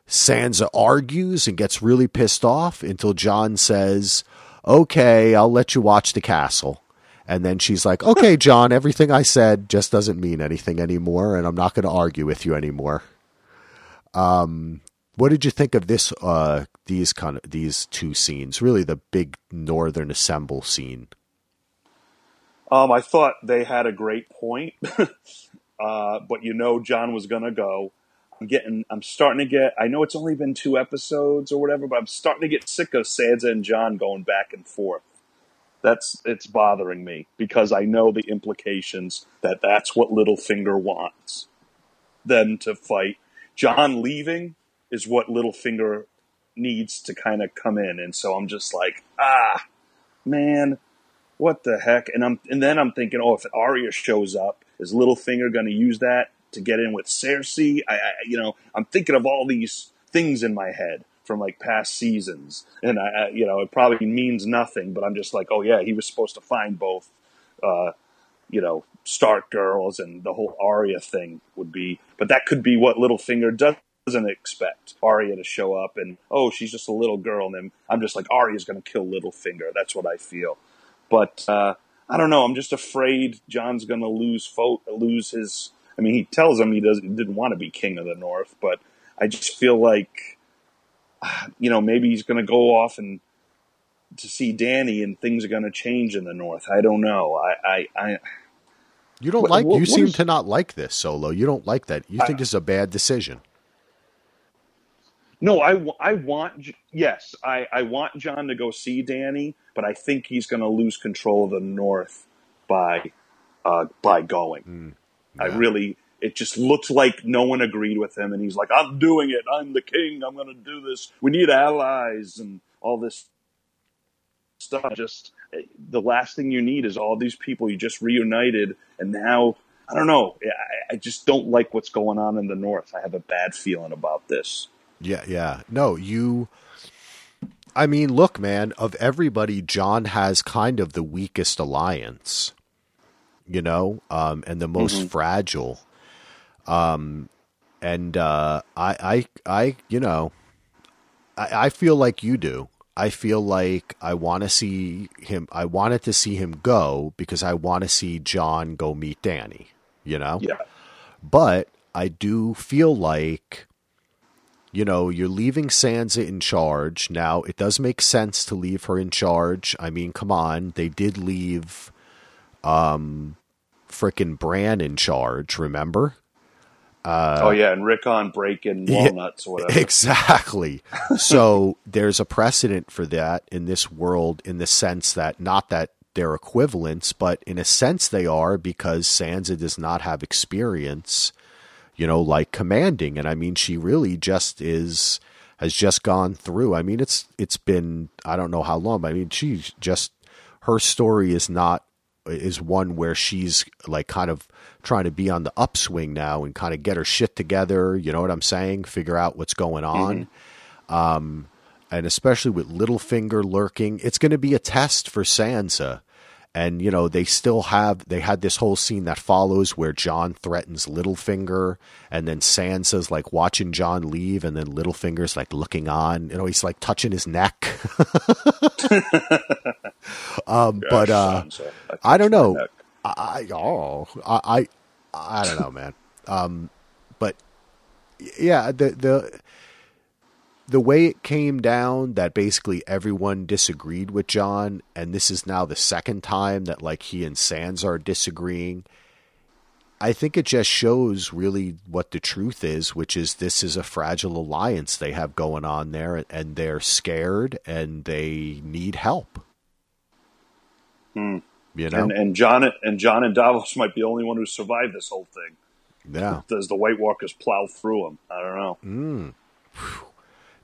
Sansa 0.09 0.69
argues 0.73 1.47
and 1.47 1.57
gets 1.57 1.83
really 1.83 2.09
pissed 2.09 2.45
off 2.45 2.83
until 2.83 3.13
Jon 3.13 3.57
says, 3.57 4.25
Okay, 4.67 5.35
I'll 5.35 5.53
let 5.53 5.75
you 5.75 5.81
watch 5.81 6.15
the 6.15 6.21
castle. 6.21 6.83
And 7.27 7.45
then 7.45 7.59
she's 7.59 7.85
like, 7.85 8.03
Okay, 8.03 8.37
Jon, 8.39 8.73
everything 8.73 9.11
I 9.11 9.23
said 9.23 9.69
just 9.69 9.93
doesn't 9.93 10.19
mean 10.19 10.41
anything 10.41 10.81
anymore, 10.81 11.37
and 11.37 11.47
I'm 11.47 11.55
not 11.55 11.75
going 11.75 11.85
to 11.85 11.91
argue 11.91 12.25
with 12.25 12.47
you 12.47 12.55
anymore. 12.55 13.03
Um, 14.15 14.81
what 15.17 15.29
did 15.29 15.45
you 15.45 15.51
think 15.51 15.75
of 15.75 15.89
this? 15.89 16.13
Uh, 16.23 16.65
these 16.87 17.13
kind 17.13 17.37
of 17.37 17.51
these 17.51 17.87
two 17.87 18.15
scenes, 18.15 18.63
really 18.63 18.85
the 18.85 19.01
big 19.11 19.37
northern 19.53 20.11
assemble 20.11 20.63
scene. 20.63 21.09
Um, 22.71 22.91
I 22.93 23.01
thought 23.01 23.35
they 23.43 23.65
had 23.65 23.87
a 23.87 23.93
great 23.93 24.31
point, 24.31 24.75
uh, 25.81 26.21
but 26.21 26.43
you 26.43 26.55
know, 26.55 26.81
Jon 26.81 27.13
was 27.13 27.27
gonna 27.27 27.51
go. 27.51 27.93
I'm 28.41 28.47
getting, 28.47 28.85
I'm 28.91 29.03
starting 29.03 29.39
to 29.39 29.47
get. 29.47 29.75
I 29.79 29.89
know 29.89 30.03
it's 30.03 30.15
only 30.15 30.35
been 30.35 30.55
two 30.55 30.79
episodes 30.79 31.51
or 31.51 31.61
whatever, 31.61 31.87
but 31.87 31.99
I'm 31.99 32.07
starting 32.07 32.43
to 32.43 32.49
get 32.49 32.69
sick 32.69 32.95
of 32.95 33.05
Sansa 33.07 33.51
and 33.51 33.65
Jon 33.65 33.97
going 33.97 34.23
back 34.23 34.53
and 34.53 34.67
forth. 34.67 35.03
That's 35.83 36.21
it's 36.25 36.47
bothering 36.47 37.05
me 37.05 37.27
because 37.37 37.73
I 37.73 37.85
know 37.85 38.13
the 38.13 38.25
implications 38.29 39.27
that 39.43 39.61
that's 39.63 39.95
what 39.95 40.11
Littlefinger 40.11 40.81
wants 40.81 41.49
them 42.25 42.59
to 42.59 42.75
fight. 42.75 43.17
Jon 43.55 44.03
leaving 44.03 44.55
is 44.91 45.07
what 45.07 45.29
Littlefinger 45.29 46.05
needs 46.57 47.01
to 47.03 47.15
kind 47.15 47.43
of 47.43 47.55
come 47.55 47.79
in, 47.79 47.99
and 47.99 48.15
so 48.15 48.35
I'm 48.35 48.49
just 48.49 48.75
like, 48.75 49.05
ah, 49.19 49.65
man, 50.25 50.79
what 51.39 51.65
the 51.65 51.79
heck? 51.79 52.09
And 52.13 52.25
I'm 52.25 52.41
and 52.49 52.63
then 52.63 52.79
I'm 52.79 52.93
thinking, 52.93 53.21
oh, 53.23 53.35
if 53.35 53.45
Arya 53.53 53.91
shows 53.93 54.37
up, 54.37 54.65
is 54.79 54.93
Littlefinger 54.93 55.53
going 55.53 55.67
to 55.67 55.73
use 55.73 55.99
that 56.01 56.31
to 56.53 56.61
get 56.61 56.81
in 56.81 56.93
with 56.93 57.07
Cersei? 57.07 57.81
I, 57.89 57.95
I, 57.95 58.13
you 58.27 58.39
know, 58.39 58.57
I'm 58.75 58.85
thinking 58.85 59.15
of 59.15 59.27
all 59.27 59.47
these 59.47 59.93
things 60.11 60.43
in 60.43 60.55
my 60.55 60.73
head 60.73 61.05
from 61.25 61.41
like 61.41 61.59
past 61.59 61.95
seasons, 61.95 62.65
and 62.83 62.99
I, 62.99 63.07
I 63.07 63.29
you 63.29 63.47
know, 63.47 63.61
it 63.61 63.71
probably 63.71 64.07
means 64.07 64.47
nothing, 64.47 64.93
but 64.93 65.05
I'm 65.05 65.15
just 65.15 65.35
like, 65.35 65.49
oh 65.51 65.63
yeah, 65.63 65.83
he 65.83 65.93
was 65.93 66.07
supposed 66.07 66.35
to 66.35 66.41
find 66.41 66.79
both, 66.79 67.11
uh, 67.63 67.93
you 68.51 68.61
know, 68.61 68.85
Stark 69.05 69.51
girls 69.51 69.99
and 69.99 70.23
the 70.23 70.35
whole 70.35 70.57
Arya 70.61 71.01
thing 71.01 71.41
would 71.57 71.73
be, 71.73 72.01
but 72.19 72.29
that 72.29 72.47
could 72.47 72.63
be 72.63 72.77
what 72.77 72.97
Littlefinger 72.97 73.57
does 73.57 73.77
doesn't 74.07 74.31
expect 74.31 74.95
Arya 75.03 75.37
to 75.37 75.45
show 75.45 75.75
up 75.75 75.99
and 75.99 76.17
oh 76.31 76.49
she's 76.49 76.71
just 76.71 76.89
a 76.89 76.93
little 76.93 77.19
girl 77.19 77.55
and 77.55 77.71
I'm 77.91 78.01
just 78.01 78.17
like 78.17 78.27
Arya's 78.31 78.65
going 78.65 78.81
to 78.81 78.91
kill 78.91 79.05
Littlefinger. 79.05 79.71
That's 79.75 79.95
what 79.95 80.07
I 80.07 80.17
feel. 80.17 80.57
But 81.11 81.45
uh, 81.47 81.75
I 82.09 82.17
don't 82.17 82.31
know. 82.31 82.45
I'm 82.45 82.55
just 82.55 82.73
afraid 82.73 83.41
Jon's 83.49 83.85
going 83.85 84.01
to 84.01 84.09
lose 84.09 84.47
fo- 84.47 84.83
lose 84.91 85.31
his. 85.33 85.73
I 85.99 86.03
mean, 86.03 86.15
he 86.15 86.25
tells 86.25 86.61
him 86.61 86.73
he 86.73 86.81
doesn't 86.81 87.03
he 87.03 87.15
didn't 87.15 87.35
want 87.35 87.53
to 87.53 87.57
be 87.57 87.71
king 87.71 87.99
of 87.99 88.07
the 88.07 88.15
North, 88.15 88.55
but 88.61 88.81
I 89.19 89.27
just 89.27 89.57
feel 89.57 89.79
like 89.79 90.39
you 91.59 91.71
know 91.71 91.81
maybe 91.81 92.11
he's 92.11 92.23
going 92.23 92.39
to 92.39 92.51
go 92.51 92.75
off 92.75 92.99
and 92.99 93.21
to 94.17 94.29
see 94.29 94.53
Danny, 94.53 95.03
and 95.03 95.21
things 95.21 95.45
are 95.45 95.49
going 95.49 95.65
to 95.65 95.71
change 95.71 96.17
in 96.17 96.25
the 96.25 96.35
North. 96.35 96.67
I 96.71 96.81
don't 96.81 97.01
know. 97.01 97.35
I 97.35 97.69
I. 97.69 97.87
I 97.97 98.19
you 99.21 99.33
don't 99.33 99.43
what, 99.43 99.51
like. 99.51 99.67
What, 99.67 99.81
you 99.81 99.87
seem 99.87 100.07
is, 100.07 100.13
to 100.15 100.25
not 100.25 100.47
like 100.47 100.75
this 100.75 100.95
solo. 100.95 101.31
You 101.31 101.45
don't 101.45 101.67
like 101.67 101.87
that. 101.87 102.05
You 102.09 102.21
think 102.25 102.39
this 102.39 102.49
is 102.49 102.55
a 102.55 102.61
bad 102.61 102.91
decision. 102.91 103.41
No, 105.41 105.61
I, 105.61 105.81
I 106.01 106.15
want 106.15 106.69
yes, 106.93 107.35
I, 107.45 107.67
I 107.73 107.83
want 107.83 108.17
Jon 108.17 108.49
to 108.49 108.55
go 108.57 108.71
see 108.71 109.03
Danny, 109.03 109.55
but 109.75 109.85
I 109.85 109.93
think 109.93 110.27
he's 110.27 110.47
going 110.47 110.61
to 110.61 110.69
lose 110.69 110.97
control 110.97 111.45
of 111.45 111.51
the 111.51 111.61
North 111.61 112.27
by 112.69 113.13
uh, 113.65 113.87
by 114.03 114.23
going. 114.23 114.63
Mm, 114.63 114.93
yeah. 115.39 115.45
I 115.45 115.57
really 115.57 115.97
it 116.21 116.35
just 116.35 116.59
looks 116.59 116.91
like 116.91 117.25
no 117.25 117.45
one 117.45 117.61
agreed 117.61 117.99
with 117.99 118.17
him, 118.17 118.33
and 118.33 118.43
he's 118.43 118.57
like, 118.57 118.71
"I'm 118.75 118.99
doing 118.99 119.31
it. 119.31 119.45
I'm 119.53 119.73
the 119.73 119.83
king. 119.83 120.23
I'm 120.27 120.35
going 120.35 120.49
to 120.49 120.55
do 120.55 120.81
this. 120.81 121.13
We 121.21 121.31
need 121.31 121.51
allies 121.51 122.39
and 122.39 122.61
all 122.81 122.99
this 122.99 123.27
stuff." 124.59 124.95
Just 124.95 125.33
eh, 125.53 125.63
the 125.91 126.01
last 126.01 126.35
thing 126.35 126.51
you 126.51 126.63
need 126.63 126.85
is 126.85 126.97
all 126.97 127.17
these 127.17 127.37
people 127.37 127.71
you 127.71 127.77
just 127.77 128.03
reunited, 128.03 128.77
and 128.99 129.13
now 129.13 129.57
I 129.89 129.95
don't 129.95 130.07
know. 130.07 130.37
I, 130.43 130.95
I 130.95 130.97
just 130.97 131.25
don't 131.25 131.49
like 131.49 131.73
what's 131.73 131.91
going 131.91 132.19
on 132.19 132.37
in 132.37 132.49
the 132.49 132.57
North. 132.57 132.95
I 132.95 133.01
have 133.01 133.15
a 133.15 133.21
bad 133.21 133.55
feeling 133.55 133.93
about 133.93 134.29
this. 134.29 134.69
Yeah, 135.01 135.25
yeah. 135.27 135.63
No, 135.71 135.97
you. 135.97 136.49
I 137.77 137.87
mean, 137.87 138.13
look, 138.13 138.41
man, 138.41 138.73
of 138.73 138.97
everybody, 138.97 139.63
Jon 139.63 140.07
has 140.07 140.43
kind 140.43 140.81
of 140.81 140.95
the 140.95 141.03
weakest 141.03 141.61
alliance, 141.61 142.53
you 143.49 143.63
know, 143.63 144.03
um, 144.11 144.45
and 144.47 144.61
the 144.61 144.69
most 144.69 144.97
mm-hmm. 144.97 145.07
fragile. 145.07 145.81
Um, 146.67 147.29
and 147.81 148.17
uh, 148.17 148.63
I, 148.77 149.27
I, 149.47 149.61
I, 149.61 149.77
you 149.89 150.01
know, 150.01 150.33
I, 151.37 151.67
I 151.67 151.69
feel 151.71 151.97
like 151.97 152.23
you 152.23 152.37
do. 152.37 152.69
I 152.97 153.11
feel 153.11 153.41
like 153.41 153.97
I 154.01 154.15
want 154.15 154.43
to 154.43 154.49
see 154.49 155.09
him. 155.21 155.47
I 155.53 155.65
wanted 155.65 156.03
to 156.03 156.13
see 156.13 156.35
him 156.35 156.59
go 156.63 157.15
because 157.17 157.43
I 157.43 157.55
want 157.55 157.83
to 157.85 157.89
see 157.89 158.19
Jon 158.19 158.75
go 158.75 158.95
meet 158.95 159.23
Danny. 159.23 159.69
You 160.05 160.19
know. 160.19 160.41
Yeah. 160.43 160.59
But 161.23 161.69
I 161.95 162.09
do 162.09 162.55
feel 162.55 162.95
like 162.95 163.67
you 164.71 164.85
know, 164.85 165.09
you're 165.09 165.29
leaving 165.29 165.69
Sansa 165.69 166.27
in 166.27 166.41
charge. 166.41 167.09
Now, 167.09 167.43
it 167.43 167.57
does 167.57 167.81
make 167.81 168.03
sense 168.03 168.45
to 168.45 168.55
leave 168.55 168.85
her 168.85 168.99
in 168.99 169.09
charge. 169.09 169.75
I 169.81 169.89
mean, 169.89 170.13
come 170.13 170.31
on. 170.31 170.73
They 170.77 170.89
did 170.89 171.17
leave 171.17 171.91
um 172.65 173.37
frickin' 173.89 174.39
Bran 174.39 174.81
in 174.81 174.97
charge, 174.97 175.59
remember? 175.59 176.17
Uh, 177.05 177.41
oh 177.45 177.51
yeah, 177.51 177.73
and 177.73 177.85
Rickon 177.85 178.31
breaking 178.31 178.87
walnuts 178.89 179.47
yeah, 179.47 179.51
or 179.51 179.55
whatever. 179.55 179.81
Exactly. 179.81 180.83
so 181.17 181.79
there's 181.87 182.21
a 182.21 182.25
precedent 182.25 182.91
for 182.91 183.07
that 183.07 183.45
in 183.51 183.67
this 183.67 183.91
world, 183.91 184.43
in 184.45 184.59
the 184.59 184.67
sense 184.67 185.13
that 185.13 185.41
not 185.41 185.69
that 185.71 185.93
they're 186.15 186.35
equivalents, 186.35 187.13
but 187.13 187.43
in 187.47 187.59
a 187.59 187.65
sense 187.65 188.09
they 188.09 188.27
are 188.27 188.59
because 188.59 189.07
Sansa 189.07 189.59
does 189.59 189.79
not 189.79 190.03
have 190.03 190.23
experience 190.23 191.33
you 191.99 192.07
know, 192.07 192.21
like 192.23 192.53
commanding. 192.53 193.19
And 193.19 193.29
I 193.29 193.35
mean, 193.35 193.57
she 193.57 193.77
really 193.77 194.17
just 194.17 194.63
is 194.63 195.21
has 195.59 195.75
just 195.75 196.03
gone 196.03 196.33
through. 196.33 196.75
I 196.75 196.81
mean, 196.81 197.01
it's 197.01 197.27
it's 197.37 197.59
been 197.59 198.09
I 198.25 198.37
don't 198.37 198.53
know 198.53 198.63
how 198.63 198.77
long, 198.77 199.03
but 199.03 199.11
I 199.11 199.15
mean, 199.15 199.29
she's 199.29 199.73
just 199.81 200.13
her 200.61 200.79
story 200.79 201.35
is 201.35 201.51
not 201.51 201.85
is 202.29 202.61
one 202.61 202.97
where 202.97 203.15
she's 203.15 203.65
like 203.87 204.07
kind 204.07 204.31
of 204.31 204.47
trying 204.83 205.05
to 205.05 205.11
be 205.11 205.31
on 205.31 205.45
the 205.45 205.53
upswing 205.57 206.13
now 206.13 206.45
and 206.45 206.55
kind 206.55 206.75
of 206.75 206.83
get 206.83 206.97
her 206.97 207.05
shit 207.05 207.37
together. 207.37 207.97
You 207.97 208.13
know 208.13 208.21
what 208.21 208.31
I'm 208.31 208.43
saying? 208.43 208.85
Figure 208.85 209.17
out 209.17 209.37
what's 209.37 209.55
going 209.55 209.85
on. 209.85 210.29
Mm-hmm. 210.89 210.95
Um, 210.95 211.49
and 211.91 212.07
especially 212.07 212.51
with 212.51 212.69
Littlefinger 212.69 213.45
lurking, 213.45 214.01
it's 214.03 214.19
going 214.19 214.33
to 214.33 214.39
be 214.39 214.55
a 214.55 214.59
test 214.59 215.09
for 215.09 215.23
Sansa 215.23 216.03
and 216.59 216.83
you 216.83 216.91
know 216.91 217.07
they 217.07 217.23
still 217.23 217.63
have 217.63 218.05
they 218.09 218.19
had 218.19 218.41
this 218.41 218.57
whole 218.57 218.75
scene 218.75 219.05
that 219.05 219.17
follows 219.17 219.77
where 219.77 219.93
Jon 219.93 220.35
threatens 220.35 220.87
Littlefinger 220.87 221.77
and 222.11 222.27
then 222.27 222.41
Sansa's 222.41 223.13
like 223.13 223.33
watching 223.33 223.71
Jon 223.71 224.11
leave 224.11 224.43
and 224.43 224.57
then 224.57 224.67
Littlefinger's 224.67 225.37
like 225.37 225.53
looking 225.53 225.87
on 225.87 226.31
you 226.31 226.37
know 226.37 226.47
he's 226.47 226.65
like 226.65 226.81
touching 226.81 227.13
his 227.13 227.27
neck. 227.27 227.69
Um, 230.47 230.81
Gosh, 230.81 230.91
but 230.91 231.11
uh, 231.11 231.45
I, 232.03 232.15
I 232.15 232.17
don't 232.17 232.31
know. 232.31 232.67
I, 233.05 233.13
I 233.51 233.53
oh 233.53 234.09
I, 234.25 234.41
I 234.45 234.69
I 235.13 235.45
don't 235.45 235.61
know 235.61 235.71
man. 235.71 235.93
Um, 236.27 236.71
but 237.19 237.37
yeah 238.39 238.73
the 238.73 238.91
the 238.91 239.41
the 240.69 240.81
way 240.81 241.07
it 241.07 241.23
came 241.23 241.61
down 241.61 242.13
that 242.15 242.35
basically 242.35 242.83
everyone 242.87 243.47
disagreed 243.47 244.11
with 244.11 244.27
Jon, 244.27 244.83
and 244.95 245.15
this 245.15 245.31
is 245.31 245.47
now 245.47 245.65
the 245.65 245.75
second 245.75 246.23
time 246.23 246.67
that 246.67 246.83
like 246.83 247.05
he 247.05 247.25
and 247.25 247.37
Sansa 247.37 247.85
are 247.85 247.99
disagreeing. 247.99 248.85
I 250.01 250.13
think 250.13 250.37
it 250.37 250.45
just 250.45 250.71
shows 250.71 251.33
really 251.33 251.77
what 251.91 252.11
the 252.11 252.21
truth 252.21 252.63
is, 252.63 252.95
which 252.95 253.17
is 253.17 253.35
this 253.35 253.65
is 253.65 253.77
a 253.77 253.83
fragile 253.83 254.37
alliance 254.37 254.97
they 254.97 255.13
have 255.13 255.35
going 255.35 255.65
on 255.65 255.93
there, 255.93 256.25
and 256.29 256.55
they're 256.55 256.81
scared 256.81 257.59
and 257.65 258.05
they 258.05 258.61
need 258.63 258.95
help. 258.95 259.41
Hmm. 261.15 261.39
You 261.75 261.89
know, 261.89 262.03
and, 262.05 262.13
and 262.13 262.37
Jon 262.37 262.71
and 262.83 262.99
Jon 262.99 263.25
and 263.25 263.35
Davos 263.35 263.75
might 263.77 263.95
be 263.95 264.03
the 264.03 264.07
only 264.07 264.25
one 264.25 264.37
who 264.37 264.45
survived 264.45 264.93
this 264.93 265.09
whole 265.09 265.29
thing. 265.33 265.57
Yeah, 266.13 266.43
as 266.57 266.69
the 266.69 266.77
White 266.77 267.01
Walkers 267.01 267.33
plow 267.33 267.67
through 267.67 268.05
them. 268.05 268.19
I 268.31 268.43
don't 268.43 268.57
know. 268.57 268.79
Mm. 268.85 269.35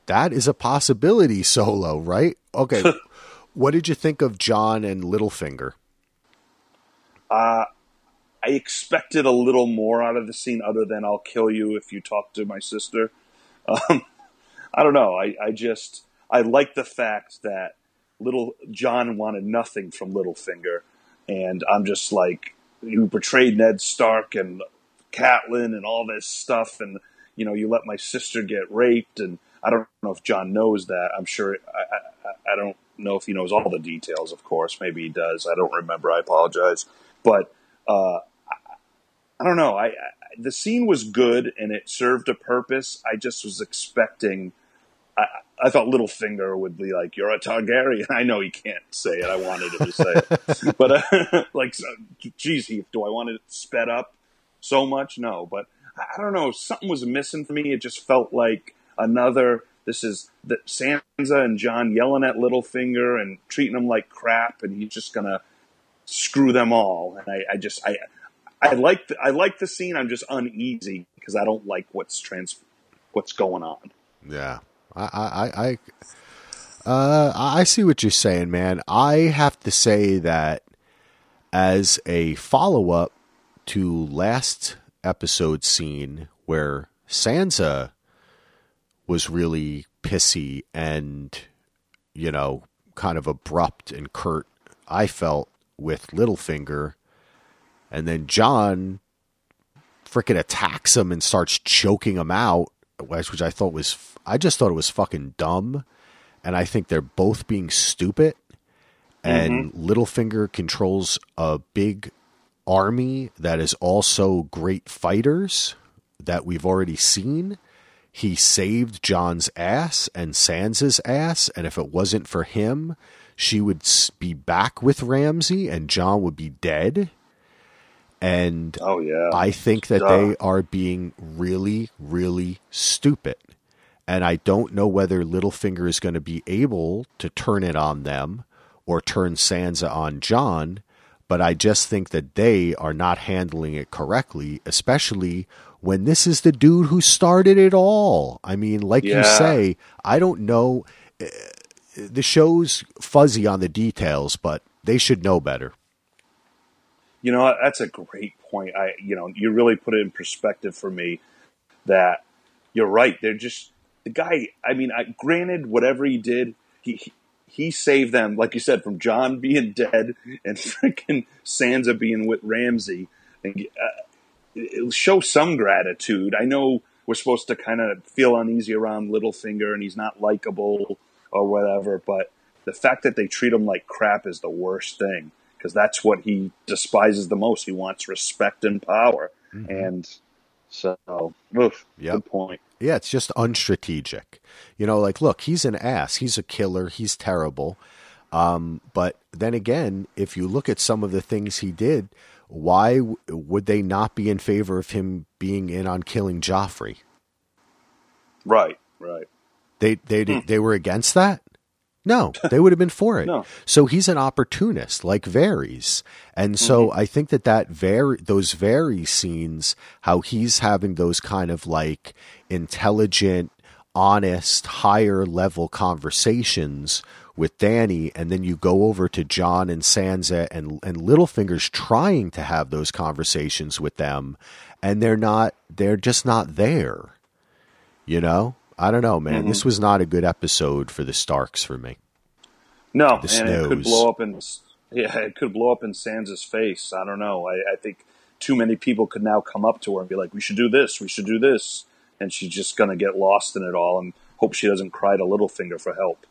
That 0.07 0.33
is 0.33 0.47
a 0.47 0.55
possibility 0.55 1.43
solo, 1.43 1.99
right? 1.99 2.37
Okay. 2.55 2.83
what 3.55 3.73
did 3.73 3.89
you 3.89 3.95
think 3.95 4.23
of 4.23 4.39
Jon 4.39 4.85
and 4.85 5.03
Littlefinger? 5.03 5.73
Uh, 7.31 7.65
I 8.45 8.51
expected 8.51 9.25
a 9.25 9.31
little 9.31 9.67
more 9.67 10.03
out 10.03 10.17
of 10.17 10.27
the 10.27 10.33
scene 10.33 10.61
other 10.63 10.85
than 10.85 11.05
I'll 11.05 11.19
kill 11.19 11.51
you 11.51 11.77
if 11.77 11.93
you 11.93 12.01
talk 12.01 12.35
to 12.35 12.45
my 12.45 12.59
sister. 12.59 13.11
Um, 13.67 14.03
I 14.75 14.83
don't 14.83 14.93
know. 14.93 15.15
I, 15.15 15.35
I 15.43 15.53
just, 15.53 16.05
I 16.31 16.43
like 16.43 16.75
the 16.75 16.85
fact 16.85 17.43
that 17.43 17.77
little 18.21 18.55
Jon 18.71 19.17
wanted 19.17 19.45
nothing 19.45 19.91
from 19.91 20.13
Littlefinger. 20.13 20.81
And 21.29 21.65
I'm 21.71 21.85
just 21.85 22.13
like, 22.13 22.55
you 22.83 23.07
betrayed 23.07 23.57
Ned 23.57 23.81
Stark 23.81 24.35
and 24.35 24.63
Catelyn 25.13 25.67
and 25.67 25.87
all 25.87 26.07
this 26.07 26.27
stuff. 26.27 26.81
And, 26.81 26.99
you 27.37 27.45
know, 27.45 27.55
you 27.55 27.69
let 27.69 27.87
my 27.87 27.97
sister 27.97 28.43
get 28.43 28.71
raped. 28.71 29.21
And 29.21 29.39
I 29.65 29.71
don't 29.71 29.89
know 30.03 30.11
if 30.11 30.23
Jon 30.23 30.53
knows 30.53 30.87
that. 30.87 31.11
I'm 31.17 31.25
sure, 31.25 31.57
I, 31.67 32.29
I, 32.29 32.53
I 32.53 32.57
don't 32.57 32.77
know 32.99 33.17
if 33.17 33.27
he 33.27 33.33
knows 33.33 33.51
all 33.51 33.71
the 33.71 33.79
details, 33.79 34.33
of 34.33 34.45
course. 34.45 34.79
Maybe 34.81 35.05
he 35.05 35.09
does. 35.09 35.47
I 35.51 35.55
don't 35.55 35.73
remember. 35.73 36.13
I 36.13 36.21
apologize. 36.21 36.87
But, 37.23 37.55
uh, 37.89 38.19
I 39.41 39.45
don't 39.45 39.57
know. 39.57 39.77
I, 39.77 39.87
I, 39.87 39.93
the 40.39 40.53
scene 40.53 40.87
was 40.87 41.05
good 41.05 41.53
and 41.59 41.73
it 41.73 41.89
served 41.89 42.29
a 42.29 42.35
purpose. 42.35 43.03
I 43.11 43.17
just 43.17 43.45
was 43.45 43.61
expecting. 43.61 44.53
I, 45.19 45.27
I 45.63 45.71
thought 45.71 45.87
Littlefinger 45.87 46.59
would 46.59 46.77
be 46.77 46.93
like, 46.93 47.17
"You're 47.17 47.31
a 47.31 47.39
Targaryen." 47.39 48.07
I 48.11 48.23
know 48.23 48.41
he 48.41 48.51
can't 48.51 48.83
say 48.91 49.13
it. 49.13 49.25
I 49.25 49.37
wanted 49.37 49.73
him 49.73 49.87
to 49.87 49.93
say 49.93 50.13
it, 50.15 50.77
but 50.79 51.13
uh, 51.13 51.45
like, 51.53 51.77
geez, 52.37 52.67
Heath, 52.67 52.87
do 52.93 53.05
I 53.05 53.11
want 53.11 53.31
it 53.31 53.41
sped 53.49 53.89
up 53.89 54.15
so 54.61 54.87
much? 54.87 55.19
No, 55.19 55.47
but 55.47 55.67
I 55.97 56.21
don't 56.21 56.33
know. 56.33 56.51
Something 56.51 56.89
was 56.89 57.05
missing 57.07 57.45
for 57.45 57.53
me. 57.53 57.73
It 57.73 57.81
just 57.81 58.07
felt 58.07 58.33
like 58.33 58.75
another. 58.99 59.65
This 59.85 60.03
is 60.03 60.31
the 60.43 60.59
Sansa 60.67 61.45
and 61.45 61.59
Jon 61.59 61.95
yelling 61.95 62.25
at 62.25 62.37
Littlefinger 62.37 63.21
and 63.21 63.39
treating 63.49 63.77
him 63.77 63.87
like 63.87 64.09
crap, 64.09 64.63
and 64.63 64.81
he's 64.81 64.93
just 64.93 65.13
gonna 65.13 65.41
screw 66.05 66.53
them 66.53 66.73
all. 66.73 67.17
And 67.19 67.29
I, 67.29 67.55
I 67.55 67.57
just 67.57 67.87
I 67.87 67.99
I 68.63 68.75
like 68.75 69.09
the, 69.09 69.17
I 69.23 69.31
like 69.31 69.59
the 69.59 69.67
scene. 69.67 69.97
I'm 69.97 70.09
just 70.09 70.25
uneasy 70.29 71.07
because 71.17 71.37
I 71.37 71.45
don't 71.45 71.67
like 71.67 71.87
what's 71.93 72.19
trans 72.19 72.57
what's 73.13 73.33
going 73.33 73.63
on. 73.63 73.93
Yeah, 74.29 74.61
I 74.95 75.05
I 75.05 75.67
I 75.67 75.79
uh, 76.87 77.33
I 77.35 77.65
see 77.65 77.85
what 77.85 78.03
you're 78.03 78.11
saying, 78.11 78.51
man. 78.51 78.81
I 78.87 79.17
have 79.17 79.59
to 79.61 79.71
say 79.71 80.19
that 80.19 80.63
as 81.53 82.01
a 82.05 82.35
follow 82.35 82.91
up 82.91 83.13
to 83.67 84.07
last 84.07 84.77
episode 85.03 85.65
scene 85.65 86.29
where 86.47 86.89
Sansa 87.09 87.93
was 89.07 89.31
really 89.31 89.87
pissy 90.03 90.63
and 90.73 91.41
you 92.15 92.31
know 92.31 92.63
kind 92.95 93.19
of 93.19 93.27
abrupt 93.27 93.91
and 93.91 94.13
curt. 94.13 94.47
I 94.89 95.07
felt 95.07 95.49
with 95.79 96.09
Littlefinger 96.09 96.95
and 97.91 98.09
then 98.09 98.27
Jon 98.27 99.01
freaking 100.05 100.39
attacks 100.39 100.97
him 100.97 101.11
and 101.11 101.23
starts 101.23 101.59
choking 101.59 102.17
him 102.17 102.31
out, 102.31 102.73
which 103.01 103.43
I 103.43 103.51
thought 103.51 103.73
was 103.73 103.97
I 104.27 104.39
just 104.39 104.59
thought 104.59 104.71
it 104.71 104.75
was 104.75 104.91
fucking 104.91 105.35
dumb, 105.37 105.85
and 106.43 106.57
I 106.57 106.65
think 106.65 106.89
they're 106.89 107.01
both 107.01 107.47
being 107.47 107.71
stupid. 107.71 108.35
And 109.23 109.73
mm-hmm. 109.73 109.87
Littlefinger 109.87 110.53
controls 110.53 111.19
a 111.39 111.61
big 111.73 112.11
army 112.67 113.31
that 113.39 113.59
is 113.59 113.75
also 113.75 114.45
great 114.45 114.89
fighters 114.89 115.75
that 116.23 116.45
we've 116.45 116.67
already 116.67 116.97
seen. 116.97 117.59
He 118.17 118.37
saved 118.37 119.03
Jon's 119.03 119.51
ass 119.57 120.09
and 120.15 120.35
Sansa's 120.35 121.01
ass, 121.05 121.49
and 121.57 121.67
if 121.67 121.77
it 121.77 121.93
wasn't 121.93 122.29
for 122.29 122.45
him, 122.45 122.95
she 123.35 123.61
would 123.61 123.83
be 124.21 124.33
back 124.33 124.81
with 124.81 125.03
Ramsay 125.03 125.69
and 125.69 125.91
Jon 125.91 126.23
would 126.23 126.37
be 126.37 126.51
dead. 126.51 127.11
And 128.21 128.79
oh 128.81 129.01
yeah, 129.01 129.31
I 129.35 129.51
think 129.51 129.89
that 129.89 129.99
Duh. 129.99 130.17
they 130.17 130.37
are 130.37 130.63
being 130.63 131.13
really, 131.19 131.91
really 131.99 132.61
stupid. 132.71 133.35
And 134.07 134.25
I 134.25 134.37
don't 134.37 134.73
know 134.73 134.87
whether 134.87 135.25
Littlefinger 135.25 135.89
is 135.89 135.99
going 135.99 136.15
to 136.15 136.21
be 136.21 136.45
able 136.47 137.07
to 137.19 137.29
turn 137.31 137.65
it 137.65 137.75
on 137.75 138.05
them 138.05 138.45
or 138.87 139.01
turn 139.01 139.35
Sansa 139.35 139.91
on 139.91 140.21
Jon. 140.21 140.85
But 141.27 141.41
I 141.41 141.53
just 141.55 141.89
think 141.89 142.11
that 142.11 142.37
they 142.37 142.77
are 142.77 142.95
not 142.95 143.19
handling 143.19 143.75
it 143.75 143.91
correctly, 143.91 144.61
especially 144.65 145.49
when 145.85 146.05
this 146.05 146.27
is 146.27 146.41
the 146.41 146.53
dude 146.53 146.87
who 146.87 147.01
started 147.03 147.59
it 147.59 147.75
all. 147.75 148.41
I 148.43 148.57
mean, 148.57 148.81
like 148.81 149.05
yeah. 149.05 149.19
you 149.19 149.25
say, 149.25 149.77
I 150.03 150.19
don't 150.19 150.41
know. 150.41 150.87
Eh, 151.21 151.29
the 151.95 152.23
show's 152.23 152.85
fuzzy 153.01 153.47
on 153.47 153.61
the 153.61 153.69
details, 153.69 154.37
but 154.37 154.63
they 154.83 154.97
should 154.97 155.23
know 155.23 155.41
better. 155.41 155.75
You 157.21 157.33
know, 157.33 157.55
that's 157.63 157.81
a 157.81 157.87
great 157.87 158.33
point. 158.51 158.75
I, 158.75 158.95
you 159.01 159.15
know, 159.15 159.29
you 159.29 159.51
really 159.51 159.77
put 159.77 159.95
it 159.95 160.01
in 160.01 160.11
perspective 160.11 160.75
for 160.75 160.91
me 160.91 161.21
that 161.87 162.25
you're 162.73 162.87
right. 162.87 163.19
They're 163.21 163.35
just 163.35 163.71
the 164.05 164.11
guy. 164.11 164.49
I 164.65 164.73
mean, 164.73 164.91
I, 164.91 165.15
granted, 165.19 165.67
whatever 165.67 166.05
he 166.07 166.17
did, 166.17 166.55
he, 166.81 166.95
he 166.95 167.13
he 167.47 167.71
saved 167.71 168.13
them, 168.13 168.37
like 168.37 168.55
you 168.55 168.61
said, 168.61 168.83
from 168.83 168.99
Jon 168.99 169.39
being 169.41 169.73
dead 169.73 170.15
and 170.45 170.57
freaking 170.57 171.27
Sansa 171.45 171.97
being 171.97 172.27
with 172.27 172.41
Ramsay. 172.43 173.09
And, 173.45 173.67
uh, 173.81 174.03
show 174.91 175.21
some 175.21 175.57
gratitude. 175.57 176.35
I 176.39 176.45
know 176.45 176.83
we're 177.07 177.15
supposed 177.15 177.47
to 177.49 177.57
kind 177.57 177.81
of 177.81 178.05
feel 178.05 178.37
uneasy 178.37 178.75
around 178.75 179.11
Littlefinger 179.11 179.75
and 179.75 179.83
he's 179.83 179.97
not 179.97 180.21
likable 180.21 180.99
or 181.31 181.47
whatever, 181.47 182.03
but 182.05 182.31
the 182.65 182.73
fact 182.73 183.03
that 183.03 183.17
they 183.17 183.27
treat 183.27 183.53
him 183.53 183.67
like 183.67 183.87
crap 183.87 184.27
is 184.27 184.41
the 184.41 184.51
worst 184.51 184.99
thing 184.99 185.31
because 185.57 185.73
that's 185.73 186.05
what 186.05 186.21
he 186.21 186.51
despises 186.67 187.29
the 187.29 187.37
most. 187.37 187.65
He 187.65 187.73
wants 187.73 188.09
respect 188.09 188.65
and 188.65 188.83
power, 188.83 189.31
mm-hmm. 189.55 189.71
and 189.71 190.19
so 190.69 191.35
oof, 191.59 191.87
yep. 191.99 192.15
good 192.15 192.27
point. 192.27 192.61
Yeah, 192.81 192.97
it's 192.97 193.09
just 193.09 193.31
unstrategic. 193.37 194.41
You 194.77 194.87
know, 194.87 194.99
like 194.99 195.21
look, 195.21 195.43
he's 195.43 195.65
an 195.65 195.77
ass. 195.77 196.17
He's 196.17 196.37
a 196.37 196.43
killer. 196.43 196.89
He's 196.89 197.17
terrible. 197.17 197.79
Um, 198.31 198.81
but 198.93 199.17
then 199.33 199.55
again, 199.55 200.07
if 200.17 200.37
you 200.37 200.49
look 200.49 200.69
at 200.69 200.81
some 200.81 201.05
of 201.05 201.13
the 201.13 201.23
things 201.23 201.59
he 201.59 201.71
did, 201.71 202.09
why 202.49 203.01
would 203.29 203.67
they 203.67 203.83
not 203.83 204.15
be 204.15 204.31
in 204.31 204.39
favor 204.39 204.79
of 204.79 204.91
him 204.91 205.27
being 205.39 205.71
in 205.71 205.87
on 205.87 206.03
killing 206.03 206.41
Joffrey? 206.41 206.99
Right, 208.45 208.79
right. 208.99 209.29
They 209.79 209.97
they 210.07 210.25
hmm. 210.25 210.41
they 210.47 210.59
were 210.59 210.73
against 210.73 211.15
that. 211.15 211.43
No, 212.07 212.33
they 212.51 212.61
would 212.61 212.73
have 212.73 212.79
been 212.79 212.91
for 212.91 213.19
it. 213.21 213.27
no. 213.35 213.47
So 213.65 213.87
he's 213.87 214.09
an 214.09 214.19
opportunist, 214.19 215.05
like 215.05 215.25
Varys, 215.25 216.03
and 216.35 216.59
so 216.59 216.89
mm-hmm. 216.89 216.99
I 217.01 217.07
think 217.07 217.31
that 217.31 217.45
that 217.45 217.69
very 217.69 218.19
those 218.19 218.55
Varys 218.55 219.09
scenes, 219.09 219.75
how 220.03 220.21
he's 220.21 220.59
having 220.59 220.95
those 220.95 221.21
kind 221.21 221.51
of 221.51 221.67
like 221.67 222.13
intelligent, 222.51 223.51
honest, 223.95 224.67
higher 224.67 225.25
level 225.25 225.69
conversations 225.69 227.03
with 227.37 227.59
Danny, 227.59 228.13
and 228.15 228.31
then 228.31 228.45
you 228.45 228.57
go 228.57 228.85
over 228.85 229.09
to 229.09 229.25
Jon 229.25 229.69
and 229.69 229.83
Sansa 229.83 230.47
and 230.51 230.79
and 230.83 230.99
Littlefinger's 230.99 231.69
trying 231.69 232.31
to 232.33 232.43
have 232.43 232.71
those 232.71 232.91
conversations 232.91 233.81
with 233.81 233.97
them, 233.97 234.37
and 234.83 235.03
they're 235.03 235.17
not. 235.17 235.55
They're 235.69 235.97
just 235.97 236.25
not 236.25 236.57
there. 236.57 237.15
You 238.07 238.21
know. 238.21 238.55
I 238.79 238.91
don't 238.91 239.03
know, 239.03 239.21
man. 239.21 239.41
Mm-hmm. 239.43 239.49
This 239.49 239.65
was 239.65 239.79
not 239.79 240.01
a 240.01 240.07
good 240.07 240.25
episode 240.25 240.91
for 240.91 241.05
the 241.05 241.13
Starks 241.13 241.63
for 241.63 241.79
me. 241.79 241.97
No, 242.93 243.09
the 243.09 243.21
and 243.21 243.31
snows. 243.31 243.67
it 243.67 243.69
could 243.69 243.83
blow 243.85 244.09
up 244.09 244.21
in 244.21 244.41
yeah, 244.91 245.19
it 245.19 245.35
could 245.35 245.53
blow 245.53 245.73
up 245.73 245.83
in 245.83 245.93
Sansa's 245.93 246.45
face. 246.45 246.93
I 246.93 247.05
don't 247.05 247.19
know. 247.19 247.49
I, 247.49 247.73
I, 247.73 247.77
think 247.77 248.05
too 248.39 248.55
many 248.55 248.77
people 248.77 249.07
could 249.07 249.23
now 249.23 249.41
come 249.41 249.65
up 249.65 249.81
to 249.83 249.95
her 249.95 250.01
and 250.01 250.09
be 250.09 250.15
like, 250.15 250.33
"We 250.33 250.41
should 250.41 250.57
do 250.57 250.69
this. 250.69 251.01
We 251.01 251.09
should 251.09 251.27
do 251.27 251.39
this," 251.39 251.85
and 252.21 252.33
she's 252.33 252.51
just 252.51 252.77
gonna 252.77 252.97
get 252.97 253.17
lost 253.17 253.57
in 253.57 253.65
it 253.65 253.75
all 253.75 253.99
and 253.99 254.13
hope 254.37 254.55
she 254.55 254.69
doesn't 254.69 254.91
cry 254.91 255.17
to 255.17 255.25
Littlefinger 255.25 255.81
for 255.81 255.95
help. 255.95 256.27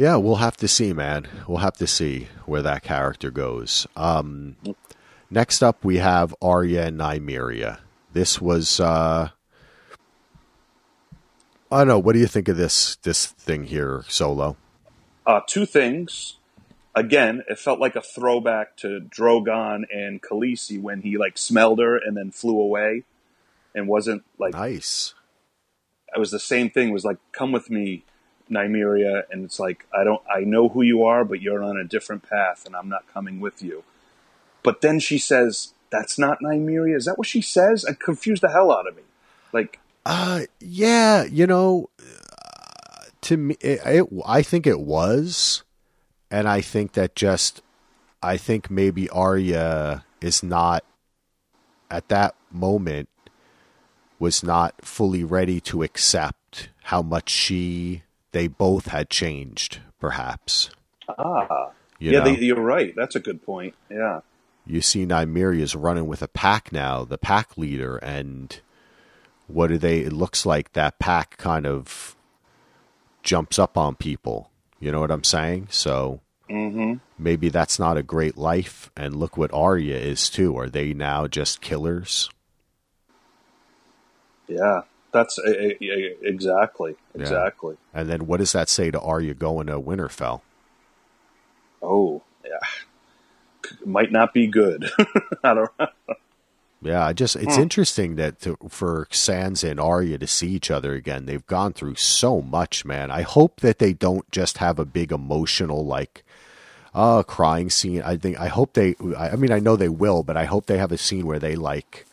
Yeah, 0.00 0.16
we'll 0.16 0.36
have 0.36 0.56
to 0.56 0.66
see, 0.66 0.94
man. 0.94 1.28
We'll 1.46 1.58
have 1.58 1.76
to 1.76 1.86
see 1.86 2.28
where 2.46 2.62
that 2.62 2.82
character 2.82 3.30
goes. 3.30 3.86
Um, 3.94 4.56
next 5.28 5.62
up, 5.62 5.84
we 5.84 5.98
have 5.98 6.34
Arya 6.40 6.86
and 6.86 6.98
Nymeria. 6.98 7.80
This 8.14 8.40
was 8.40 8.80
uh, 8.80 9.28
I 11.70 11.78
don't 11.78 11.86
know. 11.86 11.98
What 11.98 12.14
do 12.14 12.18
you 12.18 12.26
think 12.26 12.48
of 12.48 12.56
this 12.56 12.96
this 13.02 13.26
thing 13.26 13.64
here, 13.64 14.06
Solo? 14.08 14.56
Uh, 15.26 15.40
two 15.46 15.66
things. 15.66 16.38
Again, 16.94 17.42
it 17.50 17.58
felt 17.58 17.78
like 17.78 17.94
a 17.94 18.00
throwback 18.00 18.78
to 18.78 19.00
Drogon 19.00 19.82
and 19.94 20.22
Khaleesi 20.22 20.80
when 20.80 21.02
he 21.02 21.18
like 21.18 21.36
smelled 21.36 21.78
her 21.78 21.98
and 21.98 22.16
then 22.16 22.30
flew 22.30 22.58
away, 22.58 23.02
and 23.74 23.86
wasn't 23.86 24.22
like 24.38 24.54
nice. 24.54 25.12
It 26.16 26.18
was 26.18 26.30
the 26.30 26.40
same 26.40 26.70
thing. 26.70 26.88
It 26.88 26.92
was 26.94 27.04
like, 27.04 27.18
"Come 27.32 27.52
with 27.52 27.68
me, 27.68 28.04
Nymeria," 28.50 29.22
and 29.30 29.44
it's 29.44 29.58
like, 29.60 29.86
"I 29.94 30.04
don't, 30.04 30.22
I 30.34 30.40
know 30.40 30.68
who 30.68 30.82
you 30.82 31.04
are, 31.04 31.24
but 31.24 31.40
you're 31.40 31.62
on 31.62 31.76
a 31.76 31.84
different 31.84 32.28
path, 32.28 32.66
and 32.66 32.74
I'm 32.76 32.88
not 32.88 33.12
coming 33.12 33.40
with 33.40 33.62
you." 33.62 33.84
But 34.62 34.80
then 34.80 34.98
she 35.00 35.18
says, 35.18 35.72
"That's 35.90 36.18
not 36.18 36.38
Nymeria." 36.42 36.96
Is 36.96 37.04
that 37.06 37.18
what 37.18 37.26
she 37.26 37.40
says? 37.42 37.84
It 37.84 38.00
confused 38.00 38.42
the 38.42 38.50
hell 38.50 38.72
out 38.72 38.88
of 38.88 38.96
me. 38.96 39.02
Like 39.52 39.78
Uh, 40.06 40.42
yeah, 40.60 41.24
you 41.24 41.46
know, 41.46 41.90
uh, 42.00 43.04
to 43.22 43.36
me, 43.36 43.56
it, 43.60 43.80
it, 43.84 44.06
I 44.26 44.42
think 44.42 44.66
it 44.66 44.80
was, 44.80 45.62
and 46.30 46.48
I 46.48 46.60
think 46.60 46.92
that 46.92 47.14
just, 47.14 47.62
I 48.22 48.36
think 48.36 48.70
maybe 48.70 49.08
Arya 49.10 50.04
is 50.20 50.42
not 50.42 50.84
at 51.90 52.08
that 52.08 52.34
moment 52.50 53.08
was 54.18 54.42
not 54.42 54.74
fully 54.84 55.24
ready 55.24 55.60
to 55.60 55.82
accept 55.82 56.68
how 56.84 57.02
much 57.02 57.30
she 57.30 58.02
they 58.32 58.46
both 58.48 58.86
had 58.86 59.10
changed, 59.10 59.80
perhaps. 60.00 60.70
Ah, 61.08 61.70
you 61.98 62.12
yeah, 62.12 62.20
they, 62.20 62.38
you're 62.38 62.60
right. 62.60 62.94
That's 62.96 63.16
a 63.16 63.20
good 63.20 63.42
point. 63.44 63.74
Yeah, 63.90 64.20
you 64.66 64.80
see 64.80 65.06
Nymeria 65.06 65.60
is 65.60 65.74
running 65.76 66.06
with 66.06 66.22
a 66.22 66.28
pack 66.28 66.72
now, 66.72 67.04
the 67.04 67.18
pack 67.18 67.58
leader, 67.58 67.96
and 67.98 68.60
what 69.46 69.68
do 69.68 69.78
they? 69.78 70.00
It 70.00 70.12
looks 70.12 70.46
like 70.46 70.72
that 70.72 70.98
pack 70.98 71.36
kind 71.38 71.66
of 71.66 72.16
jumps 73.22 73.58
up 73.58 73.76
on 73.76 73.96
people. 73.96 74.50
You 74.78 74.92
know 74.92 75.00
what 75.00 75.10
I'm 75.10 75.24
saying? 75.24 75.68
So 75.70 76.20
hmm 76.48 76.94
maybe 77.18 77.48
that's 77.48 77.78
not 77.78 77.96
a 77.98 78.02
great 78.02 78.36
life. 78.36 78.90
And 78.96 79.16
look 79.16 79.36
what 79.36 79.52
Arya 79.52 79.96
is 79.96 80.30
too. 80.30 80.56
Are 80.58 80.68
they 80.70 80.94
now 80.94 81.26
just 81.28 81.60
killers? 81.60 82.30
yeah. 84.48 84.82
That's 85.12 85.38
a, 85.38 85.50
a, 85.50 85.76
a- 85.82 86.16
exactly, 86.22 86.96
Yeah. 87.14 87.22
exactly. 87.22 87.76
And 87.92 88.08
then 88.08 88.26
what 88.26 88.38
does 88.38 88.52
that 88.52 88.68
say 88.68 88.90
to 88.90 89.00
Arya 89.00 89.34
going 89.34 89.66
to 89.66 89.80
Winterfell? 89.80 90.42
Oh, 91.82 92.22
yeah. 92.44 92.58
Might 93.84 94.12
not 94.12 94.32
be 94.34 94.46
good. 94.46 94.90
I 95.44 95.54
don't. 95.54 95.70
Yeah, 96.82 97.04
I 97.04 97.12
just 97.12 97.36
it's 97.36 97.56
hmm. 97.56 97.62
interesting 97.62 98.16
that 98.16 98.40
to, 98.40 98.56
for 98.68 99.06
Sansa 99.10 99.70
and 99.70 99.78
Arya 99.80 100.18
to 100.18 100.26
see 100.26 100.48
each 100.48 100.70
other 100.70 100.94
again. 100.94 101.26
They've 101.26 101.46
gone 101.46 101.72
through 101.74 101.96
so 101.96 102.40
much, 102.40 102.84
man. 102.84 103.10
I 103.10 103.22
hope 103.22 103.60
that 103.60 103.78
they 103.78 103.92
don't 103.92 104.30
just 104.30 104.58
have 104.58 104.78
a 104.78 104.86
big 104.86 105.12
emotional 105.12 105.84
like 105.84 106.24
uh 106.94 107.22
crying 107.22 107.68
scene. 107.68 108.02
I 108.02 108.16
think 108.16 108.40
I 108.40 108.48
hope 108.48 108.72
they 108.72 108.94
I 109.16 109.36
mean 109.36 109.52
I 109.52 109.58
know 109.58 109.76
they 109.76 109.90
will, 109.90 110.22
but 110.22 110.38
I 110.38 110.46
hope 110.46 110.66
they 110.66 110.78
have 110.78 110.92
a 110.92 110.98
scene 110.98 111.26
where 111.26 111.38
they 111.38 111.54
like 111.54 112.06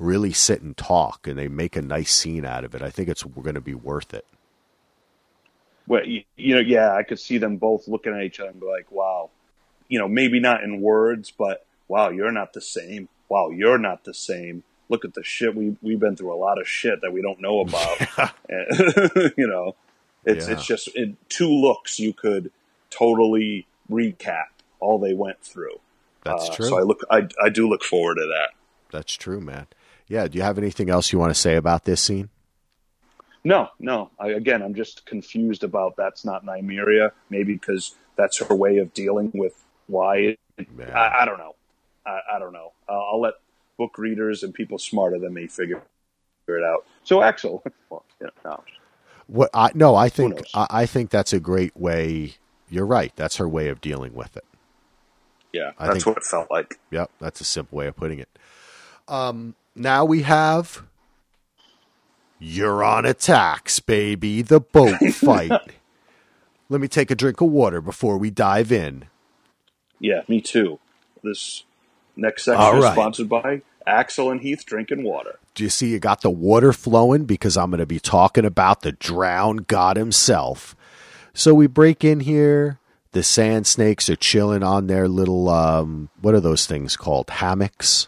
really 0.00 0.32
sit 0.32 0.62
and 0.62 0.76
talk 0.76 1.26
and 1.28 1.38
they 1.38 1.46
make 1.46 1.76
a 1.76 1.82
nice 1.82 2.12
scene 2.12 2.44
out 2.44 2.64
of 2.64 2.74
it. 2.74 2.82
I 2.82 2.90
think 2.90 3.08
it's 3.08 3.22
going 3.22 3.54
to 3.54 3.60
be 3.60 3.74
worth 3.74 4.12
it. 4.14 4.26
Well, 5.86 6.04
you, 6.06 6.24
you 6.36 6.54
know, 6.54 6.60
yeah, 6.60 6.94
I 6.94 7.02
could 7.02 7.18
see 7.20 7.38
them 7.38 7.56
both 7.56 7.86
looking 7.86 8.14
at 8.14 8.22
each 8.22 8.40
other 8.40 8.50
and 8.50 8.60
be 8.60 8.66
like, 8.66 8.90
"Wow," 8.90 9.30
you 9.88 9.98
know, 9.98 10.08
maybe 10.08 10.40
not 10.40 10.62
in 10.62 10.80
words, 10.80 11.30
but 11.36 11.64
"Wow, 11.88 12.10
you're 12.10 12.32
not 12.32 12.52
the 12.52 12.60
same." 12.60 13.08
Wow, 13.28 13.50
you're 13.50 13.78
not 13.78 14.04
the 14.04 14.14
same. 14.14 14.62
Look 14.88 15.04
at 15.04 15.14
the 15.14 15.22
shit 15.22 15.54
we 15.54 15.76
we've 15.82 16.00
been 16.00 16.16
through 16.16 16.32
a 16.32 16.36
lot 16.36 16.60
of 16.60 16.66
shit 16.68 17.00
that 17.02 17.12
we 17.12 17.22
don't 17.22 17.40
know 17.40 17.60
about. 17.60 18.34
And, 18.48 19.32
you 19.36 19.46
know, 19.46 19.76
it's 20.24 20.46
Yeah. 20.48 20.54
it's 20.54 20.66
just 20.66 20.88
in 20.88 21.16
two 21.28 21.48
looks 21.48 21.98
you 22.00 22.12
could 22.12 22.50
totally 22.90 23.66
recap 23.90 24.46
all 24.80 24.98
they 24.98 25.14
went 25.14 25.40
through. 25.42 25.80
That's 26.24 26.50
Uh, 26.50 26.54
true. 26.54 26.66
So 26.68 26.78
I 26.78 26.82
look, 26.82 27.02
I 27.10 27.28
I 27.42 27.48
do 27.48 27.68
look 27.68 27.82
forward 27.84 28.16
to 28.16 28.26
that. 28.26 28.50
That's 28.90 29.14
true, 29.14 29.40
man. 29.40 29.66
Yeah, 30.10 30.26
do 30.26 30.36
you 30.36 30.42
have 30.42 30.58
anything 30.58 30.90
else 30.90 31.12
you 31.12 31.20
want 31.20 31.30
to 31.30 31.40
say 31.40 31.54
about 31.54 31.84
this 31.84 32.00
scene? 32.00 32.30
No, 33.44 33.68
no. 33.78 34.10
I, 34.18 34.30
again, 34.30 34.60
I'm 34.60 34.74
just 34.74 35.06
confused 35.06 35.62
about 35.62 35.96
that's 35.96 36.24
not 36.24 36.44
Nymeria. 36.44 37.12
Maybe 37.30 37.54
because 37.54 37.94
that's 38.16 38.38
her 38.38 38.54
way 38.54 38.78
of 38.78 38.92
dealing 38.92 39.30
with 39.32 39.54
why. 39.86 40.16
It, 40.16 40.38
I, 40.92 41.20
I 41.20 41.24
don't 41.24 41.38
know. 41.38 41.54
I, 42.04 42.18
I 42.34 42.38
don't 42.40 42.52
know. 42.52 42.72
Uh, 42.88 42.98
I'll 42.98 43.20
let 43.20 43.34
book 43.78 43.98
readers 43.98 44.42
and 44.42 44.52
people 44.52 44.78
smarter 44.78 45.18
than 45.20 45.32
me 45.32 45.46
figure, 45.46 45.80
figure 46.44 46.58
it 46.58 46.64
out. 46.64 46.84
So, 47.04 47.22
Axel, 47.22 47.62
well, 47.88 48.04
yeah, 48.20 48.28
no. 48.44 48.64
What 49.28 49.50
I 49.54 49.70
no, 49.74 49.94
I 49.94 50.08
think? 50.08 50.42
I, 50.54 50.66
I 50.70 50.86
think 50.86 51.10
that's 51.10 51.32
a 51.32 51.38
great 51.38 51.76
way. 51.76 52.34
You're 52.68 52.84
right. 52.84 53.12
That's 53.14 53.36
her 53.36 53.48
way 53.48 53.68
of 53.68 53.80
dealing 53.80 54.12
with 54.12 54.36
it. 54.36 54.44
yeah, 55.52 55.70
I 55.78 55.86
that's 55.86 56.02
think- 56.04 56.06
what 56.06 56.16
it 56.16 56.24
felt 56.24 56.50
like. 56.50 56.80
Yep, 56.90 57.12
that's 57.20 57.40
a 57.40 57.44
simple 57.44 57.78
way 57.78 57.86
of 57.86 57.94
putting 57.94 58.18
it. 58.18 58.28
Um, 59.06 59.54
now 59.74 60.04
we 60.04 60.22
have 60.22 60.84
Euron 62.40 63.08
attacks, 63.08 63.80
baby. 63.80 64.42
The 64.42 64.60
boat 64.60 64.98
fight. 65.14 65.52
Let 66.68 66.80
me 66.80 66.88
take 66.88 67.10
a 67.10 67.14
drink 67.14 67.40
of 67.40 67.48
water 67.50 67.80
before 67.80 68.16
we 68.16 68.30
dive 68.30 68.70
in. 68.72 69.06
Yeah, 69.98 70.22
me 70.28 70.40
too. 70.40 70.78
This 71.22 71.64
next 72.16 72.44
section 72.44 72.78
is 72.78 72.84
sponsored 72.86 73.28
by 73.28 73.62
Axel 73.86 74.30
and 74.30 74.40
Heath 74.40 74.64
drinking 74.64 75.02
water. 75.02 75.38
Do 75.54 75.64
you 75.64 75.70
see 75.70 75.88
you 75.88 75.98
got 75.98 76.22
the 76.22 76.30
water 76.30 76.72
flowing? 76.72 77.24
Because 77.24 77.56
I'm 77.56 77.70
going 77.70 77.80
to 77.80 77.86
be 77.86 78.00
talking 78.00 78.44
about 78.44 78.82
the 78.82 78.92
drowned 78.92 79.66
god 79.66 79.96
himself. 79.96 80.76
So 81.34 81.54
we 81.54 81.66
break 81.66 82.04
in 82.04 82.20
here. 82.20 82.78
The 83.12 83.22
sand 83.24 83.66
snakes 83.66 84.08
are 84.08 84.16
chilling 84.16 84.62
on 84.62 84.86
their 84.86 85.08
little, 85.08 85.48
um, 85.48 86.08
what 86.20 86.34
are 86.34 86.40
those 86.40 86.66
things 86.66 86.96
called? 86.96 87.28
Hammocks. 87.28 88.06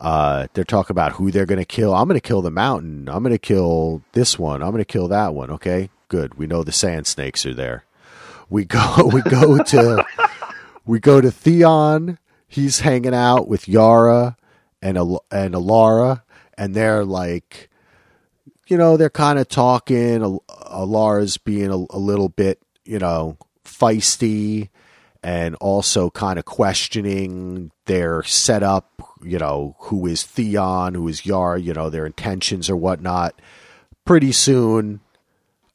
Uh, 0.00 0.46
they're 0.52 0.64
talking 0.64 0.92
about 0.92 1.12
who 1.12 1.30
they're 1.30 1.46
going 1.46 1.58
to 1.58 1.64
kill. 1.64 1.94
I'm 1.94 2.06
going 2.08 2.20
to 2.20 2.26
kill 2.26 2.42
the 2.42 2.50
mountain. 2.50 3.08
I'm 3.08 3.22
going 3.22 3.32
to 3.34 3.38
kill 3.38 4.02
this 4.12 4.38
one. 4.38 4.62
I'm 4.62 4.70
going 4.70 4.82
to 4.82 4.84
kill 4.84 5.08
that 5.08 5.34
one. 5.34 5.50
Okay, 5.50 5.90
good. 6.08 6.34
We 6.34 6.46
know 6.46 6.62
the 6.62 6.72
sand 6.72 7.06
snakes 7.06 7.46
are 7.46 7.54
there. 7.54 7.84
We 8.50 8.64
go. 8.64 9.10
We 9.12 9.22
go 9.22 9.58
to. 9.62 10.04
we 10.84 11.00
go 11.00 11.20
to 11.20 11.30
Theon. 11.30 12.18
He's 12.48 12.80
hanging 12.80 13.14
out 13.14 13.48
with 13.48 13.68
Yara 13.68 14.36
and 14.82 14.96
Al- 14.98 15.24
and 15.30 15.54
Alara, 15.54 16.22
and 16.56 16.74
they're 16.74 17.04
like, 17.04 17.70
you 18.68 18.76
know, 18.76 18.96
they're 18.96 19.10
kind 19.10 19.38
of 19.38 19.48
talking. 19.48 20.22
Al- 20.22 20.44
Alara's 20.48 21.38
being 21.38 21.70
a, 21.70 21.86
a 21.90 21.98
little 21.98 22.28
bit, 22.28 22.60
you 22.84 22.98
know, 22.98 23.36
feisty, 23.64 24.68
and 25.26 25.56
also 25.56 26.08
kind 26.10 26.38
of 26.38 26.44
questioning 26.44 27.72
their 27.86 28.22
setup. 28.22 29.02
You 29.24 29.38
know, 29.38 29.74
who 29.80 30.06
is 30.06 30.22
Theon? 30.22 30.94
Who 30.94 31.08
is 31.08 31.26
Yara? 31.26 31.60
You 31.60 31.74
know, 31.74 31.90
their 31.90 32.06
intentions 32.06 32.70
or 32.70 32.76
whatnot. 32.76 33.34
Pretty 34.04 34.30
soon, 34.30 35.00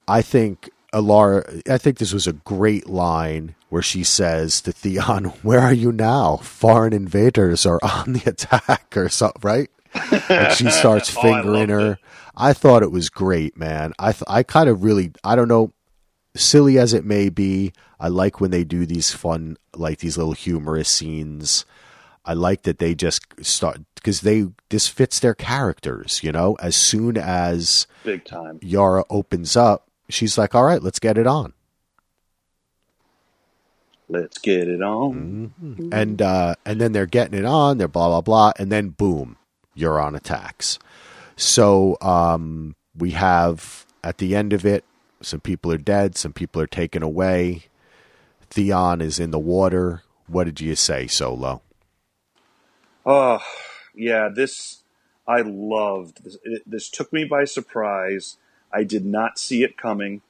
I 0.08 0.22
think 0.22 0.70
Alara, 0.94 1.62
I 1.70 1.78
think 1.78 1.98
this 1.98 2.14
was 2.14 2.28
a 2.28 2.34
great 2.34 2.88
line 2.88 3.56
where 3.68 3.82
she 3.82 4.04
says 4.06 4.62
to 4.62 4.72
Theon, 4.72 5.26
"Where 5.44 5.60
are 5.60 5.74
you 5.74 5.92
now? 5.92 6.38
Foreign 6.38 6.94
invaders 6.94 7.66
are 7.66 7.80
on 7.84 8.14
the 8.14 8.30
attack, 8.30 8.96
or 8.96 9.10
something, 9.10 9.42
right?" 9.44 9.70
And 10.30 10.54
she 10.54 10.70
starts 10.70 11.14
Oh, 11.18 11.20
I 11.20 11.24
fingering 11.24 11.70
her. 11.70 11.92
it. 11.94 11.98
I 12.38 12.54
thought 12.54 12.84
it 12.84 12.92
was 12.92 13.10
great, 13.10 13.58
man. 13.58 13.92
I 14.00 14.14
th- 14.14 14.24
I 14.28 14.44
kind 14.44 14.70
of 14.70 14.84
really, 14.86 15.12
I 15.26 15.36
don't 15.36 15.50
know, 15.50 15.74
silly 16.36 16.78
as 16.78 16.94
it 16.94 17.06
may 17.06 17.30
be, 17.30 17.74
I 18.00 18.08
like 18.08 18.40
when 18.40 18.52
they 18.52 18.64
do 18.64 18.86
these 18.86 19.12
fun, 19.14 19.58
like 19.76 20.00
these 20.00 20.18
little 20.18 20.34
humorous 20.34 20.90
scenes. 20.90 21.66
I 22.24 22.34
like 22.34 22.64
that 22.64 22.80
they 22.80 22.94
just 22.94 23.24
start 23.44 23.80
because 23.96 24.22
they 24.22 24.48
this 24.70 24.88
fits 24.88 25.20
their 25.20 25.34
characters. 25.34 26.22
You 26.24 26.32
know, 26.32 26.56
as 26.62 26.76
soon 26.76 27.18
as 27.18 27.88
Big 28.04 28.26
time. 28.26 28.60
Yara 28.62 29.04
opens 29.10 29.56
up, 29.56 29.88
she's 30.10 30.38
like, 30.38 30.54
"All 30.54 30.64
right, 30.64 30.82
let's 30.82 31.00
get 31.00 31.18
it 31.18 31.28
on." 31.28 31.54
Let's 34.08 34.40
get 34.40 34.68
it 34.68 34.82
on. 34.82 35.54
And 35.94 36.22
uh, 36.22 36.56
and 36.66 36.82
then 36.82 36.92
they're 36.92 37.06
getting 37.06 37.40
it 37.40 37.46
on. 37.46 37.78
They're 37.78 37.88
blah 37.88 38.10
blah 38.10 38.22
blah, 38.22 38.52
and 38.60 38.72
then 38.72 38.90
boom, 38.90 39.38
Euron 39.78 40.18
attacks. 40.18 40.78
So 41.38 41.98
um, 42.02 42.76
we 42.96 43.12
have 43.12 43.86
at 44.04 44.18
the 44.18 44.36
end 44.36 44.52
of 44.52 44.66
it, 44.66 44.84
some 45.22 45.40
people 45.40 45.72
are 45.72 45.78
dead, 45.78 46.18
some 46.18 46.34
people 46.34 46.62
are 46.62 46.68
taken 46.68 47.04
away. 47.04 47.64
Theon 48.50 49.02
is 49.02 49.20
in 49.20 49.32
the 49.32 49.40
water. 49.40 50.04
What 50.28 50.46
did 50.46 50.62
you 50.62 50.76
say, 50.76 51.08
Solo? 51.08 51.62
Oh, 53.06 53.40
yeah, 53.96 54.30
this 54.34 54.84
I 55.28 55.42
loved. 55.42 56.24
This, 56.24 56.38
it, 56.44 56.64
this 56.66 56.90
took 56.90 57.12
me 57.14 57.26
by 57.26 57.46
surprise. 57.46 58.38
I 58.72 58.84
did 58.84 59.06
not 59.06 59.40
see 59.40 59.64
it 59.64 59.78
coming. 59.78 60.22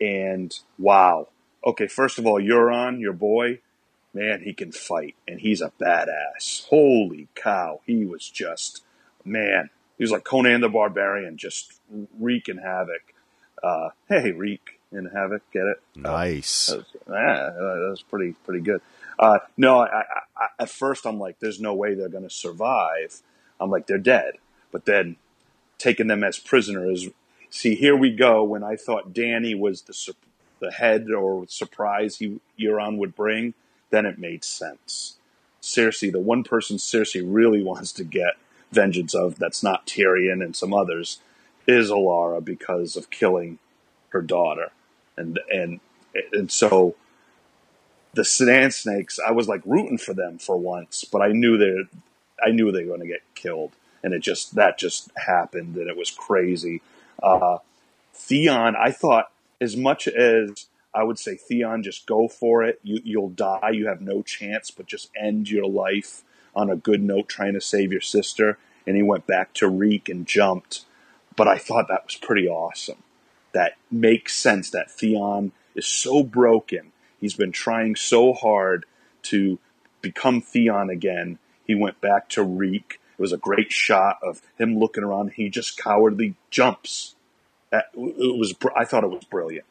And 0.00 0.56
wow. 0.78 1.28
Okay, 1.66 1.86
first 1.86 2.18
of 2.18 2.26
all, 2.26 2.40
Euron, 2.40 3.00
your 3.00 3.12
boy, 3.12 3.60
man, 4.14 4.42
he 4.42 4.54
can 4.54 4.72
fight 4.72 5.16
and 5.26 5.40
he's 5.40 5.60
a 5.60 5.72
badass. 5.80 6.66
Holy 6.68 7.28
cow. 7.34 7.80
He 7.84 8.04
was 8.04 8.28
just, 8.28 8.82
man, 9.24 9.70
he 9.96 10.04
was 10.04 10.10
like 10.10 10.24
Conan 10.24 10.60
the 10.60 10.68
Barbarian, 10.68 11.36
just 11.36 11.80
wreaking 12.18 12.58
havoc. 12.58 13.14
Uh, 13.62 13.90
hey, 14.08 14.32
wreak 14.32 14.80
and 14.92 15.08
havoc, 15.12 15.42
get 15.52 15.64
it? 15.64 15.80
Nice. 15.94 16.66
That 16.66 16.78
was, 16.78 16.86
yeah, 17.08 17.50
that 17.50 17.88
was 17.90 18.02
pretty 18.02 18.34
pretty 18.44 18.60
good. 18.60 18.80
Uh, 19.18 19.38
no, 19.56 19.80
I, 19.80 19.86
I, 19.98 20.02
I, 20.36 20.46
at 20.60 20.70
first 20.70 21.06
I'm 21.06 21.18
like, 21.18 21.40
there's 21.40 21.60
no 21.60 21.74
way 21.74 21.94
they're 21.94 22.08
going 22.08 22.28
to 22.28 22.30
survive. 22.30 23.20
I'm 23.60 23.70
like, 23.70 23.86
they're 23.86 23.98
dead. 23.98 24.34
But 24.70 24.84
then 24.84 25.16
taking 25.78 26.06
them 26.06 26.22
as 26.22 26.38
prisoners. 26.38 27.08
See, 27.50 27.74
here 27.74 27.96
we 27.96 28.14
go. 28.14 28.44
When 28.44 28.62
I 28.62 28.76
thought 28.76 29.14
Danny 29.14 29.54
was 29.54 29.82
the 29.82 29.94
sur- 29.94 30.12
the 30.60 30.70
head 30.72 31.10
or 31.10 31.46
surprise 31.48 32.16
he 32.18 32.40
Euron 32.60 32.98
would 32.98 33.14
bring, 33.14 33.54
then 33.90 34.06
it 34.06 34.18
made 34.18 34.44
sense. 34.44 35.16
Cersei, 35.62 36.10
the 36.12 36.20
one 36.20 36.44
person 36.44 36.76
Cersei 36.76 37.22
really 37.24 37.62
wants 37.70 37.92
to 37.92 38.04
get 38.04 38.34
vengeance 38.70 39.14
of, 39.14 39.38
that's 39.38 39.62
not 39.62 39.86
Tyrion 39.86 40.44
and 40.44 40.54
some 40.54 40.74
others, 40.74 41.20
is 41.68 41.90
Alara 41.90 42.44
because 42.44 42.96
of 42.96 43.10
killing 43.10 43.58
her 44.08 44.22
daughter, 44.22 44.70
and 45.16 45.38
and 45.52 45.80
and 46.32 46.50
so 46.50 46.96
the 48.14 48.24
Sand 48.24 48.74
Snakes, 48.74 49.18
I 49.24 49.30
was 49.30 49.46
like 49.46 49.60
rooting 49.64 49.98
for 49.98 50.14
them 50.14 50.38
for 50.38 50.56
once, 50.56 51.04
but 51.04 51.22
I 51.22 51.28
knew 51.28 51.56
they 51.58 51.74
I 52.44 52.50
knew 52.50 52.72
they 52.72 52.82
were 52.84 52.96
going 52.96 53.00
to 53.00 53.06
get 53.06 53.22
killed, 53.34 53.72
and 54.02 54.12
it 54.14 54.20
just 54.20 54.54
that 54.56 54.78
just 54.78 55.10
happened, 55.16 55.76
and 55.76 55.88
it 55.88 55.96
was 55.96 56.10
crazy. 56.10 56.82
Uh, 57.22 57.58
Theon, 58.14 58.74
I 58.74 58.90
thought 58.90 59.30
as 59.60 59.76
much 59.76 60.08
as 60.08 60.66
I 60.94 61.02
would 61.04 61.18
say 61.18 61.36
Theon, 61.36 61.82
just 61.82 62.06
go 62.06 62.28
for 62.28 62.64
it. 62.64 62.80
You 62.82 63.00
you'll 63.04 63.28
die. 63.30 63.70
You 63.72 63.88
have 63.88 64.00
no 64.00 64.22
chance, 64.22 64.70
but 64.70 64.86
just 64.86 65.10
end 65.16 65.50
your 65.50 65.66
life 65.66 66.22
on 66.56 66.70
a 66.70 66.76
good 66.76 67.02
note, 67.02 67.28
trying 67.28 67.54
to 67.54 67.60
save 67.60 67.92
your 67.92 68.00
sister. 68.00 68.58
And 68.86 68.96
he 68.96 69.02
went 69.02 69.26
back 69.26 69.52
to 69.54 69.68
Reek 69.68 70.08
and 70.08 70.26
jumped. 70.26 70.86
But 71.38 71.48
I 71.48 71.56
thought 71.56 71.88
that 71.88 72.04
was 72.04 72.16
pretty 72.16 72.48
awesome. 72.48 73.02
That 73.52 73.74
makes 73.90 74.34
sense. 74.34 74.68
That 74.70 74.90
Theon 74.90 75.52
is 75.74 75.86
so 75.86 76.22
broken. 76.22 76.92
He's 77.20 77.34
been 77.34 77.52
trying 77.52 77.96
so 77.96 78.34
hard 78.34 78.84
to 79.22 79.58
become 80.02 80.40
Theon 80.40 80.90
again. 80.90 81.38
He 81.64 81.74
went 81.74 82.00
back 82.00 82.28
to 82.30 82.42
Reek. 82.42 83.00
It 83.18 83.22
was 83.22 83.32
a 83.32 83.38
great 83.38 83.72
shot 83.72 84.18
of 84.22 84.42
him 84.58 84.78
looking 84.78 85.04
around. 85.04 85.32
He 85.32 85.48
just 85.48 85.78
cowardly 85.78 86.34
jumps. 86.50 87.14
It 87.72 87.84
was. 87.94 88.54
I 88.76 88.84
thought 88.84 89.04
it 89.04 89.10
was 89.10 89.24
brilliant. 89.24 89.66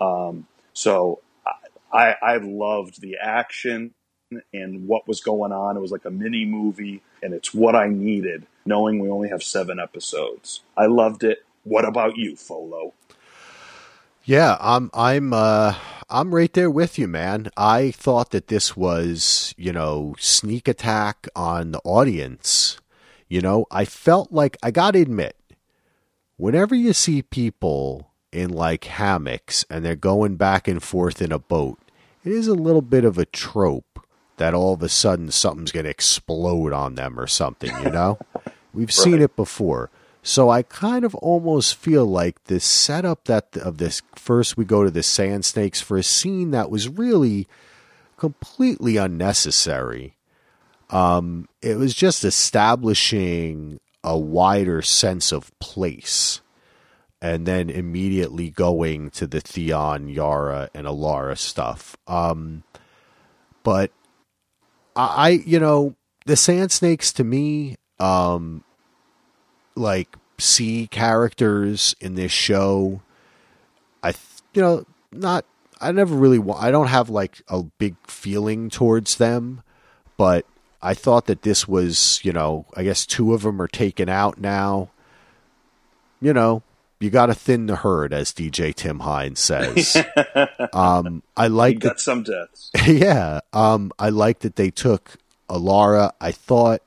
Um, 0.00 0.46
so 0.72 1.20
I, 1.92 2.14
I 2.22 2.36
loved 2.38 3.00
the 3.00 3.16
action 3.20 3.94
and 4.52 4.88
what 4.88 5.06
was 5.06 5.20
going 5.20 5.52
on. 5.52 5.76
It 5.76 5.80
was 5.80 5.92
like 5.92 6.04
a 6.04 6.10
mini 6.10 6.44
movie, 6.44 7.02
and 7.22 7.34
it's 7.34 7.52
what 7.52 7.74
I 7.74 7.88
needed, 7.88 8.46
knowing 8.64 8.98
we 8.98 9.10
only 9.10 9.28
have 9.28 9.42
seven 9.42 9.78
episodes. 9.80 10.62
I 10.76 10.86
loved 10.86 11.24
it. 11.24 11.44
What 11.64 11.84
about 11.84 12.16
you, 12.16 12.36
Folo? 12.36 12.92
Yeah, 14.24 14.56
I'm 14.60 14.90
I'm 14.94 15.32
uh 15.32 15.74
I'm 16.08 16.34
right 16.34 16.52
there 16.52 16.70
with 16.70 16.98
you, 16.98 17.08
man. 17.08 17.50
I 17.56 17.90
thought 17.90 18.30
that 18.30 18.48
this 18.48 18.76
was, 18.76 19.54
you 19.56 19.72
know, 19.72 20.14
sneak 20.18 20.68
attack 20.68 21.26
on 21.34 21.72
the 21.72 21.80
audience. 21.84 22.78
You 23.28 23.40
know, 23.40 23.66
I 23.70 23.84
felt 23.84 24.30
like 24.30 24.58
I 24.62 24.70
got 24.70 24.90
to 24.90 25.00
admit, 25.00 25.36
whenever 26.36 26.74
you 26.74 26.92
see 26.92 27.22
people 27.22 28.10
in 28.30 28.50
like 28.50 28.84
hammocks 28.84 29.64
and 29.70 29.84
they're 29.84 29.96
going 29.96 30.36
back 30.36 30.68
and 30.68 30.82
forth 30.82 31.22
in 31.22 31.32
a 31.32 31.38
boat, 31.38 31.78
it 32.24 32.32
is 32.32 32.46
a 32.46 32.54
little 32.54 32.82
bit 32.82 33.04
of 33.04 33.16
a 33.18 33.24
trope 33.24 33.91
that 34.42 34.54
all 34.54 34.74
of 34.74 34.82
a 34.82 34.88
sudden 34.88 35.30
something's 35.30 35.70
going 35.70 35.84
to 35.84 35.90
explode 35.90 36.72
on 36.72 36.96
them 36.96 37.16
or 37.16 37.28
something, 37.28 37.72
you 37.84 37.90
know? 37.90 38.18
We've 38.74 38.88
right. 38.88 38.92
seen 38.92 39.22
it 39.22 39.36
before. 39.36 39.88
So 40.24 40.50
I 40.50 40.62
kind 40.62 41.04
of 41.04 41.14
almost 41.14 41.76
feel 41.76 42.04
like 42.06 42.42
the 42.44 42.58
setup 42.58 43.26
that 43.26 43.56
of 43.56 43.78
this 43.78 44.02
first 44.16 44.56
we 44.56 44.64
go 44.64 44.82
to 44.82 44.90
the 44.90 45.04
sand 45.04 45.44
snakes 45.44 45.80
for 45.80 45.96
a 45.96 46.02
scene 46.02 46.50
that 46.50 46.70
was 46.70 46.88
really 46.88 47.46
completely 48.16 48.96
unnecessary. 48.96 50.16
Um, 50.90 51.48
it 51.60 51.76
was 51.76 51.94
just 51.94 52.24
establishing 52.24 53.78
a 54.02 54.18
wider 54.18 54.82
sense 54.82 55.30
of 55.30 55.56
place 55.60 56.40
and 57.20 57.46
then 57.46 57.70
immediately 57.70 58.50
going 58.50 59.10
to 59.10 59.28
the 59.28 59.40
Theon, 59.40 60.08
Yara, 60.08 60.68
and 60.74 60.88
Ellaria 60.88 61.38
stuff. 61.38 61.96
Um, 62.08 62.64
but 63.62 63.92
I, 64.94 65.30
you 65.30 65.58
know, 65.58 65.94
the 66.26 66.36
Sand 66.36 66.72
Snakes 66.72 67.12
to 67.14 67.24
me, 67.24 67.76
um, 67.98 68.64
like 69.74 70.16
see 70.38 70.86
characters 70.88 71.94
in 72.00 72.14
this 72.14 72.32
show. 72.32 73.00
I, 74.02 74.12
you 74.54 74.62
know, 74.62 74.84
not. 75.10 75.44
I 75.80 75.90
never 75.92 76.14
really. 76.14 76.42
I 76.56 76.70
don't 76.70 76.88
have 76.88 77.10
like 77.10 77.42
a 77.48 77.62
big 77.62 77.96
feeling 78.06 78.70
towards 78.70 79.16
them, 79.16 79.62
but 80.16 80.46
I 80.80 80.94
thought 80.94 81.26
that 81.26 81.42
this 81.42 81.66
was, 81.66 82.20
you 82.22 82.32
know, 82.32 82.66
I 82.74 82.84
guess 82.84 83.06
two 83.06 83.34
of 83.34 83.42
them 83.42 83.60
are 83.60 83.68
taken 83.68 84.08
out 84.08 84.38
now. 84.38 84.90
You 86.20 86.32
know, 86.32 86.62
you 87.02 87.10
got 87.10 87.26
to 87.26 87.34
thin 87.34 87.66
the 87.66 87.76
herd, 87.76 88.12
as 88.12 88.32
DJ 88.32 88.74
Tim 88.74 89.00
Hines 89.00 89.40
says. 89.40 89.96
um, 90.72 91.22
I 91.36 91.48
like 91.48 91.80
that 91.80 92.00
some 92.00 92.22
deaths. 92.22 92.70
yeah, 92.86 93.40
um, 93.52 93.92
I 93.98 94.10
like 94.10 94.40
that 94.40 94.56
they 94.56 94.70
took 94.70 95.16
Ellaria. 95.48 96.12
I 96.20 96.32
thought 96.32 96.82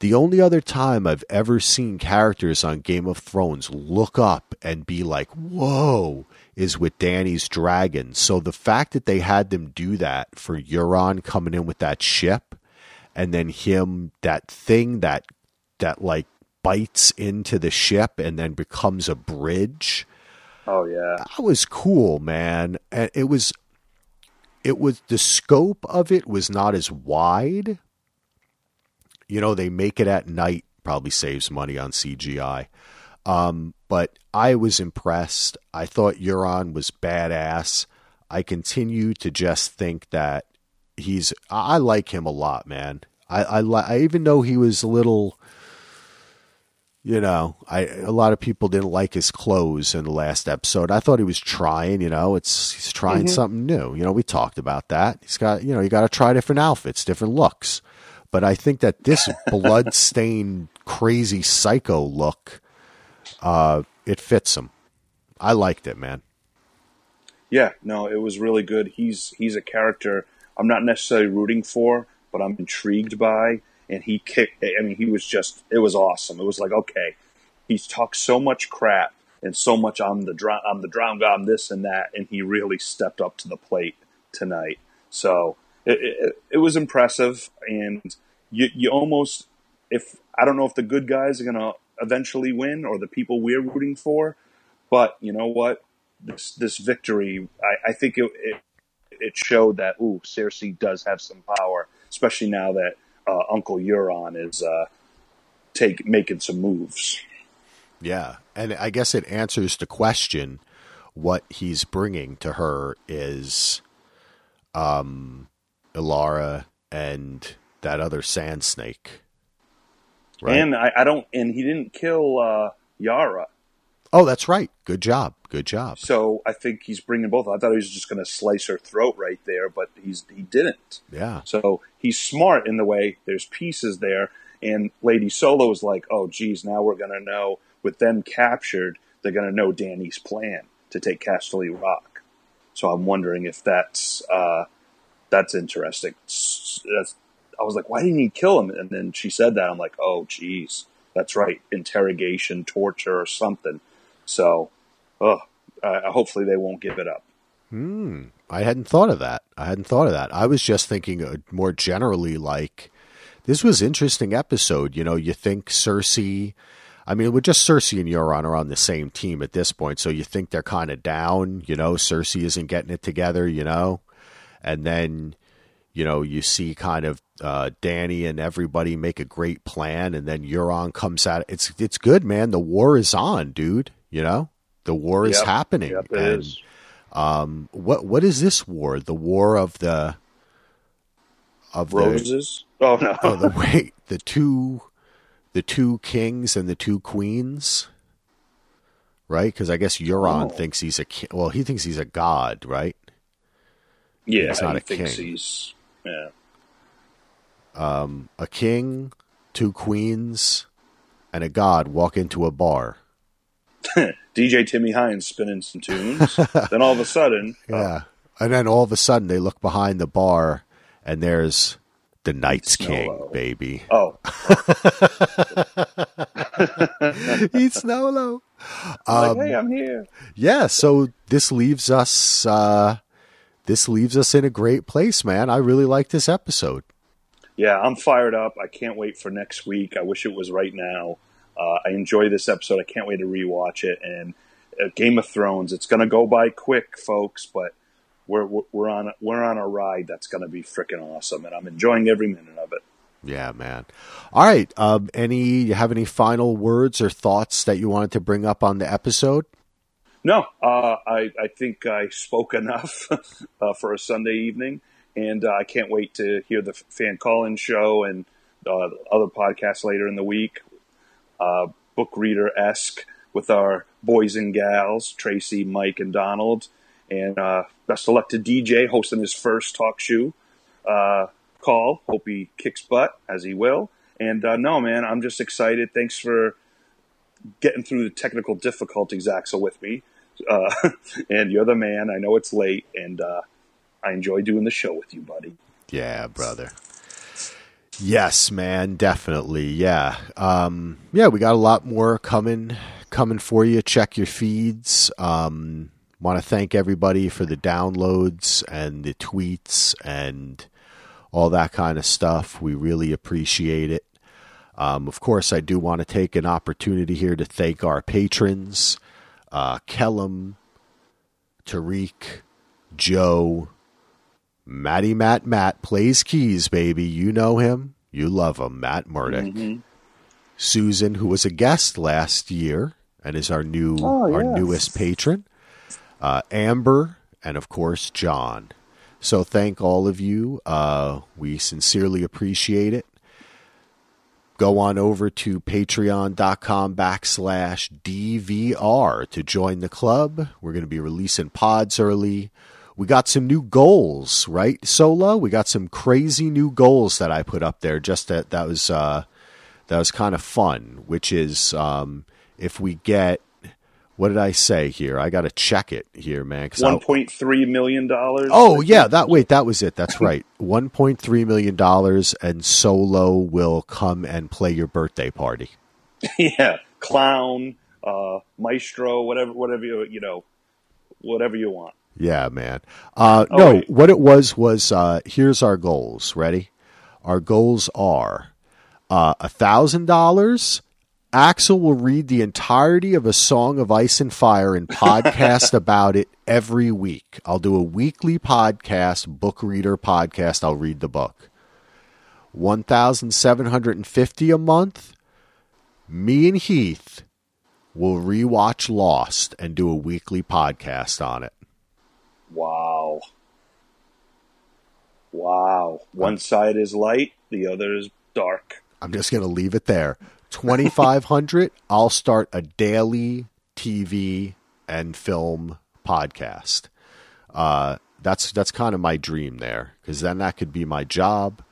the 0.00 0.14
only 0.14 0.40
other 0.40 0.60
time 0.60 1.06
I've 1.06 1.24
ever 1.30 1.60
seen 1.60 1.98
characters 1.98 2.64
on 2.64 2.80
Game 2.80 3.06
of 3.06 3.18
Thrones 3.18 3.70
look 3.70 4.18
up 4.18 4.54
and 4.62 4.86
be 4.86 5.02
like, 5.02 5.30
"Whoa!" 5.30 6.26
is 6.56 6.78
with 6.78 6.98
Dany's 6.98 7.48
dragon. 7.48 8.14
So 8.14 8.40
the 8.40 8.52
fact 8.52 8.92
that 8.92 9.06
they 9.06 9.20
had 9.20 9.50
them 9.50 9.72
do 9.74 9.96
that 9.96 10.28
for 10.38 10.60
Euron 10.60 11.22
coming 11.24 11.54
in 11.54 11.66
with 11.66 11.78
that 11.78 12.02
ship, 12.02 12.56
and 13.14 13.32
then 13.32 13.48
him 13.48 14.12
that 14.22 14.48
thing 14.48 15.00
that 15.00 15.24
that 15.78 16.02
like 16.02 16.26
bites 16.62 17.10
into 17.12 17.58
the 17.58 17.70
ship 17.70 18.18
and 18.18 18.38
then 18.38 18.52
becomes 18.52 19.08
a 19.08 19.14
bridge. 19.14 20.06
Oh 20.66 20.84
yeah. 20.84 21.16
That 21.18 21.42
was 21.42 21.64
cool, 21.64 22.18
man. 22.18 22.78
And 22.90 23.10
it 23.14 23.24
was 23.24 23.52
it 24.64 24.78
was 24.78 25.00
the 25.08 25.18
scope 25.18 25.84
of 25.88 26.12
it 26.12 26.26
was 26.26 26.50
not 26.50 26.74
as 26.74 26.90
wide. 26.90 27.78
You 29.28 29.40
know, 29.40 29.54
they 29.54 29.70
make 29.70 29.98
it 29.98 30.06
at 30.06 30.28
night, 30.28 30.64
probably 30.84 31.10
saves 31.10 31.50
money 31.50 31.78
on 31.78 31.90
CGI. 31.90 32.66
Um, 33.24 33.74
but 33.88 34.18
I 34.34 34.54
was 34.54 34.80
impressed. 34.80 35.56
I 35.72 35.86
thought 35.86 36.16
Euron 36.16 36.72
was 36.72 36.90
badass. 36.90 37.86
I 38.30 38.42
continue 38.42 39.14
to 39.14 39.30
just 39.30 39.72
think 39.72 40.10
that 40.10 40.46
he's 40.96 41.32
I 41.50 41.78
like 41.78 42.14
him 42.14 42.26
a 42.26 42.30
lot, 42.30 42.66
man. 42.66 43.02
I 43.28 43.42
I, 43.42 43.60
I 43.60 43.98
even 43.98 44.24
though 44.24 44.42
he 44.42 44.56
was 44.56 44.82
a 44.82 44.88
little 44.88 45.38
you 47.04 47.20
know, 47.20 47.56
I 47.66 47.86
a 47.86 48.12
lot 48.12 48.32
of 48.32 48.38
people 48.38 48.68
didn't 48.68 48.90
like 48.90 49.14
his 49.14 49.30
clothes 49.30 49.94
in 49.94 50.04
the 50.04 50.12
last 50.12 50.48
episode. 50.48 50.90
I 50.90 51.00
thought 51.00 51.18
he 51.18 51.24
was 51.24 51.40
trying, 51.40 52.00
you 52.00 52.08
know, 52.08 52.36
it's 52.36 52.72
he's 52.72 52.92
trying 52.92 53.24
mm-hmm. 53.24 53.34
something 53.34 53.66
new. 53.66 53.94
You 53.94 54.04
know, 54.04 54.12
we 54.12 54.22
talked 54.22 54.58
about 54.58 54.88
that. 54.88 55.18
He's 55.22 55.36
got, 55.36 55.64
you 55.64 55.74
know, 55.74 55.80
you 55.80 55.88
got 55.88 56.02
to 56.02 56.08
try 56.08 56.32
different 56.32 56.60
outfits, 56.60 57.04
different 57.04 57.34
looks. 57.34 57.82
But 58.30 58.44
I 58.44 58.54
think 58.54 58.80
that 58.80 59.04
this 59.04 59.28
blood-stained 59.48 60.68
crazy 60.84 61.42
psycho 61.42 62.02
look 62.02 62.60
uh 63.40 63.82
it 64.06 64.20
fits 64.20 64.56
him. 64.56 64.70
I 65.40 65.52
liked 65.52 65.86
it, 65.86 65.96
man. 65.96 66.22
Yeah, 67.50 67.72
no, 67.82 68.06
it 68.06 68.20
was 68.20 68.38
really 68.38 68.62
good. 68.62 68.88
He's 68.88 69.34
he's 69.38 69.56
a 69.56 69.60
character 69.60 70.24
I'm 70.56 70.68
not 70.68 70.84
necessarily 70.84 71.26
rooting 71.26 71.62
for, 71.62 72.06
but 72.30 72.40
I'm 72.40 72.56
intrigued 72.58 73.18
by 73.18 73.62
and 73.92 74.02
he 74.02 74.18
kicked. 74.18 74.64
I 74.64 74.82
mean, 74.82 74.96
he 74.96 75.06
was 75.06 75.26
just. 75.26 75.64
It 75.70 75.78
was 75.78 75.94
awesome. 75.94 76.40
It 76.40 76.44
was 76.44 76.58
like 76.58 76.72
okay, 76.72 77.16
he's 77.68 77.86
talked 77.86 78.16
so 78.16 78.40
much 78.40 78.70
crap 78.70 79.14
and 79.42 79.56
so 79.56 79.76
much 79.76 80.00
on 80.00 80.24
the 80.24 80.34
drown. 80.34 80.60
I'm 80.68 80.80
the 80.80 80.88
god, 80.88 81.22
I'm 81.22 81.44
this 81.44 81.70
and 81.70 81.84
that, 81.84 82.10
and 82.14 82.26
he 82.28 82.42
really 82.42 82.78
stepped 82.78 83.20
up 83.20 83.36
to 83.38 83.48
the 83.48 83.56
plate 83.56 83.96
tonight. 84.32 84.78
So 85.10 85.56
it, 85.84 85.98
it, 86.00 86.42
it 86.52 86.58
was 86.58 86.76
impressive, 86.76 87.50
and 87.68 88.16
you 88.50 88.68
you 88.74 88.90
almost 88.90 89.46
if 89.90 90.16
I 90.38 90.44
don't 90.44 90.56
know 90.56 90.66
if 90.66 90.74
the 90.74 90.82
good 90.82 91.06
guys 91.06 91.40
are 91.40 91.44
gonna 91.44 91.72
eventually 92.00 92.52
win 92.52 92.84
or 92.84 92.98
the 92.98 93.06
people 93.06 93.40
we're 93.40 93.60
rooting 93.60 93.96
for, 93.96 94.36
but 94.90 95.16
you 95.20 95.32
know 95.32 95.46
what, 95.46 95.84
this 96.20 96.54
this 96.54 96.78
victory, 96.78 97.48
I, 97.62 97.90
I 97.90 97.92
think 97.92 98.16
it, 98.16 98.30
it 98.42 98.56
it 99.10 99.36
showed 99.36 99.76
that 99.76 99.96
ooh, 100.00 100.20
Cersei 100.24 100.78
does 100.78 101.04
have 101.04 101.20
some 101.20 101.42
power, 101.58 101.88
especially 102.08 102.50
now 102.50 102.72
that 102.72 102.94
uh, 103.26 103.40
Uncle 103.50 103.76
Euron 103.76 104.36
is 104.36 104.62
uh, 104.62 104.86
take 105.74 106.06
making 106.06 106.40
some 106.40 106.60
moves. 106.60 107.20
Yeah, 108.00 108.36
and 108.56 108.74
I 108.74 108.90
guess 108.90 109.14
it 109.14 109.26
answers 109.28 109.76
the 109.76 109.86
question: 109.86 110.60
what 111.14 111.44
he's 111.50 111.84
bringing 111.84 112.36
to 112.36 112.54
her 112.54 112.96
is, 113.08 113.82
um, 114.74 115.48
Ellaria 115.94 116.66
and 116.90 117.54
that 117.82 118.00
other 118.00 118.22
sand 118.22 118.64
snake. 118.64 119.22
Right? 120.40 120.56
And 120.56 120.74
I, 120.74 120.92
I 120.96 121.04
don't, 121.04 121.26
and 121.32 121.54
he 121.54 121.62
didn't 121.62 121.92
kill 121.92 122.40
uh, 122.40 122.70
Yara. 122.98 123.46
Oh, 124.12 124.24
that's 124.24 124.46
right. 124.46 124.70
Good 124.84 125.00
job. 125.00 125.34
Good 125.48 125.66
job. 125.66 125.98
So 125.98 126.42
I 126.44 126.52
think 126.52 126.82
he's 126.84 127.00
bringing 127.00 127.30
both. 127.30 127.48
I 127.48 127.56
thought 127.56 127.70
he 127.70 127.76
was 127.76 127.90
just 127.90 128.08
going 128.08 128.22
to 128.22 128.30
slice 128.30 128.66
her 128.66 128.76
throat 128.76 129.14
right 129.16 129.40
there, 129.46 129.68
but 129.68 129.90
he's 130.02 130.24
he 130.34 130.42
didn't. 130.42 131.00
Yeah. 131.10 131.40
So 131.44 131.80
he's 131.98 132.18
smart 132.18 132.66
in 132.66 132.76
the 132.76 132.84
way 132.84 133.16
there's 133.24 133.46
pieces 133.46 133.98
there, 133.98 134.30
and 134.62 134.90
Lady 135.02 135.28
Solo 135.28 135.70
is 135.70 135.82
like, 135.82 136.06
oh, 136.10 136.26
geez, 136.26 136.64
now 136.64 136.82
we're 136.82 136.94
going 136.94 137.10
to 137.10 137.20
know 137.20 137.58
with 137.82 137.98
them 137.98 138.22
captured, 138.22 138.98
they're 139.22 139.32
going 139.32 139.48
to 139.48 139.54
know 139.54 139.72
Dany's 139.72 140.18
plan 140.18 140.62
to 140.90 141.00
take 141.00 141.24
Casterly 141.24 141.70
Rock. 141.70 142.22
So 142.74 142.90
I'm 142.90 143.06
wondering 143.06 143.44
if 143.44 143.62
that's 143.62 144.22
uh, 144.30 144.64
that's 145.30 145.54
interesting. 145.54 146.14
That's, 146.26 147.14
I 147.60 147.64
was 147.64 147.74
like, 147.74 147.88
why 147.88 148.02
didn't 148.02 148.18
he 148.18 148.30
kill 148.30 148.60
him? 148.60 148.70
And 148.70 148.90
then 148.90 149.12
she 149.12 149.30
said 149.30 149.54
that. 149.54 149.70
I'm 149.70 149.78
like, 149.78 149.94
oh, 149.98 150.26
geez, 150.28 150.86
That's 151.14 151.36
right, 151.36 151.60
interrogation, 151.70 152.64
torture, 152.64 153.20
or 153.20 153.26
something. 153.26 153.80
So, 154.24 154.70
uh, 155.20 155.38
hopefully 155.82 156.44
they 156.44 156.56
won't 156.56 156.80
give 156.80 156.98
it 156.98 157.08
up. 157.08 157.24
Hmm. 157.70 158.24
I 158.50 158.64
hadn't 158.64 158.86
thought 158.86 159.08
of 159.08 159.18
that. 159.20 159.42
I 159.56 159.64
hadn't 159.64 159.86
thought 159.86 160.06
of 160.06 160.12
that. 160.12 160.32
I 160.34 160.46
was 160.46 160.62
just 160.62 160.86
thinking 160.86 161.24
uh, 161.24 161.36
more 161.50 161.72
generally 161.72 162.36
like 162.36 162.90
this 163.44 163.64
was 163.64 163.80
interesting 163.80 164.34
episode. 164.34 164.94
You 164.94 165.04
know, 165.04 165.16
you 165.16 165.32
think 165.32 165.70
Cersei. 165.70 166.52
I 167.06 167.14
mean, 167.14 167.32
with 167.32 167.44
just 167.44 167.66
Cersei 167.66 167.98
and 167.98 168.08
Euron 168.08 168.44
are 168.44 168.54
on 168.54 168.68
the 168.68 168.76
same 168.76 169.10
team 169.10 169.42
at 169.42 169.52
this 169.52 169.72
point, 169.72 169.98
so 169.98 170.10
you 170.10 170.22
think 170.22 170.50
they're 170.50 170.62
kind 170.62 170.90
of 170.90 171.02
down. 171.02 171.62
You 171.66 171.74
know, 171.74 171.94
Cersei 171.94 172.42
isn't 172.42 172.66
getting 172.66 172.90
it 172.90 173.02
together. 173.02 173.48
You 173.48 173.64
know, 173.64 174.00
and 174.62 174.84
then 174.84 175.34
you 175.94 176.04
know 176.04 176.20
you 176.20 176.42
see 176.42 176.74
kind 176.74 177.06
of 177.06 177.22
uh, 177.40 177.70
Dany 177.80 178.28
and 178.28 178.38
everybody 178.38 178.96
make 178.96 179.18
a 179.18 179.24
great 179.24 179.64
plan, 179.64 180.12
and 180.12 180.28
then 180.28 180.44
Euron 180.44 180.92
comes 180.92 181.26
out. 181.26 181.44
It's 181.48 181.72
it's 181.78 181.96
good, 181.96 182.22
man. 182.22 182.50
The 182.50 182.60
war 182.60 182.98
is 182.98 183.14
on, 183.14 183.52
dude. 183.52 183.92
You 184.12 184.22
know, 184.22 184.50
the 184.84 184.94
war 184.94 185.26
is 185.26 185.38
Yep. 185.38 185.46
happening. 185.46 185.90
Yep, 185.90 186.06
it 186.12 186.18
and, 186.18 186.40
is. 186.42 186.62
Um, 187.12 187.68
what 187.72 188.04
what 188.06 188.22
is 188.22 188.40
this 188.40 188.68
war? 188.68 189.00
The 189.00 189.14
war 189.14 189.56
of 189.56 189.78
the 189.78 190.16
of 191.74 191.90
the 191.90 191.96
Roses? 191.96 192.64
Oh 192.80 192.96
no. 192.96 193.16
oh, 193.22 193.36
the 193.36 193.48
wait 193.56 193.94
the 194.06 194.18
two 194.18 194.82
the 195.54 195.62
two 195.62 195.98
kings 196.02 196.56
and 196.56 196.68
the 196.68 196.74
two 196.74 197.00
queens, 197.00 197.88
right? 199.28 199.52
Because 199.52 199.70
I 199.70 199.76
guess 199.78 199.96
Euron 199.98 200.44
Oh. 200.46 200.48
thinks 200.48 200.80
he's 200.80 200.98
a 200.98 201.04
ki- 201.06 201.28
well, 201.32 201.48
he 201.48 201.62
thinks 201.62 201.84
he's 201.84 201.98
a 201.98 202.04
god, 202.04 202.64
right? 202.66 202.96
yeah, 204.26 204.48
he's 204.48 204.62
not 204.62 204.72
he 204.72 204.78
a 204.78 204.80
thinks 204.80 205.16
king. 205.16 205.26
he's 205.26 205.74
yeah. 206.04 206.28
A 207.74 208.46
king, 208.50 209.12
two 209.54 209.72
queens, 209.72 210.66
and 211.32 211.42
a 211.42 211.48
god 211.48 211.88
walk 211.88 212.16
into 212.16 212.44
a 212.44 212.50
bar. 212.50 212.98
DJ 214.34 214.66
Timmy 214.66 214.92
Hines 214.92 215.26
spinning 215.26 215.62
some 215.62 215.80
tunes. 215.80 216.36
then 216.70 216.80
all 216.82 216.92
of 216.92 217.00
a 217.00 217.04
sudden, 217.04 217.56
uh, 217.70 217.76
Yeah, 217.76 218.00
and 218.40 218.52
then 218.52 218.66
all 218.66 218.82
of 218.82 218.92
a 218.92 218.96
sudden 218.96 219.28
they 219.28 219.38
look 219.38 219.60
behind 219.60 220.00
the 220.00 220.06
bar, 220.06 220.64
and 221.04 221.22
there's 221.22 221.78
the 222.24 222.32
Night's 222.32 222.76
King, 222.76 223.10
Snolo. 223.10 223.32
baby. 223.32 223.82
oh, 223.90 224.16
He's 227.52 227.74
Snolo. 227.82 228.40
like, 229.08 229.36
hey, 229.38 229.54
I'm 229.54 229.70
here. 229.70 230.06
yeah 230.36 230.66
so 230.68 231.08
this 231.28 231.50
leaves 231.50 231.90
us 231.90 232.46
uh 232.46 232.98
this 233.66 233.88
leaves 233.88 234.16
us 234.16 234.34
in 234.36 234.44
a 234.44 234.50
great 234.50 234.86
place 234.86 235.24
man 235.24 235.50
i 235.50 235.56
really 235.56 235.84
like 235.84 236.08
this 236.10 236.28
episode 236.28 236.84
Yeah, 237.56 237.78
I'm 237.78 237.96
fired 237.96 238.34
up. 238.34 238.54
I 238.62 238.66
can't 238.66 238.96
wait 238.96 239.18
for 239.18 239.30
next 239.30 239.66
week. 239.66 239.96
I 239.96 240.02
wish 240.02 240.24
it 240.24 240.32
was 240.34 240.50
right 240.50 240.72
now. 240.72 241.18
Uh, 241.56 241.78
I 241.86 241.90
enjoy 241.90 242.28
this 242.28 242.48
episode. 242.48 242.80
I 242.80 242.84
can't 242.84 243.06
wait 243.06 243.18
to 243.18 243.26
rewatch 243.26 243.84
it. 243.84 243.98
And 244.02 244.34
uh, 244.82 244.88
Game 244.94 245.18
of 245.18 245.26
Thrones, 245.26 245.72
it's 245.72 245.86
going 245.86 246.00
to 246.00 246.06
go 246.06 246.26
by 246.26 246.48
quick, 246.50 246.98
folks, 246.98 247.46
but 247.46 247.74
we're 248.26 248.44
we're- 248.46 248.92
on 248.92 249.12
we're 249.20 249.42
on 249.42 249.58
a 249.58 249.66
ride 249.66 250.06
that's 250.06 250.26
going 250.26 250.42
to 250.42 250.48
be 250.48 250.62
freaking 250.62 251.02
awesome, 251.02 251.44
and 251.44 251.54
I'm 251.54 251.66
enjoying 251.66 252.08
every 252.08 252.28
minute 252.28 252.56
of 252.56 252.72
it. 252.72 252.82
yeah 253.24 253.52
man 253.52 253.84
all 254.32 254.44
right 254.44 254.72
um 254.76 255.08
any 255.14 255.42
you 255.42 255.74
have 255.74 255.90
any 255.92 256.04
final 256.04 256.56
words 256.56 257.00
or 257.00 257.08
thoughts 257.10 257.64
that 257.64 257.78
you 257.78 257.88
wanted 257.88 258.10
to 258.12 258.20
bring 258.20 258.44
up 258.46 258.62
on 258.64 258.78
the 258.78 258.90
episode 258.92 259.44
No, 260.24 260.46
uh, 260.62 260.96
I 261.06 261.30
I 261.38 261.48
think 261.56 261.84
I 261.86 262.08
spoke 262.10 262.54
enough 262.54 263.08
uh, 263.60 263.74
for 263.74 263.92
a 263.92 263.98
Sunday 263.98 264.34
evening, 264.48 264.80
and 265.16 265.44
uh, 265.44 265.50
I 265.60 265.64
can't 265.64 265.90
wait 265.90 266.14
to 266.14 266.42
hear 266.48 266.62
the 266.62 266.72
fan 266.72 267.16
call-in 267.18 267.56
show 267.56 268.04
and 268.04 268.24
uh, 268.66 268.88
other 269.10 269.26
podcasts 269.26 269.82
later 269.84 270.06
in 270.06 270.14
the 270.14 270.24
week. 270.24 270.60
Uh, 271.42 271.66
book 271.96 272.10
reader 272.16 272.50
esque 272.56 273.04
with 273.32 273.50
our 273.50 273.84
boys 274.02 274.36
and 274.36 274.54
gals, 274.54 275.12
Tracy, 275.12 275.64
Mike, 275.64 275.98
and 276.00 276.12
Donald. 276.12 276.68
And 277.10 277.38
uh, 277.38 277.64
best 277.86 278.08
of 278.08 278.14
luck 278.14 278.28
to 278.30 278.38
DJ 278.38 278.88
hosting 278.88 279.20
his 279.20 279.34
first 279.34 279.74
talk 279.74 280.00
show 280.00 280.32
uh, 280.88 281.26
call. 281.60 282.02
Hope 282.08 282.26
he 282.26 282.48
kicks 282.56 282.82
butt 282.82 283.18
as 283.28 283.44
he 283.44 283.54
will. 283.54 283.90
And 284.20 284.44
uh, 284.44 284.56
no, 284.56 284.80
man, 284.80 285.04
I'm 285.04 285.20
just 285.20 285.40
excited. 285.40 285.92
Thanks 285.92 286.18
for 286.18 286.56
getting 287.60 287.82
through 287.82 288.04
the 288.04 288.14
technical 288.14 288.54
difficulties, 288.54 289.26
Axel, 289.26 289.60
with 289.60 289.80
me. 289.82 290.02
Uh, 290.48 290.72
and 291.30 291.50
you're 291.50 291.64
the 291.64 291.74
man. 291.74 292.08
I 292.08 292.18
know 292.18 292.36
it's 292.36 292.52
late, 292.52 292.86
and 292.94 293.20
uh, 293.20 293.42
I 294.02 294.12
enjoy 294.12 294.42
doing 294.42 294.64
the 294.64 294.70
show 294.70 294.92
with 294.94 295.12
you, 295.12 295.20
buddy. 295.20 295.56
yeah 295.90 296.26
brother 296.26 296.70
yes 298.02 298.50
man 298.50 298.96
definitely 298.96 299.66
yeah 299.66 300.16
um 300.36 300.98
yeah 301.12 301.28
we 301.28 301.38
got 301.38 301.54
a 301.54 301.56
lot 301.56 301.86
more 301.86 302.18
coming 302.18 302.76
coming 303.10 303.38
for 303.38 303.64
you 303.64 303.80
check 303.82 304.16
your 304.16 304.26
feeds 304.26 305.10
um 305.18 305.90
want 306.22 306.40
to 306.40 306.48
thank 306.48 306.74
everybody 306.74 307.28
for 307.28 307.44
the 307.44 307.56
downloads 307.56 308.62
and 308.68 309.02
the 309.04 309.14
tweets 309.14 309.94
and 310.04 310.66
all 311.32 311.50
that 311.50 311.72
kind 311.72 311.98
of 311.98 312.06
stuff. 312.06 312.62
We 312.62 312.74
really 312.74 313.12
appreciate 313.12 313.90
it. 313.90 314.04
Um, 314.76 315.08
of 315.08 315.18
course, 315.20 315.52
I 315.52 315.60
do 315.60 315.78
want 315.78 316.00
to 316.00 316.04
take 316.04 316.36
an 316.36 316.46
opportunity 316.46 317.14
here 317.14 317.36
to 317.36 317.44
thank 317.44 317.82
our 317.82 318.00
patrons 318.00 318.98
uh, 319.50 319.80
Kellum, 319.84 320.56
Tariq, 321.66 322.40
Joe, 322.96 323.68
Matty 324.66 325.14
Matt 325.14 325.46
Matt 325.46 325.82
plays 325.82 326.22
keys, 326.22 326.68
baby. 326.68 327.04
You 327.04 327.32
know 327.32 327.58
him. 327.58 327.94
You 328.10 328.28
love 328.28 328.58
him. 328.58 328.80
Matt 328.80 329.08
Murdoch. 329.08 329.54
Susan, 330.56 331.16
who 331.16 331.26
was 331.26 331.44
a 331.44 331.50
guest 331.50 331.98
last 331.98 332.50
year 332.50 332.94
and 333.24 333.34
is 333.36 333.50
our 333.50 333.64
new 333.64 333.96
Oh, 334.00 334.32
our 334.32 334.42
yes. 334.44 334.56
newest 334.56 334.96
patron. 334.96 335.44
Uh, 336.20 336.42
Amber, 336.52 337.16
and 337.42 337.56
of 337.56 337.68
course 337.68 338.10
John. 338.10 338.70
So 339.18 339.42
thank 339.44 339.80
all 339.80 340.06
of 340.06 340.20
you. 340.20 340.60
Uh, 340.66 341.20
we 341.36 341.58
sincerely 341.58 342.22
appreciate 342.22 342.92
it. 342.94 343.06
Go 344.58 344.78
on 344.78 344.98
over 344.98 345.28
to 345.30 345.60
patreon.com 345.60 346.94
backslash 346.94 347.90
DVR 348.04 349.28
to 349.30 349.42
join 349.42 349.80
the 349.80 349.88
club. 349.88 350.48
We're 350.60 350.72
going 350.72 350.84
to 350.84 350.88
be 350.88 351.00
releasing 351.00 351.50
pods 351.50 351.98
early. 351.98 352.50
We 352.96 353.06
got 353.06 353.28
some 353.28 353.46
new 353.46 353.62
goals, 353.62 354.46
right, 354.48 354.84
Solo? 354.86 355.36
We 355.36 355.50
got 355.50 355.68
some 355.68 355.88
crazy 355.88 356.50
new 356.50 356.70
goals 356.70 357.18
that 357.18 357.30
I 357.30 357.42
put 357.42 357.62
up 357.62 357.80
there. 357.80 357.98
Just 357.98 358.28
that 358.28 358.50
that 358.50 358.68
was 358.68 358.90
uh, 358.90 359.24
that 359.88 359.98
was 359.98 360.10
kind 360.10 360.34
of 360.34 360.42
fun. 360.42 361.04
Which 361.06 361.32
is 361.32 361.72
um, 361.74 362.24
if 362.58 362.78
we 362.80 362.96
get 362.96 363.40
what 364.16 364.28
did 364.28 364.38
I 364.38 364.52
say 364.52 364.90
here? 364.90 365.18
I 365.18 365.30
got 365.30 365.40
to 365.40 365.50
check 365.50 365.92
it 365.92 366.06
here, 366.12 366.44
man. 366.44 366.70
One 366.78 367.00
point 367.00 367.30
three 367.30 367.64
million 367.64 368.06
dollars. 368.06 368.50
Oh 368.52 368.80
yeah, 368.80 369.08
that 369.08 369.28
wait, 369.28 369.48
that 369.48 369.64
was 369.66 369.82
it. 369.82 369.96
That's 369.96 370.20
right. 370.20 370.44
One 370.58 370.90
point 370.90 371.18
three 371.18 371.44
million 371.44 371.76
dollars, 371.76 372.34
and 372.42 372.64
Solo 372.64 373.36
will 373.36 373.82
come 373.82 374.24
and 374.24 374.50
play 374.50 374.70
your 374.70 374.86
birthday 374.86 375.30
party. 375.30 375.70
yeah, 376.38 376.76
clown, 377.00 377.76
uh, 378.04 378.40
maestro, 378.58 379.22
whatever, 379.22 379.52
whatever 379.52 379.84
you 379.84 380.06
you 380.08 380.20
know, 380.20 380.44
whatever 381.20 381.56
you 381.56 381.70
want. 381.70 381.94
Yeah, 382.16 382.48
man. 382.50 382.80
Uh, 383.16 383.46
Oh, 383.50 383.56
no, 383.56 383.72
wait. 383.74 383.90
what 383.90 384.10
it 384.10 384.18
was 384.18 384.56
was 384.56 384.92
uh, 384.92 385.20
here's 385.24 385.62
our 385.62 385.76
goals. 385.76 386.36
Ready? 386.36 386.70
Our 387.24 387.40
goals 387.40 387.88
are 387.94 388.48
uh, 389.10 389.34
a 389.40 389.48
thousand 389.48 390.06
dollars. 390.06 390.82
Axel 391.34 391.80
will 391.80 391.94
read 391.94 392.28
the 392.28 392.42
entirety 392.42 393.14
of 393.14 393.24
a 393.24 393.32
Song 393.32 393.78
of 393.78 393.90
Ice 393.90 394.20
and 394.20 394.30
Fire 394.32 394.74
and 394.76 394.86
podcast 394.86 395.72
about 395.72 396.14
it 396.14 396.28
every 396.46 396.92
week. 396.92 397.40
I'll 397.46 397.58
do 397.58 397.74
a 397.74 397.82
weekly 397.82 398.38
podcast, 398.38 399.26
book 399.28 399.62
reader 399.62 399.96
podcast. 399.96 400.62
I'll 400.62 400.76
read 400.76 401.00
the 401.00 401.08
book. 401.08 401.48
One 402.52 402.82
thousand 402.82 403.32
seven 403.32 403.64
hundred 403.66 403.96
and 403.96 404.06
fifty 404.06 404.50
a 404.50 404.58
month. 404.58 405.14
Me 406.06 406.48
and 406.48 406.58
Heath 406.58 407.22
will 407.94 408.16
rewatch 408.20 408.90
Lost 408.90 409.54
and 409.58 409.74
do 409.74 409.88
a 409.88 409.94
weekly 409.94 410.42
podcast 410.42 411.24
on 411.26 411.42
it. 411.44 411.54
Wow, 412.54 413.20
wow. 415.32 416.00
One 416.12 416.38
side 416.38 416.76
is 416.76 416.94
light, 416.94 417.32
the 417.50 417.66
other 417.66 417.94
is 417.94 418.10
dark. 418.34 418.82
I'm 419.00 419.12
just 419.12 419.30
going 419.30 419.42
to 419.42 419.48
leave 419.48 419.74
it 419.74 419.86
there. 419.86 420.18
2500 420.50 421.72
I'll 421.90 422.10
start 422.10 422.48
a 422.52 422.62
daily 422.62 423.46
TV 423.74 424.54
and 424.86 425.16
film 425.16 425.78
podcast. 426.06 426.88
Uh 427.54 427.98
that's 428.20 428.52
that's 428.52 428.70
kind 428.70 428.94
of 428.94 429.00
my 429.00 429.16
dream 429.16 429.58
there 429.58 429.94
cuz 430.04 430.20
then 430.20 430.38
that 430.38 430.56
could 430.56 430.72
be 430.72 430.84
my 430.84 431.04
job 431.04 431.62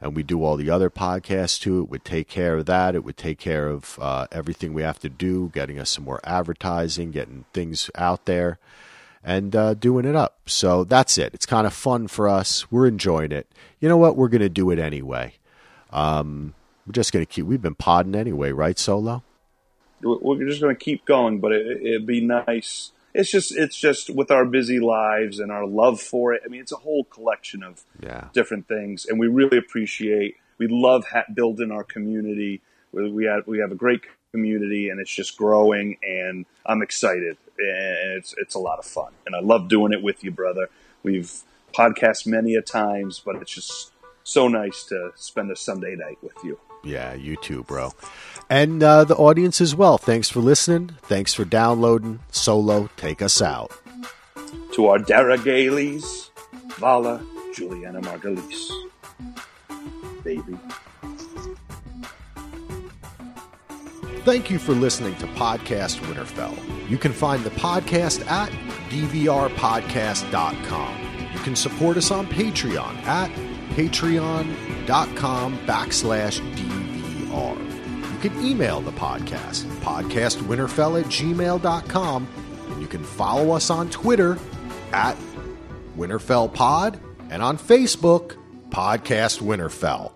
and 0.00 0.14
we 0.14 0.22
do 0.22 0.44
all 0.44 0.56
the 0.56 0.70
other 0.70 0.90
podcasts 0.90 1.58
too. 1.58 1.80
It 1.80 1.88
would 1.88 2.04
take 2.04 2.28
care 2.28 2.56
of 2.56 2.66
that. 2.66 2.94
It 2.94 3.04
would 3.04 3.16
take 3.16 3.38
care 3.38 3.68
of 3.68 3.98
uh, 4.00 4.26
everything 4.30 4.74
we 4.74 4.82
have 4.82 4.98
to 5.00 5.08
do, 5.08 5.50
getting 5.54 5.78
us 5.78 5.90
some 5.90 6.04
more 6.04 6.20
advertising, 6.24 7.10
getting 7.12 7.44
things 7.52 7.90
out 7.94 8.26
there, 8.26 8.58
and 9.24 9.54
uh, 9.56 9.74
doing 9.74 10.04
it 10.04 10.14
up. 10.16 10.38
So 10.46 10.84
that's 10.84 11.18
it. 11.18 11.34
It's 11.34 11.46
kind 11.46 11.66
of 11.66 11.72
fun 11.74 12.06
for 12.08 12.28
us. 12.28 12.70
We're 12.70 12.86
enjoying 12.86 13.32
it. 13.32 13.46
You 13.80 13.88
know 13.88 13.96
what? 13.96 14.16
We're 14.16 14.28
going 14.28 14.40
to 14.42 14.48
do 14.48 14.70
it 14.70 14.78
anyway 14.78 15.34
Um, 15.92 16.54
We're 16.86 16.92
just 16.92 17.12
going 17.12 17.24
to 17.24 17.30
keep. 17.30 17.46
We've 17.46 17.62
been 17.62 17.74
podding 17.74 18.14
anyway, 18.14 18.52
right, 18.52 18.78
Solo? 18.78 19.22
We're 20.02 20.46
just 20.46 20.60
going 20.60 20.76
to 20.76 20.78
keep 20.84 21.04
going, 21.06 21.40
but 21.40 21.52
it, 21.52 21.82
it'd 21.82 22.06
be 22.06 22.20
nice. 22.20 22.92
It's 23.14 23.30
just, 23.30 23.56
it's 23.56 23.76
just 23.78 24.10
with 24.14 24.30
our 24.30 24.44
busy 24.44 24.78
lives 24.78 25.38
and 25.40 25.50
our 25.50 25.66
love 25.66 26.00
for 26.00 26.34
it. 26.34 26.42
I 26.44 26.48
mean, 26.48 26.60
it's 26.60 26.72
a 26.72 26.76
whole 26.76 27.04
collection 27.04 27.62
of 27.62 27.82
Yeah. 28.02 28.28
different 28.34 28.68
things, 28.68 29.06
and 29.06 29.18
we 29.18 29.26
really 29.26 29.56
appreciate. 29.56 30.36
We 30.58 30.66
love 30.68 31.06
ha- 31.06 31.24
building 31.32 31.70
our 31.70 31.82
community. 31.84 32.60
We 32.92 33.10
we 33.10 33.24
have 33.24 33.46
we 33.46 33.58
have 33.60 33.72
a 33.72 33.74
great 33.74 34.02
community, 34.36 34.90
and 34.90 35.00
it's 35.00 35.14
just 35.14 35.36
growing. 35.36 35.96
And 36.02 36.44
I'm 36.66 36.82
excited, 36.82 37.36
and 37.58 38.18
it's 38.18 38.34
it's 38.36 38.54
a 38.54 38.58
lot 38.58 38.78
of 38.78 38.84
fun, 38.84 39.12
and 39.24 39.34
I 39.34 39.40
love 39.40 39.68
doing 39.68 39.92
it 39.92 40.02
with 40.02 40.22
you, 40.22 40.30
brother. 40.30 40.68
We've 41.02 41.32
podcast 41.72 42.26
many 42.26 42.54
a 42.54 42.62
times, 42.62 43.22
but 43.24 43.36
it's 43.36 43.54
just 43.54 43.92
so 44.24 44.48
nice 44.48 44.84
to 44.84 45.12
spend 45.14 45.50
a 45.50 45.56
Sunday 45.56 45.94
night 45.96 46.18
with 46.22 46.36
you. 46.44 46.58
Yeah, 46.84 47.14
you 47.14 47.36
too, 47.36 47.64
bro. 47.64 47.92
And 48.48 48.82
uh, 48.82 49.04
the 49.04 49.16
audience 49.16 49.60
as 49.60 49.74
well. 49.74 49.98
Thanks 49.98 50.28
for 50.28 50.40
listening. 50.40 50.90
Thanks 51.02 51.34
for 51.34 51.44
downloading. 51.44 52.20
Solo, 52.30 52.88
take 52.96 53.22
us 53.22 53.42
out. 53.42 53.72
To 54.72 54.86
our 54.86 54.98
Dara 54.98 55.38
Galeys, 55.38 56.30
Vala, 56.78 57.24
Juliana 57.54 58.00
Margulies. 58.02 58.70
Baby. 60.22 60.58
Thank 64.26 64.50
you 64.50 64.58
for 64.58 64.72
listening 64.72 65.14
to 65.18 65.26
Podcast 65.28 66.00
Winterfell. 66.00 66.58
You 66.90 66.98
can 66.98 67.12
find 67.12 67.44
the 67.44 67.50
podcast 67.50 68.28
at 68.28 68.50
dvrpodcast.com. 68.90 70.98
You 71.32 71.38
can 71.38 71.54
support 71.54 71.96
us 71.96 72.10
on 72.10 72.26
Patreon 72.26 73.04
at 73.04 73.30
patreon.com 73.76 75.58
backslash 75.58 76.40
DVR. 76.56 78.12
You 78.12 78.18
can 78.18 78.44
email 78.44 78.80
the 78.80 78.90
podcast, 78.90 79.62
podcastwinterfell 79.82 81.02
at 81.02 81.06
gmail.com, 81.06 82.28
and 82.70 82.82
you 82.82 82.88
can 82.88 83.04
follow 83.04 83.52
us 83.52 83.70
on 83.70 83.88
Twitter 83.90 84.38
at 84.92 85.16
Winterfell 85.96 86.52
Pod 86.52 86.98
and 87.30 87.44
on 87.44 87.56
Facebook, 87.56 88.36
Podcast 88.70 89.40
Winterfell. 89.40 90.15